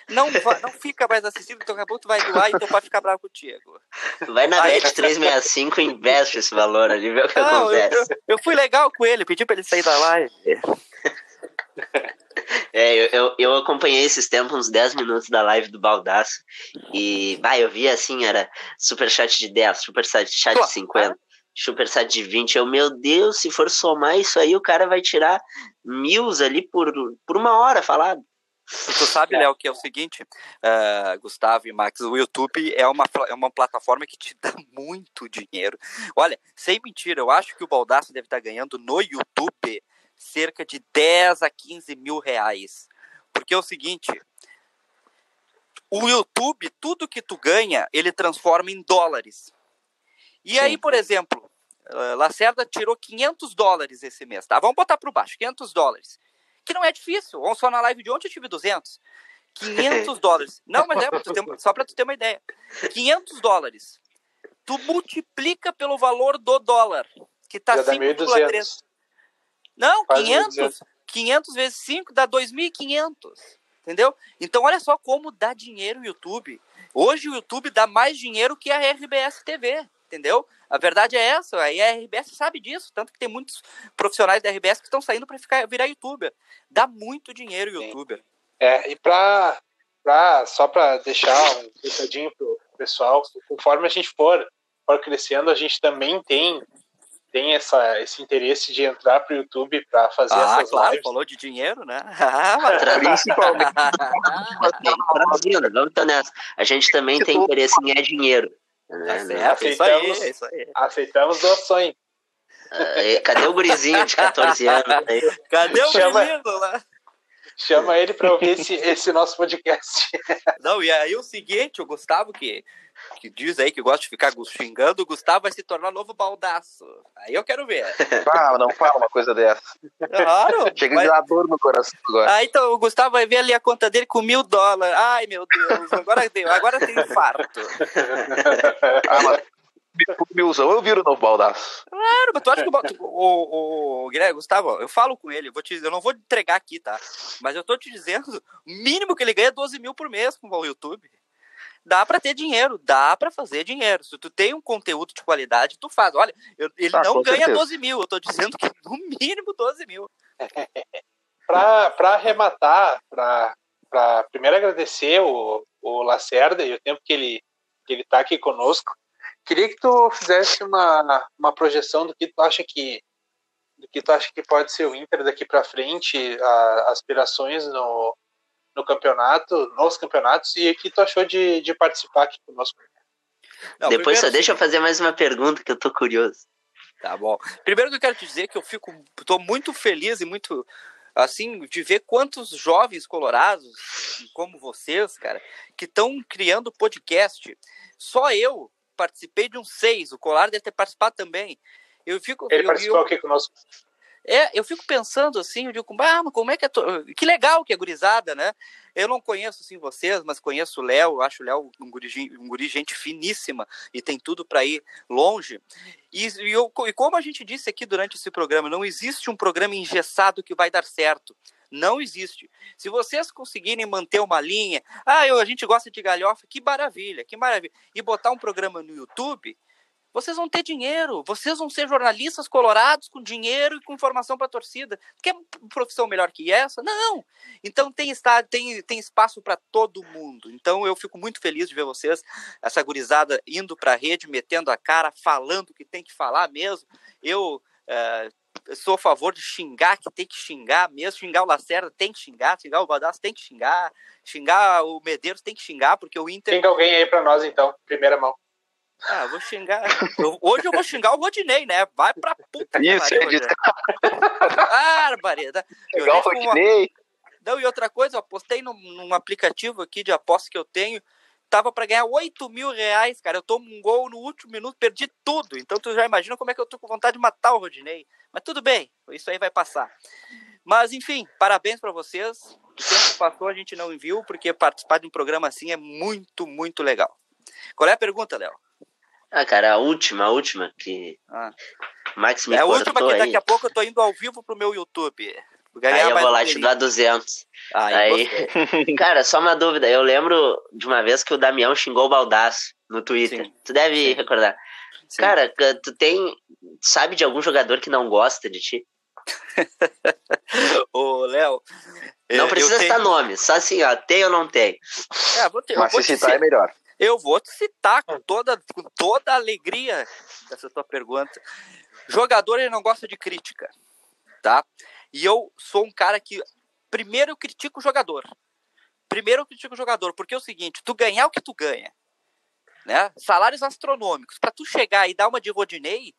Não, 0.09 0.31
não 0.31 0.71
fica 0.71 1.07
mais 1.07 1.23
assistindo, 1.23 1.59
daqui 1.59 1.73
a 1.73 1.87
pouco 1.87 2.01
tu 2.01 2.09
vai 2.09 2.23
doar 2.33 2.49
e 2.49 2.59
teu 2.59 2.67
pai 2.67 2.81
ficar 2.81 3.03
bravo 3.03 3.19
contigo. 3.21 3.79
Vai 4.27 4.47
na 4.47 4.63
Bet 4.63 4.95
365 4.95 5.81
e 5.81 5.85
investe 5.85 6.39
esse 6.39 6.55
valor 6.55 6.91
ali, 6.91 7.13
vê 7.13 7.25
o 7.25 7.29
que 7.29 7.39
não, 7.39 7.63
acontece. 7.65 8.13
Eu, 8.13 8.19
eu, 8.29 8.39
fui 8.43 8.55
legal 8.55 8.91
com 8.91 9.05
ele, 9.05 9.25
pedi 9.27 9.45
pra 9.45 9.55
ele 9.55 9.65
sair 9.65 9.83
da 9.83 9.97
live. 9.99 10.33
É, 12.77 13.16
eu, 13.16 13.33
eu, 13.39 13.55
acompanhei 13.55 14.03
esses 14.03 14.29
tempos, 14.29 14.53
uns 14.53 14.68
10 14.68 14.97
minutos 14.97 15.29
da 15.29 15.43
live 15.43 15.68
do 15.68 15.79
Baldaço. 15.79 16.43
E, 16.93 17.39
vai, 17.41 17.62
eu 17.62 17.70
vi 17.70 17.89
assim, 17.89 18.25
era 18.25 18.51
super 18.77 19.09
chat 19.09 19.39
de 19.39 19.49
10, 19.49 19.81
super 19.81 20.05
chat 20.05 20.29
de 20.29 20.68
50, 20.68 21.16
super 21.55 21.87
chat 21.87 22.12
de 22.12 22.25
20. 22.25 22.59
Eu, 22.59 22.66
meu 22.66 22.91
Deus, 22.91 23.39
se 23.39 23.49
for 23.49 23.70
somar 23.70 24.18
isso 24.18 24.41
aí, 24.41 24.57
o 24.57 24.61
cara 24.61 24.89
vai 24.89 25.01
tirar 25.01 25.41
mil 25.85 26.29
ali 26.31 26.62
por, 26.62 26.93
por 27.25 27.37
uma 27.37 27.57
hora 27.61 27.81
falado. 27.81 28.20
Tu 28.66 29.07
sabe, 29.07 29.37
Léo, 29.37 29.55
que 29.55 29.68
é 29.68 29.70
o 29.70 29.75
seguinte, 29.77 30.25
uh, 30.25 31.20
Gustavo 31.20 31.68
e 31.68 31.72
Max, 31.72 32.01
o 32.01 32.16
YouTube 32.16 32.75
é 32.75 32.89
uma, 32.89 33.05
é 33.29 33.35
uma 33.35 33.53
plataforma 33.53 34.05
que 34.05 34.16
te 34.16 34.37
dá 34.43 34.53
muito 34.72 35.29
dinheiro. 35.29 35.79
Olha, 36.16 36.37
sem 36.57 36.81
mentira, 36.85 37.20
eu 37.20 37.31
acho 37.31 37.57
que 37.57 37.62
o 37.62 37.68
Baldaço 37.68 38.12
deve 38.12 38.27
estar 38.27 38.41
ganhando 38.41 38.79
no 38.79 39.01
YouTube 39.01 39.81
cerca 40.25 40.64
de 40.64 40.83
10 40.93 41.43
a 41.43 41.51
15 41.51 41.95
mil 41.97 42.18
reais. 42.18 42.89
Porque 43.33 43.55
é 43.55 43.57
o 43.57 43.62
seguinte, 43.62 44.11
o 45.91 46.09
YouTube, 46.09 46.70
tudo 46.81 47.09
que 47.09 47.20
tu 47.20 47.37
ganha, 47.37 47.87
ele 47.93 48.11
transforma 48.11 48.70
em 48.70 48.83
dólares. 48.83 49.53
E 50.45 50.55
Sim. 50.55 50.59
aí, 50.59 50.79
por 50.79 50.95
exemplo, 50.95 51.51
eh, 51.87 52.14
Lacerda 52.14 52.64
tirou 52.64 52.97
500 52.97 53.55
dólares 53.55 54.03
esse 54.03 54.25
mês, 54.25 54.47
tá? 54.47 54.59
Vamos 54.61 54.77
botar 54.77 54.97
para 54.97 55.11
baixo, 55.11 55.39
500 55.39 55.72
dólares. 55.72 56.18
Que 56.64 56.75
não 56.75 56.85
é 56.85 56.91
difícil. 56.91 57.41
Vamos 57.41 57.59
só 57.59 57.70
na 57.70 57.81
live 57.83 58.03
de 58.03 58.11
ontem 58.11 58.29
eu 58.29 58.33
tive 58.33 58.49
200. 58.49 59.01
500 59.55 60.18
dólares. 60.20 60.62
Não, 60.66 60.87
mas 60.87 61.03
é 61.03 61.11
pra 61.11 61.20
ter, 61.20 61.61
só 61.61 61.72
para 61.72 61.85
tu 61.85 61.95
ter 61.95 62.03
uma 62.03 62.14
ideia. 62.14 62.41
500 62.93 63.41
dólares. 63.41 64.01
Tu 64.64 64.79
multiplica 64.79 65.72
pelo 65.72 65.99
valor 65.99 66.39
do 66.39 66.59
dólar, 66.59 67.07
que 67.49 67.61
tá 67.61 67.77
5,3. 67.77 68.83
Não, 69.77 70.05
500, 70.07 70.81
500 71.07 71.55
vezes 71.55 71.77
5 71.79 72.12
dá 72.12 72.27
2.500. 72.27 73.14
Entendeu? 73.83 74.14
Então, 74.41 74.62
olha 74.62 74.81
só 74.81 74.97
como 74.97 75.31
dá 75.31 75.53
dinheiro 75.53 76.01
o 76.01 76.07
YouTube. 76.07 76.59
Hoje 76.95 77.29
o 77.29 77.35
YouTube 77.35 77.70
dá 77.70 77.87
mais 77.87 78.16
dinheiro 78.16 78.57
que 78.57 78.70
a 78.70 78.79
RBS 78.93 79.43
TV, 79.45 79.87
entendeu? 80.07 80.47
A 80.70 80.79
verdade 80.79 81.16
é 81.16 81.20
essa, 81.20 81.70
e 81.70 81.83
a 81.83 81.93
RBS 81.93 82.35
sabe 82.35 82.61
disso, 82.61 82.91
tanto 82.95 83.12
que 83.12 83.18
tem 83.18 83.29
muitos 83.29 83.62
profissionais 83.97 84.43
da 84.43 84.51
RBS 84.51 84.81
que 84.81 84.87
estão 84.87 85.03
saindo 85.03 85.27
para 85.27 85.39
ficar 85.39 85.66
virar 85.68 85.87
youtuber. 85.87 86.33
Dá 86.70 86.87
muito 86.87 87.35
dinheiro 87.35 87.72
o 87.72 87.83
youtuber. 87.83 88.25
É, 88.59 88.91
e 88.91 88.97
para 88.97 89.61
só 90.47 90.66
para 90.66 90.99
deixar 90.99 91.37
um 91.59 91.70
recadinho 91.83 92.33
pro 92.37 92.59
pessoal, 92.79 93.22
conforme 93.49 93.87
a 93.87 93.91
gente 93.91 94.09
for, 94.11 94.47
for 94.87 95.01
crescendo, 95.01 95.51
a 95.51 95.55
gente 95.55 95.81
também 95.81 96.22
tem 96.22 96.62
tem 97.35 97.53
essa, 97.53 98.01
esse 98.01 98.22
interesse 98.22 98.72
de 98.72 98.85
entrar 98.85 99.18
para 99.18 99.35
o 99.35 99.39
YouTube 99.39 99.85
para 99.91 100.09
fazer 100.11 100.35
ah, 100.35 100.59
essas 100.59 100.70
claro, 100.70 100.91
lives. 100.93 101.03
falou 101.03 101.24
de 101.24 101.37
dinheiro, 101.37 101.85
né? 101.85 101.99
Principalmente. 103.01 103.72
vamos 105.72 105.89
estar 105.89 106.05
nessa. 106.05 106.30
A 106.57 106.62
gente 106.62 106.93
também 106.93 107.18
tem 107.18 107.37
interesse 107.37 107.74
em 107.82 107.87
ganhar 107.87 108.03
dinheiro. 108.03 108.49
Né? 108.89 109.37
Tá 109.37 109.51
aceitamos, 109.51 110.09
isso 110.09 110.22
aí, 110.22 110.30
isso 110.30 110.45
aí. 110.45 110.68
aceitamos 110.76 111.41
doações. 111.41 111.95
Uh, 112.70 113.22
cadê 113.24 113.49
o 113.49 113.53
gurizinho 113.53 114.07
de 114.07 114.14
14 114.14 114.68
anos? 114.68 114.85
Aí? 115.09 115.20
Cadê 115.51 115.82
o 115.82 115.91
Chama... 115.91 116.24
menino 116.24 116.59
lá? 116.61 116.80
Chama 117.57 117.99
ele 117.99 118.13
para 118.13 118.33
ouvir 118.33 118.59
esse, 118.59 118.75
esse 118.75 119.13
nosso 119.13 119.37
podcast. 119.37 120.09
Não, 120.61 120.83
e 120.83 120.91
aí 120.91 121.15
o 121.17 121.23
seguinte, 121.23 121.81
o 121.81 121.87
Gustavo, 121.87 122.33
que 122.33 122.65
que 123.21 123.29
diz 123.29 123.59
aí 123.59 123.71
que 123.71 123.83
gosta 123.83 124.03
de 124.03 124.09
ficar 124.09 124.33
xingando, 124.47 125.03
o 125.03 125.07
Gustavo 125.07 125.43
vai 125.43 125.53
se 125.53 125.63
tornar 125.63 125.91
novo 125.91 126.15
baldaço. 126.15 126.85
Aí 127.17 127.35
eu 127.35 127.45
quero 127.45 127.67
ver. 127.67 127.85
Ah, 128.31 128.57
não 128.59 128.71
fala 128.71 128.97
uma 128.97 129.09
coisa 129.09 129.35
dessa. 129.35 129.63
Claro. 130.11 130.71
Chega 130.77 130.95
mas... 130.95 131.05
de 131.05 131.11
dar 131.11 131.21
dor 131.23 131.49
no 131.49 131.59
coração 131.59 131.99
agora. 132.09 132.33
Ah, 132.33 132.45
então 132.45 132.73
o 132.73 132.79
Gustavo 132.79 133.11
vai 133.11 133.27
ver 133.27 133.39
ali 133.39 133.53
a 133.53 133.61
conta 133.61 133.91
dele 133.91 134.07
com 134.07 134.23
mil 134.23 134.43
dólares. 134.43 134.97
Ai, 134.97 135.27
meu 135.27 135.47
Deus, 135.47 135.93
agora 135.93 136.29
deu, 136.31 136.51
agora 136.51 136.79
tem 136.79 136.99
infarto. 136.99 137.61
ah, 139.09 139.23
mas 139.23 139.43
milzão, 140.35 140.71
eu 140.71 140.83
viro 140.83 141.03
novo 141.05 141.21
baldaço. 141.21 141.85
Claro, 141.89 142.31
mas 142.35 142.43
tu 142.43 142.51
acha 142.51 142.63
que 142.63 142.97
o, 142.99 143.07
o, 143.07 144.07
o, 144.07 144.09
Guilherme, 144.11 144.35
Gustavo, 144.35 144.81
eu 144.81 144.89
falo 144.89 145.17
com 145.17 145.31
ele, 145.31 145.49
eu, 145.49 145.53
vou 145.53 145.63
te, 145.63 145.75
eu 145.75 145.91
não 145.91 146.01
vou 146.01 146.13
entregar 146.13 146.57
aqui, 146.57 146.81
tá? 146.81 146.99
Mas 147.41 147.55
eu 147.55 147.65
tô 147.65 147.77
te 147.77 147.91
dizendo, 147.91 148.43
o 148.67 148.71
mínimo 148.71 149.15
que 149.15 149.23
ele 149.23 149.35
ganha 149.35 149.49
é 149.49 149.53
12 149.53 149.79
mil 149.79 149.95
por 149.95 150.11
mês 150.11 150.37
com 150.37 150.49
o 150.49 150.65
YouTube 150.65 151.09
dá 151.85 152.07
para 152.07 152.19
ter 152.19 152.35
dinheiro, 152.35 152.79
dá 152.79 153.17
para 153.17 153.31
fazer 153.31 153.63
dinheiro. 153.63 154.03
Se 154.03 154.17
tu 154.17 154.31
tem 154.31 154.55
um 154.55 154.61
conteúdo 154.61 155.13
de 155.13 155.23
qualidade, 155.23 155.79
tu 155.79 155.89
faz. 155.89 156.15
Olha, 156.15 156.35
eu, 156.57 156.71
ele 156.79 156.91
tá, 156.91 157.03
não 157.03 157.23
ganha 157.23 157.39
certeza. 157.39 157.59
12 157.59 157.79
mil, 157.79 158.01
eu 158.01 158.07
tô 158.07 158.19
dizendo 158.19 158.57
que 158.57 158.71
no 158.85 158.97
mínimo 159.21 159.53
12 159.53 159.87
mil. 159.87 160.11
para 161.47 162.15
arrematar, 162.15 163.03
para 163.11 164.25
primeiro 164.33 164.57
agradecer 164.57 165.21
o, 165.21 165.67
o 165.83 166.03
Lacerda 166.03 166.65
e 166.65 166.73
o 166.73 166.81
tempo 166.81 167.01
que 167.05 167.13
ele 167.13 167.43
que 167.87 167.93
ele 167.93 168.05
tá 168.05 168.21
aqui 168.21 168.39
conosco. 168.39 168.97
Queria 169.45 169.69
que 169.69 169.77
tu 169.77 170.11
fizesse 170.11 170.63
uma, 170.65 171.29
uma 171.39 171.55
projeção 171.55 172.07
do 172.07 172.15
que 172.15 172.29
tu 172.29 172.41
acha 172.41 172.65
que 172.67 173.03
do 173.77 173.89
que 173.89 174.01
tu 174.01 174.13
acha 174.13 174.31
que 174.33 174.43
pode 174.43 174.73
ser 174.73 174.87
o 174.87 174.95
Inter 174.95 175.25
daqui 175.25 175.45
para 175.45 175.65
frente, 175.65 176.17
a, 176.41 176.91
aspirações 176.91 177.67
no, 177.67 178.17
no 178.75 178.85
campeonato, 178.85 179.69
nos 179.77 179.97
campeonatos, 179.97 180.55
e 180.57 180.71
o 180.71 180.75
que 180.75 180.91
tu 180.91 181.01
achou 181.01 181.25
de, 181.25 181.61
de 181.61 181.75
participar 181.75 182.25
aqui 182.25 182.39
conosco? 182.47 182.81
Não, 183.79 183.89
Depois 183.89 184.19
só 184.19 184.31
deixa 184.31 184.53
eu 184.53 184.57
fazer 184.57 184.79
mais 184.79 185.01
uma 185.01 185.13
pergunta 185.13 185.63
que 185.63 185.73
eu 185.73 185.79
tô 185.79 185.93
curioso. 185.93 186.47
Tá 187.01 187.17
bom. 187.17 187.37
Primeiro 187.65 187.91
que 187.91 187.97
eu 187.97 188.01
quero 188.01 188.15
te 188.15 188.27
dizer 188.27 188.49
que 188.49 188.57
eu 188.57 188.63
fico, 188.63 188.93
tô 189.27 189.39
muito 189.39 189.73
feliz 189.73 190.21
e 190.21 190.25
muito 190.25 190.67
assim 191.15 191.61
de 191.67 191.83
ver 191.83 192.01
quantos 192.07 192.49
jovens 192.51 193.07
colorados 193.07 194.29
como 194.33 194.59
vocês, 194.59 195.17
cara, 195.19 195.41
que 195.77 195.85
estão 195.85 196.23
criando 196.29 196.73
podcast. 196.73 197.57
Só 197.99 198.33
eu 198.33 198.71
participei 198.97 199.49
de 199.49 199.59
um 199.59 199.65
seis, 199.65 200.13
o 200.13 200.19
Colar 200.19 200.51
deve 200.51 200.63
ter 200.63 200.73
participado 200.73 201.15
também. 201.17 201.59
Eu 202.07 202.21
fico. 202.21 202.49
Ele 202.51 202.63
eu, 202.63 202.67
participou 202.67 202.99
eu, 202.99 203.05
aqui 203.05 203.19
conosco. 203.19 203.55
É, 204.27 204.59
eu 204.59 204.65
fico 204.65 204.85
pensando 204.87 205.39
assim, 205.39 205.67
eu 205.67 205.73
digo, 205.73 205.87
ah, 206.01 206.23
como 206.33 206.51
é 206.51 206.57
que 206.57 206.65
é. 206.65 206.69
To... 206.69 207.05
Que 207.17 207.27
legal 207.27 207.65
que 207.65 207.73
é 207.73 207.77
gurizada, 207.77 208.35
né? 208.35 208.53
Eu 208.95 209.09
não 209.09 209.21
conheço 209.21 209.63
assim 209.63 209.77
vocês, 209.77 210.23
mas 210.25 210.39
conheço 210.39 210.81
o 210.81 210.85
Léo, 210.85 211.21
acho 211.21 211.43
o 211.43 211.47
Léo 211.47 211.71
um 211.81 211.91
guri, 211.91 212.31
um 212.39 212.47
guri 212.47 212.69
gente 212.69 212.95
finíssima 212.95 213.67
e 213.93 214.01
tem 214.01 214.19
tudo 214.19 214.45
para 214.45 214.65
ir 214.65 214.83
longe. 215.09 215.61
E, 216.13 216.27
e, 216.27 216.53
eu, 216.53 216.73
e 216.87 216.93
como 216.93 217.17
a 217.17 217.21
gente 217.21 217.45
disse 217.45 217.69
aqui 217.69 217.85
durante 217.85 218.17
esse 218.17 218.31
programa, 218.31 218.71
não 218.71 218.85
existe 218.85 219.29
um 219.31 219.37
programa 219.37 219.75
engessado 219.75 220.43
que 220.43 220.55
vai 220.55 220.71
dar 220.71 220.85
certo. 220.85 221.37
Não 221.71 222.01
existe. 222.01 222.49
Se 222.77 222.89
vocês 222.89 223.33
conseguirem 223.33 223.85
manter 223.85 224.21
uma 224.21 224.41
linha, 224.41 224.81
ah, 225.05 225.27
eu, 225.27 225.41
a 225.41 225.45
gente 225.45 225.67
gosta 225.67 225.91
de 225.91 226.01
galhofa, 226.01 226.47
que 226.49 226.61
maravilha, 226.61 227.25
que 227.25 227.37
maravilha. 227.37 227.73
E 227.93 228.01
botar 228.01 228.31
um 228.31 228.39
programa 228.39 228.81
no 228.81 228.95
YouTube, 228.95 229.57
vocês 230.15 230.37
vão 230.37 230.49
ter 230.49 230.62
dinheiro, 230.62 231.25
vocês 231.27 231.59
vão 231.59 231.69
ser 231.69 231.89
jornalistas 231.89 232.47
colorados 232.47 233.09
com 233.09 233.21
dinheiro 233.21 233.77
e 233.77 233.83
com 233.83 233.93
informação 233.93 234.39
para 234.39 234.47
a 234.47 234.51
torcida. 234.51 234.99
Quer 235.21 235.35
profissão 235.69 236.07
melhor 236.07 236.31
que 236.31 236.53
essa? 236.53 236.81
Não. 236.85 237.25
Então 237.65 237.91
tem, 237.91 238.11
está, 238.11 238.41
tem, 238.41 238.81
tem 238.83 238.99
espaço 238.99 239.43
para 239.43 239.59
todo 239.73 240.05
mundo. 240.05 240.53
Então 240.53 240.87
eu 240.87 240.95
fico 240.95 241.19
muito 241.19 241.41
feliz 241.41 241.69
de 241.69 241.75
ver 241.75 241.83
vocês, 241.83 242.23
essa 242.62 242.81
gurizada 242.81 243.43
indo 243.45 243.77
para 243.77 243.95
a 243.95 243.97
rede, 243.97 244.31
metendo 244.31 244.71
a 244.71 244.77
cara, 244.77 245.11
falando 245.11 245.71
o 245.71 245.75
que 245.75 245.85
tem 245.85 246.05
que 246.05 246.12
falar 246.12 246.49
mesmo. 246.49 246.89
Eu 247.21 247.61
uh, 247.89 248.77
sou 248.77 248.95
a 248.95 248.99
favor 248.99 249.35
de 249.35 249.43
xingar, 249.43 249.99
que 249.99 250.09
tem 250.12 250.27
que 250.27 250.37
xingar 250.37 250.91
mesmo, 250.93 251.19
xingar 251.19 251.43
o 251.43 251.47
Lacerda 251.47 251.91
tem 251.91 252.12
que 252.12 252.21
xingar, 252.21 252.57
xingar 252.61 252.81
o 252.83 252.87
Baldasso 252.87 253.21
tem 253.21 253.35
que 253.35 253.41
xingar, 253.41 253.93
xingar 254.25 254.85
o 254.85 255.01
Medeiros 255.05 255.43
tem 255.43 255.57
que 255.57 255.62
xingar, 255.62 255.97
porque 255.97 256.21
o 256.21 256.31
Inter... 256.31 256.55
Xinga 256.55 256.69
alguém 256.69 256.95
aí 256.95 257.07
pra 257.07 257.21
nós, 257.21 257.43
então, 257.43 257.75
primeira 257.85 258.17
mão. 258.17 258.33
Ah, 259.03 259.27
vou 259.27 259.41
xingar. 259.41 259.83
Eu, 260.19 260.39
hoje 260.41 260.67
eu 260.67 260.73
vou 260.73 260.83
xingar 260.83 261.15
o 261.15 261.19
Rodinei, 261.19 261.67
né? 261.67 261.87
Vai 261.95 262.15
pra 262.15 262.35
puta 262.51 262.81
que 262.81 262.89
Isso, 262.89 263.09
pariu. 263.09 263.41
Barbaridade. 264.57 265.67
Xingar 265.95 266.17
o 266.17 266.21
Rodinei. 266.21 266.91
Não, 267.45 267.61
e 267.61 267.67
outra 267.67 267.91
coisa, 267.91 268.17
eu 268.17 268.21
apostei 268.21 268.63
num, 268.63 268.73
num 268.73 269.13
aplicativo 269.13 269.83
aqui 269.83 270.03
de 270.03 270.11
aposta 270.11 270.49
que 270.51 270.57
eu 270.57 270.65
tenho, 270.65 271.03
tava 271.51 271.71
para 271.71 271.87
ganhar 271.87 272.07
8 272.07 272.49
mil 272.49 272.71
reais, 272.71 273.21
cara. 273.21 273.39
Eu 273.39 273.43
tomo 273.43 273.67
um 273.67 273.83
gol 273.83 274.09
no 274.09 274.17
último 274.17 274.53
minuto, 274.53 274.77
perdi 274.79 275.11
tudo. 275.23 275.59
Então 275.59 275.79
tu 275.79 275.95
já 275.95 276.07
imagina 276.07 276.37
como 276.37 276.51
é 276.51 276.55
que 276.55 276.61
eu 276.61 276.67
tô 276.67 276.79
com 276.79 276.89
vontade 276.89 277.15
de 277.15 277.21
matar 277.21 277.55
o 277.55 277.59
Rodinei. 277.59 278.07
Mas 278.33 278.43
tudo 278.43 278.63
bem, 278.63 278.91
isso 279.11 279.31
aí 279.31 279.39
vai 279.39 279.51
passar. 279.51 279.93
Mas 280.65 280.93
enfim, 280.93 281.27
parabéns 281.39 281.79
para 281.79 281.93
vocês. 281.93 282.59
O 282.65 282.75
tempo 282.75 283.19
passou, 283.19 283.47
a 283.47 283.55
gente 283.55 283.77
não 283.77 283.97
viu, 283.99 284.25
porque 284.25 284.53
participar 284.53 284.99
de 284.99 285.07
um 285.07 285.11
programa 285.11 285.47
assim 285.47 285.71
é 285.71 285.77
muito, 285.77 286.47
muito 286.47 286.83
legal. 286.83 287.17
Qual 287.77 287.89
é 287.89 287.93
a 287.93 287.97
pergunta, 287.97 288.37
Léo? 288.39 288.53
Ah, 289.35 289.45
cara, 289.45 289.72
a 289.72 289.78
última, 289.78 290.26
a 290.26 290.30
última 290.30 290.72
que. 290.78 291.18
Ah. 291.28 291.51
Max 292.16 292.47
me 292.47 292.55
É 292.55 292.61
a 292.61 292.64
última 292.64 292.95
que 292.95 293.18
daqui 293.18 293.37
a 293.37 293.43
pouco 293.43 293.66
eu 293.66 293.74
tô 293.74 293.82
indo 293.82 294.01
ao 294.01 294.12
vivo 294.12 294.45
pro 294.45 294.57
meu 294.57 294.72
YouTube. 294.72 295.37
Aí 295.82 296.01
eu 296.03 296.16
vou 296.16 296.30
lá 296.30 296.45
te 296.45 296.57
dar 296.61 296.74
200. 296.74 297.45
Aí, 297.74 298.28
aí... 298.72 298.95
cara, 298.97 299.24
só 299.24 299.41
uma 299.41 299.57
dúvida. 299.57 299.89
Eu 299.89 300.03
lembro 300.03 300.57
de 300.72 300.87
uma 300.87 301.03
vez 301.03 301.24
que 301.24 301.35
o 301.35 301.37
Damião 301.37 301.74
xingou 301.74 302.07
o 302.07 302.09
Baldaço 302.09 302.74
no 302.89 303.03
Twitter. 303.03 303.45
Sim. 303.45 303.53
Tu 303.64 303.72
deve 303.72 303.97
Sim. 303.97 304.12
recordar. 304.12 304.57
Sim. 305.09 305.20
Cara, 305.20 305.53
tu 305.82 305.93
tem. 305.97 306.16
Sabe 306.80 307.16
de 307.16 307.24
algum 307.24 307.43
jogador 307.43 307.80
que 307.80 307.91
não 307.91 308.09
gosta 308.09 308.49
de 308.49 308.61
ti? 308.61 308.87
Ô, 310.95 311.26
Léo. 311.26 311.61
Não 312.30 312.47
precisa 312.49 312.78
citar 312.78 312.99
tenho... 312.99 313.11
nome, 313.11 313.37
só 313.37 313.57
assim, 313.57 313.82
ó, 313.82 313.97
tem 313.97 314.24
ou 314.24 314.30
não 314.30 314.47
tem. 314.47 314.78
É, 315.39 315.49
vou 315.49 315.61
ter, 315.61 315.76
Mas 315.76 315.93
se 315.93 316.03
citar 316.05 316.30
é 316.30 316.39
melhor. 316.39 316.72
Eu 316.99 317.19
vou 317.19 317.41
te 317.41 317.51
citar 317.51 318.03
com 318.05 318.21
toda, 318.21 318.61
com 318.75 318.83
toda 318.97 319.33
a 319.33 319.37
alegria 319.37 320.07
dessa 320.49 320.71
tua 320.71 320.85
pergunta. 320.85 321.41
Jogador, 322.09 322.59
ele 322.59 322.71
não 322.71 322.83
gosta 322.83 323.09
de 323.09 323.17
crítica, 323.17 323.71
tá? 324.43 324.65
E 325.13 325.25
eu 325.25 325.53
sou 325.59 325.85
um 325.85 325.91
cara 325.93 326.21
que 326.21 326.43
primeiro 326.91 327.33
eu 327.33 327.37
critico 327.37 327.81
o 327.81 327.83
jogador. 327.83 328.25
Primeiro 329.09 329.43
eu 329.43 329.47
critico 329.47 329.75
o 329.75 329.77
jogador, 329.77 330.15
porque 330.15 330.35
é 330.35 330.37
o 330.37 330.41
seguinte, 330.41 330.83
tu 330.85 330.95
ganhar 330.95 331.27
o 331.27 331.31
que 331.31 331.41
tu 331.41 331.55
ganha, 331.55 331.93
né? 332.87 333.13
Salários 333.17 333.63
astronômicos, 333.63 334.39
para 334.39 334.51
tu 334.51 334.65
chegar 334.65 335.09
e 335.09 335.15
dar 335.15 335.29
uma 335.29 335.41
de 335.41 335.51
Rodinei, 335.51 336.15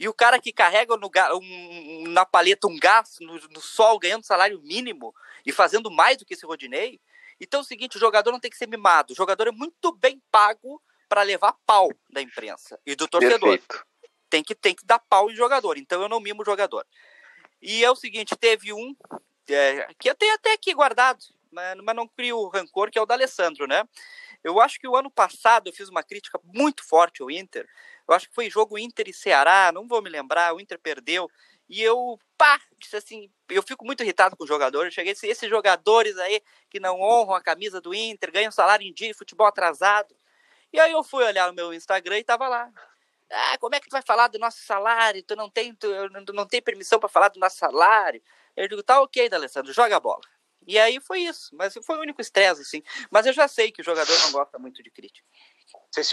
e 0.00 0.08
o 0.08 0.14
cara 0.14 0.40
que 0.40 0.50
carrega 0.50 0.96
no, 0.96 1.10
um, 1.34 2.08
na 2.08 2.24
paleta 2.24 2.66
um 2.66 2.78
gás 2.78 3.16
no, 3.20 3.34
no, 3.34 3.60
sol, 3.60 3.98
ganhando 3.98 4.24
salário 4.24 4.58
mínimo 4.62 5.14
e 5.44 5.52
fazendo 5.52 5.90
mais 5.90 6.16
do 6.16 6.24
que 6.24 6.32
esse 6.32 6.46
Rodinei. 6.46 6.98
Então 7.40 7.60
é 7.60 7.62
o 7.62 7.66
seguinte, 7.66 7.96
o 7.96 8.00
jogador 8.00 8.30
não 8.30 8.40
tem 8.40 8.50
que 8.50 8.56
ser 8.56 8.68
mimado. 8.68 9.12
O 9.12 9.16
jogador 9.16 9.48
é 9.48 9.52
muito 9.52 9.92
bem 9.96 10.22
pago 10.30 10.82
para 11.08 11.22
levar 11.22 11.54
pau 11.66 11.90
da 12.08 12.20
imprensa 12.20 12.78
e 12.86 12.94
do 12.94 13.08
torcedor. 13.08 13.40
Perfeito. 13.40 13.86
Tem 14.28 14.44
que, 14.44 14.54
tem 14.54 14.74
que 14.74 14.84
dar 14.84 14.98
pau 14.98 15.30
em 15.30 15.34
jogador. 15.34 15.76
Então 15.78 16.00
eu 16.02 16.08
não 16.08 16.20
mimo 16.20 16.42
o 16.42 16.44
jogador. 16.44 16.86
E 17.60 17.84
é 17.84 17.90
o 17.90 17.96
seguinte, 17.96 18.36
teve 18.36 18.72
um 18.72 18.94
é, 19.48 19.88
que 19.98 20.08
eu 20.08 20.14
tenho 20.14 20.34
até 20.34 20.52
aqui 20.52 20.72
guardado, 20.72 21.18
mas, 21.50 21.76
mas 21.82 21.96
não 21.96 22.06
crio 22.06 22.48
rancor, 22.48 22.90
que 22.90 22.98
é 22.98 23.02
o 23.02 23.06
da 23.06 23.14
Alessandro, 23.14 23.66
né? 23.66 23.82
Eu 24.42 24.60
acho 24.60 24.78
que 24.78 24.88
o 24.88 24.96
ano 24.96 25.10
passado 25.10 25.68
eu 25.68 25.72
fiz 25.72 25.88
uma 25.88 26.02
crítica 26.02 26.40
muito 26.42 26.82
forte 26.86 27.22
ao 27.22 27.30
Inter. 27.30 27.66
Eu 28.08 28.14
acho 28.14 28.28
que 28.28 28.34
foi 28.34 28.48
jogo 28.48 28.78
Inter 28.78 29.08
e 29.08 29.12
Ceará, 29.12 29.70
não 29.72 29.86
vou 29.86 30.00
me 30.00 30.08
lembrar, 30.08 30.54
o 30.54 30.60
Inter 30.60 30.78
perdeu. 30.78 31.28
E 31.70 31.80
eu, 31.80 32.18
pá, 32.36 32.60
disse 32.78 32.96
assim, 32.96 33.30
eu 33.48 33.62
fico 33.62 33.86
muito 33.86 34.02
irritado 34.02 34.36
com 34.36 34.42
os 34.42 34.48
jogadores. 34.48 34.86
Eu 34.86 34.92
cheguei 34.92 35.12
a 35.12 35.30
esses 35.30 35.48
jogadores 35.48 36.18
aí 36.18 36.42
que 36.68 36.80
não 36.80 37.00
honram 37.00 37.32
a 37.32 37.40
camisa 37.40 37.80
do 37.80 37.94
Inter, 37.94 38.32
ganham 38.32 38.50
salário 38.50 38.84
em 38.84 38.92
dia, 38.92 39.14
futebol 39.14 39.46
atrasado. 39.46 40.12
E 40.72 40.80
aí 40.80 40.90
eu 40.90 41.04
fui 41.04 41.22
olhar 41.22 41.48
o 41.48 41.54
meu 41.54 41.72
Instagram 41.72 42.18
e 42.18 42.24
tava 42.24 42.48
lá. 42.48 42.68
Ah, 43.30 43.56
como 43.60 43.76
é 43.76 43.78
que 43.78 43.88
tu 43.88 43.92
vai 43.92 44.02
falar 44.02 44.26
do 44.26 44.38
nosso 44.40 44.58
salário? 44.64 45.22
Tu 45.22 45.36
não 45.36 45.48
tem, 45.48 45.72
tu, 45.72 45.86
não 46.32 46.44
tem 46.44 46.60
permissão 46.60 46.98
para 46.98 47.08
falar 47.08 47.28
do 47.28 47.38
nosso 47.38 47.56
salário. 47.56 48.20
Eu 48.56 48.66
digo, 48.66 48.82
tá 48.82 49.00
ok, 49.00 49.28
D'Alessandro, 49.28 49.72
joga 49.72 49.96
a 49.96 50.00
bola. 50.00 50.22
E 50.66 50.76
aí 50.76 51.00
foi 51.00 51.20
isso, 51.20 51.54
mas 51.54 51.72
foi 51.86 51.96
o 51.96 52.00
único 52.00 52.20
estresse, 52.20 52.62
assim. 52.62 52.82
Mas 53.12 53.26
eu 53.26 53.32
já 53.32 53.46
sei 53.46 53.70
que 53.70 53.80
o 53.80 53.84
jogador 53.84 54.18
não 54.22 54.32
gosta 54.32 54.58
muito 54.58 54.82
de 54.82 54.90
crítica. 54.90 55.24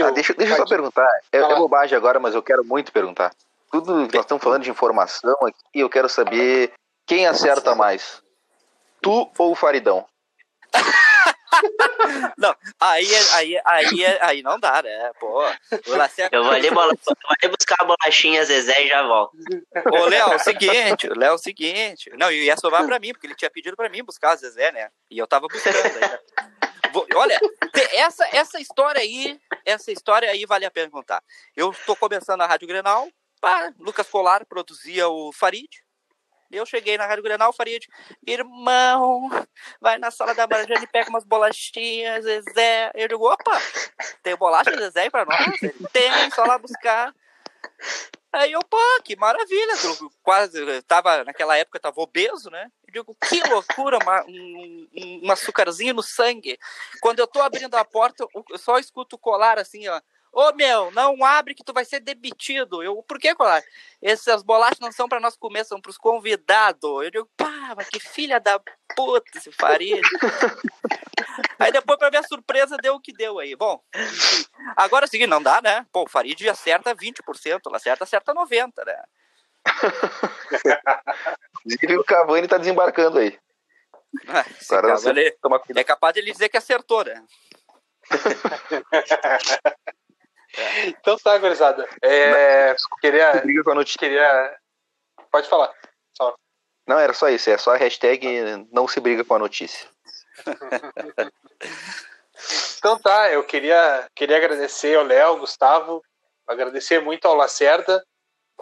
Ah, 0.04 0.12
deixa, 0.12 0.36
deixa 0.36 0.54
eu 0.54 0.58
só 0.58 0.66
perguntar. 0.68 1.10
É, 1.32 1.40
é, 1.40 1.56
bobagem 1.56 1.98
agora, 1.98 2.20
mas 2.20 2.36
eu 2.36 2.44
quero 2.44 2.64
muito 2.64 2.92
perguntar. 2.92 3.34
Tudo 3.72 3.94
nós 3.94 4.14
estamos 4.14 4.44
falando 4.44 4.64
de 4.64 4.70
informação 4.70 5.36
aqui, 5.42 5.80
eu 5.80 5.90
quero 5.90 6.08
saber 6.08 6.74
quem 7.06 7.28
acerta 7.28 7.76
mais. 7.76 8.22
Tu 9.02 9.32
ou 9.38 9.52
o 9.52 9.56
Faridão? 9.56 10.06
não, 12.38 12.56
aí, 12.80 13.08
aí, 13.34 13.62
aí, 13.66 14.06
aí 14.22 14.42
não 14.42 14.60
dá, 14.60 14.82
né? 14.82 15.12
Pô, 15.20 15.44
eu 16.32 16.44
vou 16.44 16.52
ali, 16.52 16.70
vou 16.70 16.84
ali 16.84 17.50
buscar 17.50 17.78
a 17.80 17.86
bolachinha 17.86 18.44
Zezé 18.46 18.86
e 18.86 18.88
já 18.90 19.04
volto. 19.04 19.38
Ô, 19.92 20.06
Léo, 20.06 20.36
o 20.36 20.40
seguinte, 20.40 21.10
Léo, 21.10 21.36
o 21.36 21.38
seguinte. 21.38 22.10
Não, 22.18 22.32
e 22.32 22.46
ia 22.46 22.58
sobrar 22.58 22.86
pra 22.86 23.00
mim, 23.00 23.12
porque 23.14 23.28
ele 23.28 23.36
tinha 23.36 23.50
pedido 23.50 23.76
pra 23.76 23.90
mim 23.90 24.04
buscar 24.04 24.32
a 24.32 24.36
Zezé, 24.36 24.72
né? 24.72 24.90
E 25.10 25.18
eu 25.18 25.28
tava 25.28 25.48
buscando 25.48 25.76
aí. 25.76 26.20
Olha, 27.16 27.40
essa, 27.94 28.28
essa 28.32 28.60
história 28.60 29.02
aí, 29.02 29.40
essa 29.66 29.92
história 29.92 30.30
aí 30.30 30.46
vale 30.46 30.66
a 30.66 30.72
pena 30.72 30.90
contar. 30.90 31.22
Eu 31.56 31.74
tô 31.86 31.96
começando 31.96 32.42
a 32.42 32.48
Rádio 32.48 32.68
Grenal, 32.68 33.08
pá, 33.40 33.74
Lucas 33.80 34.08
Colar 34.10 34.46
produzia 34.46 35.08
o 35.08 35.32
Farid, 35.32 35.70
eu 36.52 36.66
cheguei 36.66 36.98
na 36.98 37.06
Rádio 37.06 37.24
Grenal, 37.24 37.52
faria 37.52 37.80
de 37.80 37.88
irmão, 38.26 39.30
vai 39.82 39.98
na 39.98 40.10
sala 40.10 40.34
da 40.34 40.48
Marjane 40.48 40.84
e 40.84 40.88
pega 40.88 41.10
umas 41.10 41.26
bolachinhas, 41.26 42.24
Zezé. 42.24 42.92
Eu 42.96 43.08
digo, 43.08 43.28
opa, 43.30 43.62
tem 44.24 44.36
bolacha 44.36 44.72
Zezé 44.78 45.10
pra 45.10 45.26
nós? 45.26 45.60
Tem, 45.92 46.32
só 46.32 46.46
lá 46.46 46.58
buscar. 46.58 47.14
Aí 48.32 48.52
eu, 48.52 48.62
pô, 48.62 48.78
que 49.04 49.16
maravilha. 49.16 49.74
Eu 49.84 50.12
quase, 50.24 50.82
tava, 50.84 51.24
naquela 51.26 51.58
época 51.58 51.78
eu 51.78 51.82
tava 51.82 52.00
obeso, 52.00 52.50
né? 52.50 52.72
Eu 52.88 52.94
digo, 52.94 53.18
que 53.28 53.42
loucura, 53.50 53.98
uma, 54.02 54.24
um, 54.26 54.88
um 55.24 55.32
açúcarzinho 55.32 55.96
no 55.96 56.04
sangue. 56.04 56.58
Quando 57.02 57.20
eu 57.20 57.28
tô 57.28 57.42
abrindo 57.42 57.76
a 57.76 57.84
porta, 57.84 58.26
eu 58.50 58.58
só 58.58 58.78
escuto 58.78 59.18
colar 59.18 59.60
assim, 59.60 59.88
ó. 59.88 60.00
Ô 60.40 60.54
meu, 60.54 60.92
não 60.92 61.26
abre 61.26 61.56
que 61.56 61.64
tu 61.64 61.74
vai 61.74 61.84
ser 61.84 62.00
demitido. 62.00 62.84
Eu, 62.84 63.02
por 63.02 63.18
que, 63.18 63.34
Colar? 63.34 63.64
Essas 64.00 64.44
bolachas 64.44 64.80
não 64.80 64.92
são 64.92 65.10
para 65.10 65.20
nós 65.20 65.36
comer, 65.36 65.66
são 65.66 65.82
para 65.82 65.90
os 65.90 65.98
convidados. 65.98 66.84
Eu 66.84 67.10
digo, 67.10 67.28
pá, 67.36 67.74
mas 67.76 67.90
que 67.90 68.00
filha 68.00 68.40
da 68.40 68.62
puta 68.96 69.36
esse 69.36 69.52
Farid. 69.52 70.00
aí 71.58 71.72
depois, 71.72 71.98
para 71.98 72.12
minha 72.12 72.22
surpresa, 72.22 72.78
deu 72.78 72.94
o 72.94 73.00
que 73.00 73.12
deu 73.14 73.40
aí. 73.40 73.56
Bom, 73.56 73.82
enfim. 73.96 74.46
Agora 74.76 75.06
é 75.06 75.08
o 75.08 75.10
seguinte, 75.10 75.28
não 75.28 75.42
dá, 75.42 75.60
né? 75.60 75.88
Pô, 75.92 76.04
o 76.04 76.08
Farid 76.08 76.48
acerta 76.48 76.96
20%, 76.96 77.62
ela 77.66 77.78
acerta, 77.78 78.04
acerta 78.04 78.32
90%, 78.32 78.74
né? 78.86 79.04
Inclusive 81.66 81.98
o 81.98 82.04
Cavani 82.04 82.48
tá 82.48 82.60
desembarcando 82.60 83.18
aí. 83.18 83.40
Ah, 84.28 84.46
Cavani, 84.70 85.34
é 85.76 85.84
capaz 85.84 86.14
de 86.14 86.20
ele 86.20 86.32
dizer 86.32 86.48
que 86.48 86.58
acertou, 86.58 87.04
né? 87.04 87.26
Então 91.00 91.18
tá, 91.18 91.38
gurizada. 91.38 91.88
É, 92.02 92.76
queria, 93.02 93.34
briga 93.42 93.64
com 93.64 93.72
a 93.72 93.76
notícia. 93.76 94.00
queria. 94.00 94.58
Pode 95.32 95.48
falar. 95.48 95.74
Só. 96.16 96.36
Não, 96.88 97.00
era 97.00 97.14
só 97.14 97.30
isso. 97.30 97.50
É 97.50 97.58
só 97.58 97.74
a 97.76 97.78
hashtag 97.78 98.68
não 98.72 98.88
se 98.88 99.00
briga 99.00 99.24
com 99.24 99.36
a 99.36 99.40
notícia. 99.40 99.88
então 102.78 103.00
tá, 103.00 103.32
eu 103.32 103.44
queria, 103.44 104.08
queria 104.16 104.38
agradecer 104.38 104.96
ao 104.96 105.04
Léo, 105.04 105.40
Gustavo, 105.40 106.04
agradecer 106.48 107.02
muito 107.02 107.28
ao 107.28 107.36
Lacerda. 107.36 108.04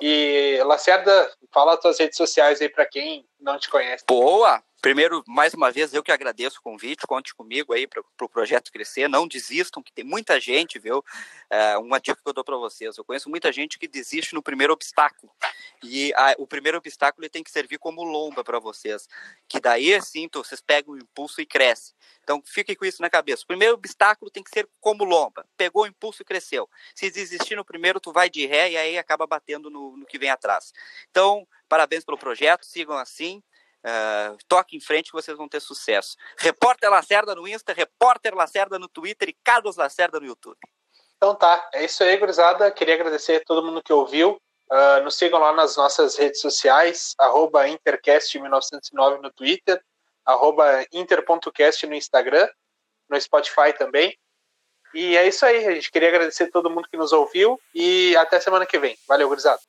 E 0.02 0.60
Lacerda, 0.66 1.32
fala 1.54 1.76
as 1.76 1.80
tuas 1.80 2.00
redes 2.00 2.18
sociais 2.18 2.62
aí 2.62 2.68
para 2.68 2.86
quem 2.86 3.26
não 3.40 3.58
te 3.58 3.70
conhece. 3.70 4.04
Boa! 4.08 4.62
Primeiro, 4.86 5.24
mais 5.28 5.52
uma 5.56 5.72
vez, 5.72 5.96
eu 5.96 6.04
que 6.04 6.12
agradeço 6.12 6.60
o 6.60 6.62
convite, 6.62 7.08
conte 7.08 7.34
comigo 7.34 7.74
aí 7.74 7.88
para 7.88 8.02
o 8.02 8.06
pro 8.16 8.30
projeto 8.30 8.72
crescer, 8.72 9.10
não 9.10 9.28
desistam, 9.28 9.82
que 9.82 9.92
tem 9.92 10.06
muita 10.06 10.40
gente, 10.40 10.78
viu? 10.78 11.04
É, 11.50 11.76
uma 11.80 12.00
dica 12.00 12.22
que 12.22 12.30
eu 12.30 12.34
dou 12.34 12.44
para 12.44 12.56
vocês, 12.56 12.96
eu 12.96 13.04
conheço 13.04 13.28
muita 13.28 13.52
gente 13.52 13.80
que 13.80 13.88
desiste 13.88 14.36
no 14.36 14.44
primeiro 14.44 14.74
obstáculo, 14.74 15.34
e 15.82 16.14
a, 16.14 16.36
o 16.38 16.46
primeiro 16.46 16.78
obstáculo 16.78 17.28
tem 17.28 17.44
que 17.44 17.50
servir 17.50 17.80
como 17.80 18.04
lomba 18.04 18.44
para 18.44 18.60
vocês, 18.60 19.08
que 19.50 19.60
daí, 19.60 19.96
assim, 19.96 20.30
vocês 20.32 20.62
pegam 20.62 20.94
o 20.94 21.00
impulso 21.00 21.42
e 21.42 21.48
crescem. 21.48 21.96
Então, 22.22 22.44
fiquem 22.46 22.76
com 22.76 22.86
isso 22.86 23.02
na 23.02 23.10
cabeça. 23.10 23.42
O 23.42 23.48
primeiro 23.48 23.74
obstáculo 23.74 24.30
tem 24.30 24.44
que 24.44 24.52
ser 24.52 24.70
como 24.80 25.04
lomba, 25.04 25.48
pegou 25.58 25.86
o 25.86 25.88
impulso 25.88 26.22
e 26.22 26.26
cresceu. 26.26 26.70
Se 26.94 27.10
desistir 27.10 27.56
no 27.56 27.66
primeiro, 27.66 28.00
tu 28.00 28.14
vai 28.14 28.30
de 28.30 28.46
ré 28.46 28.70
e 28.70 28.78
aí 28.78 29.00
acaba 29.00 29.26
batendo 29.26 29.68
no, 29.72 29.98
no 29.98 30.06
que 30.06 30.20
vem 30.20 30.30
atrás. 30.30 30.72
Então, 31.10 31.48
parabéns 31.68 32.06
pelo 32.06 32.20
projeto, 32.20 32.68
sigam 32.68 32.96
assim, 32.96 33.42
Uh, 33.86 34.36
toque 34.48 34.76
em 34.76 34.80
frente 34.80 35.12
que 35.12 35.16
vocês 35.16 35.38
vão 35.38 35.48
ter 35.48 35.60
sucesso. 35.60 36.16
Repórter 36.40 36.90
Lacerda 36.90 37.36
no 37.36 37.48
Insta, 37.48 37.72
Repórter 37.72 38.34
Lacerda 38.34 38.80
no 38.80 38.90
Twitter 38.90 39.30
e 39.30 39.38
Carlos 39.44 39.76
Lacerda 39.76 40.20
no 40.20 40.26
YouTube. 40.26 40.58
Então 41.18 41.36
tá, 41.36 41.70
é 41.72 41.86
isso 41.86 42.04
aí, 42.04 42.18
gurizada. 42.18 42.72
Queria 42.72 42.96
agradecer 42.96 43.36
a 43.36 43.46
todo 43.46 43.64
mundo 43.64 43.84
que 43.84 43.94
ouviu. 43.94 44.42
Uh, 44.72 45.04
nos 45.04 45.16
sigam 45.16 45.40
lá 45.40 45.54
nas 45.54 45.78
nossas 45.78 46.16
redes 46.16 46.42
sociais, 46.42 47.14
arroba 47.20 47.68
intercast1909 47.68 49.22
no 49.22 49.32
Twitter, 49.32 49.80
arroba 50.26 50.84
inter.cast 50.92 51.86
no 51.86 51.94
Instagram, 51.94 52.50
no 53.08 53.22
Spotify 53.22 53.72
também. 53.78 54.18
E 54.96 55.16
é 55.16 55.28
isso 55.28 55.46
aí, 55.46 55.68
a 55.68 55.72
gente 55.76 55.92
queria 55.92 56.10
agradecer 56.10 56.46
a 56.46 56.52
todo 56.52 56.72
mundo 56.72 56.88
que 56.90 56.98
nos 56.98 57.14
ouviu 57.14 57.62
e 57.76 58.18
até 58.18 58.40
semana 58.40 58.66
que 58.66 58.80
vem. 58.80 58.98
Valeu, 59.08 59.28
gurizada. 59.28 59.62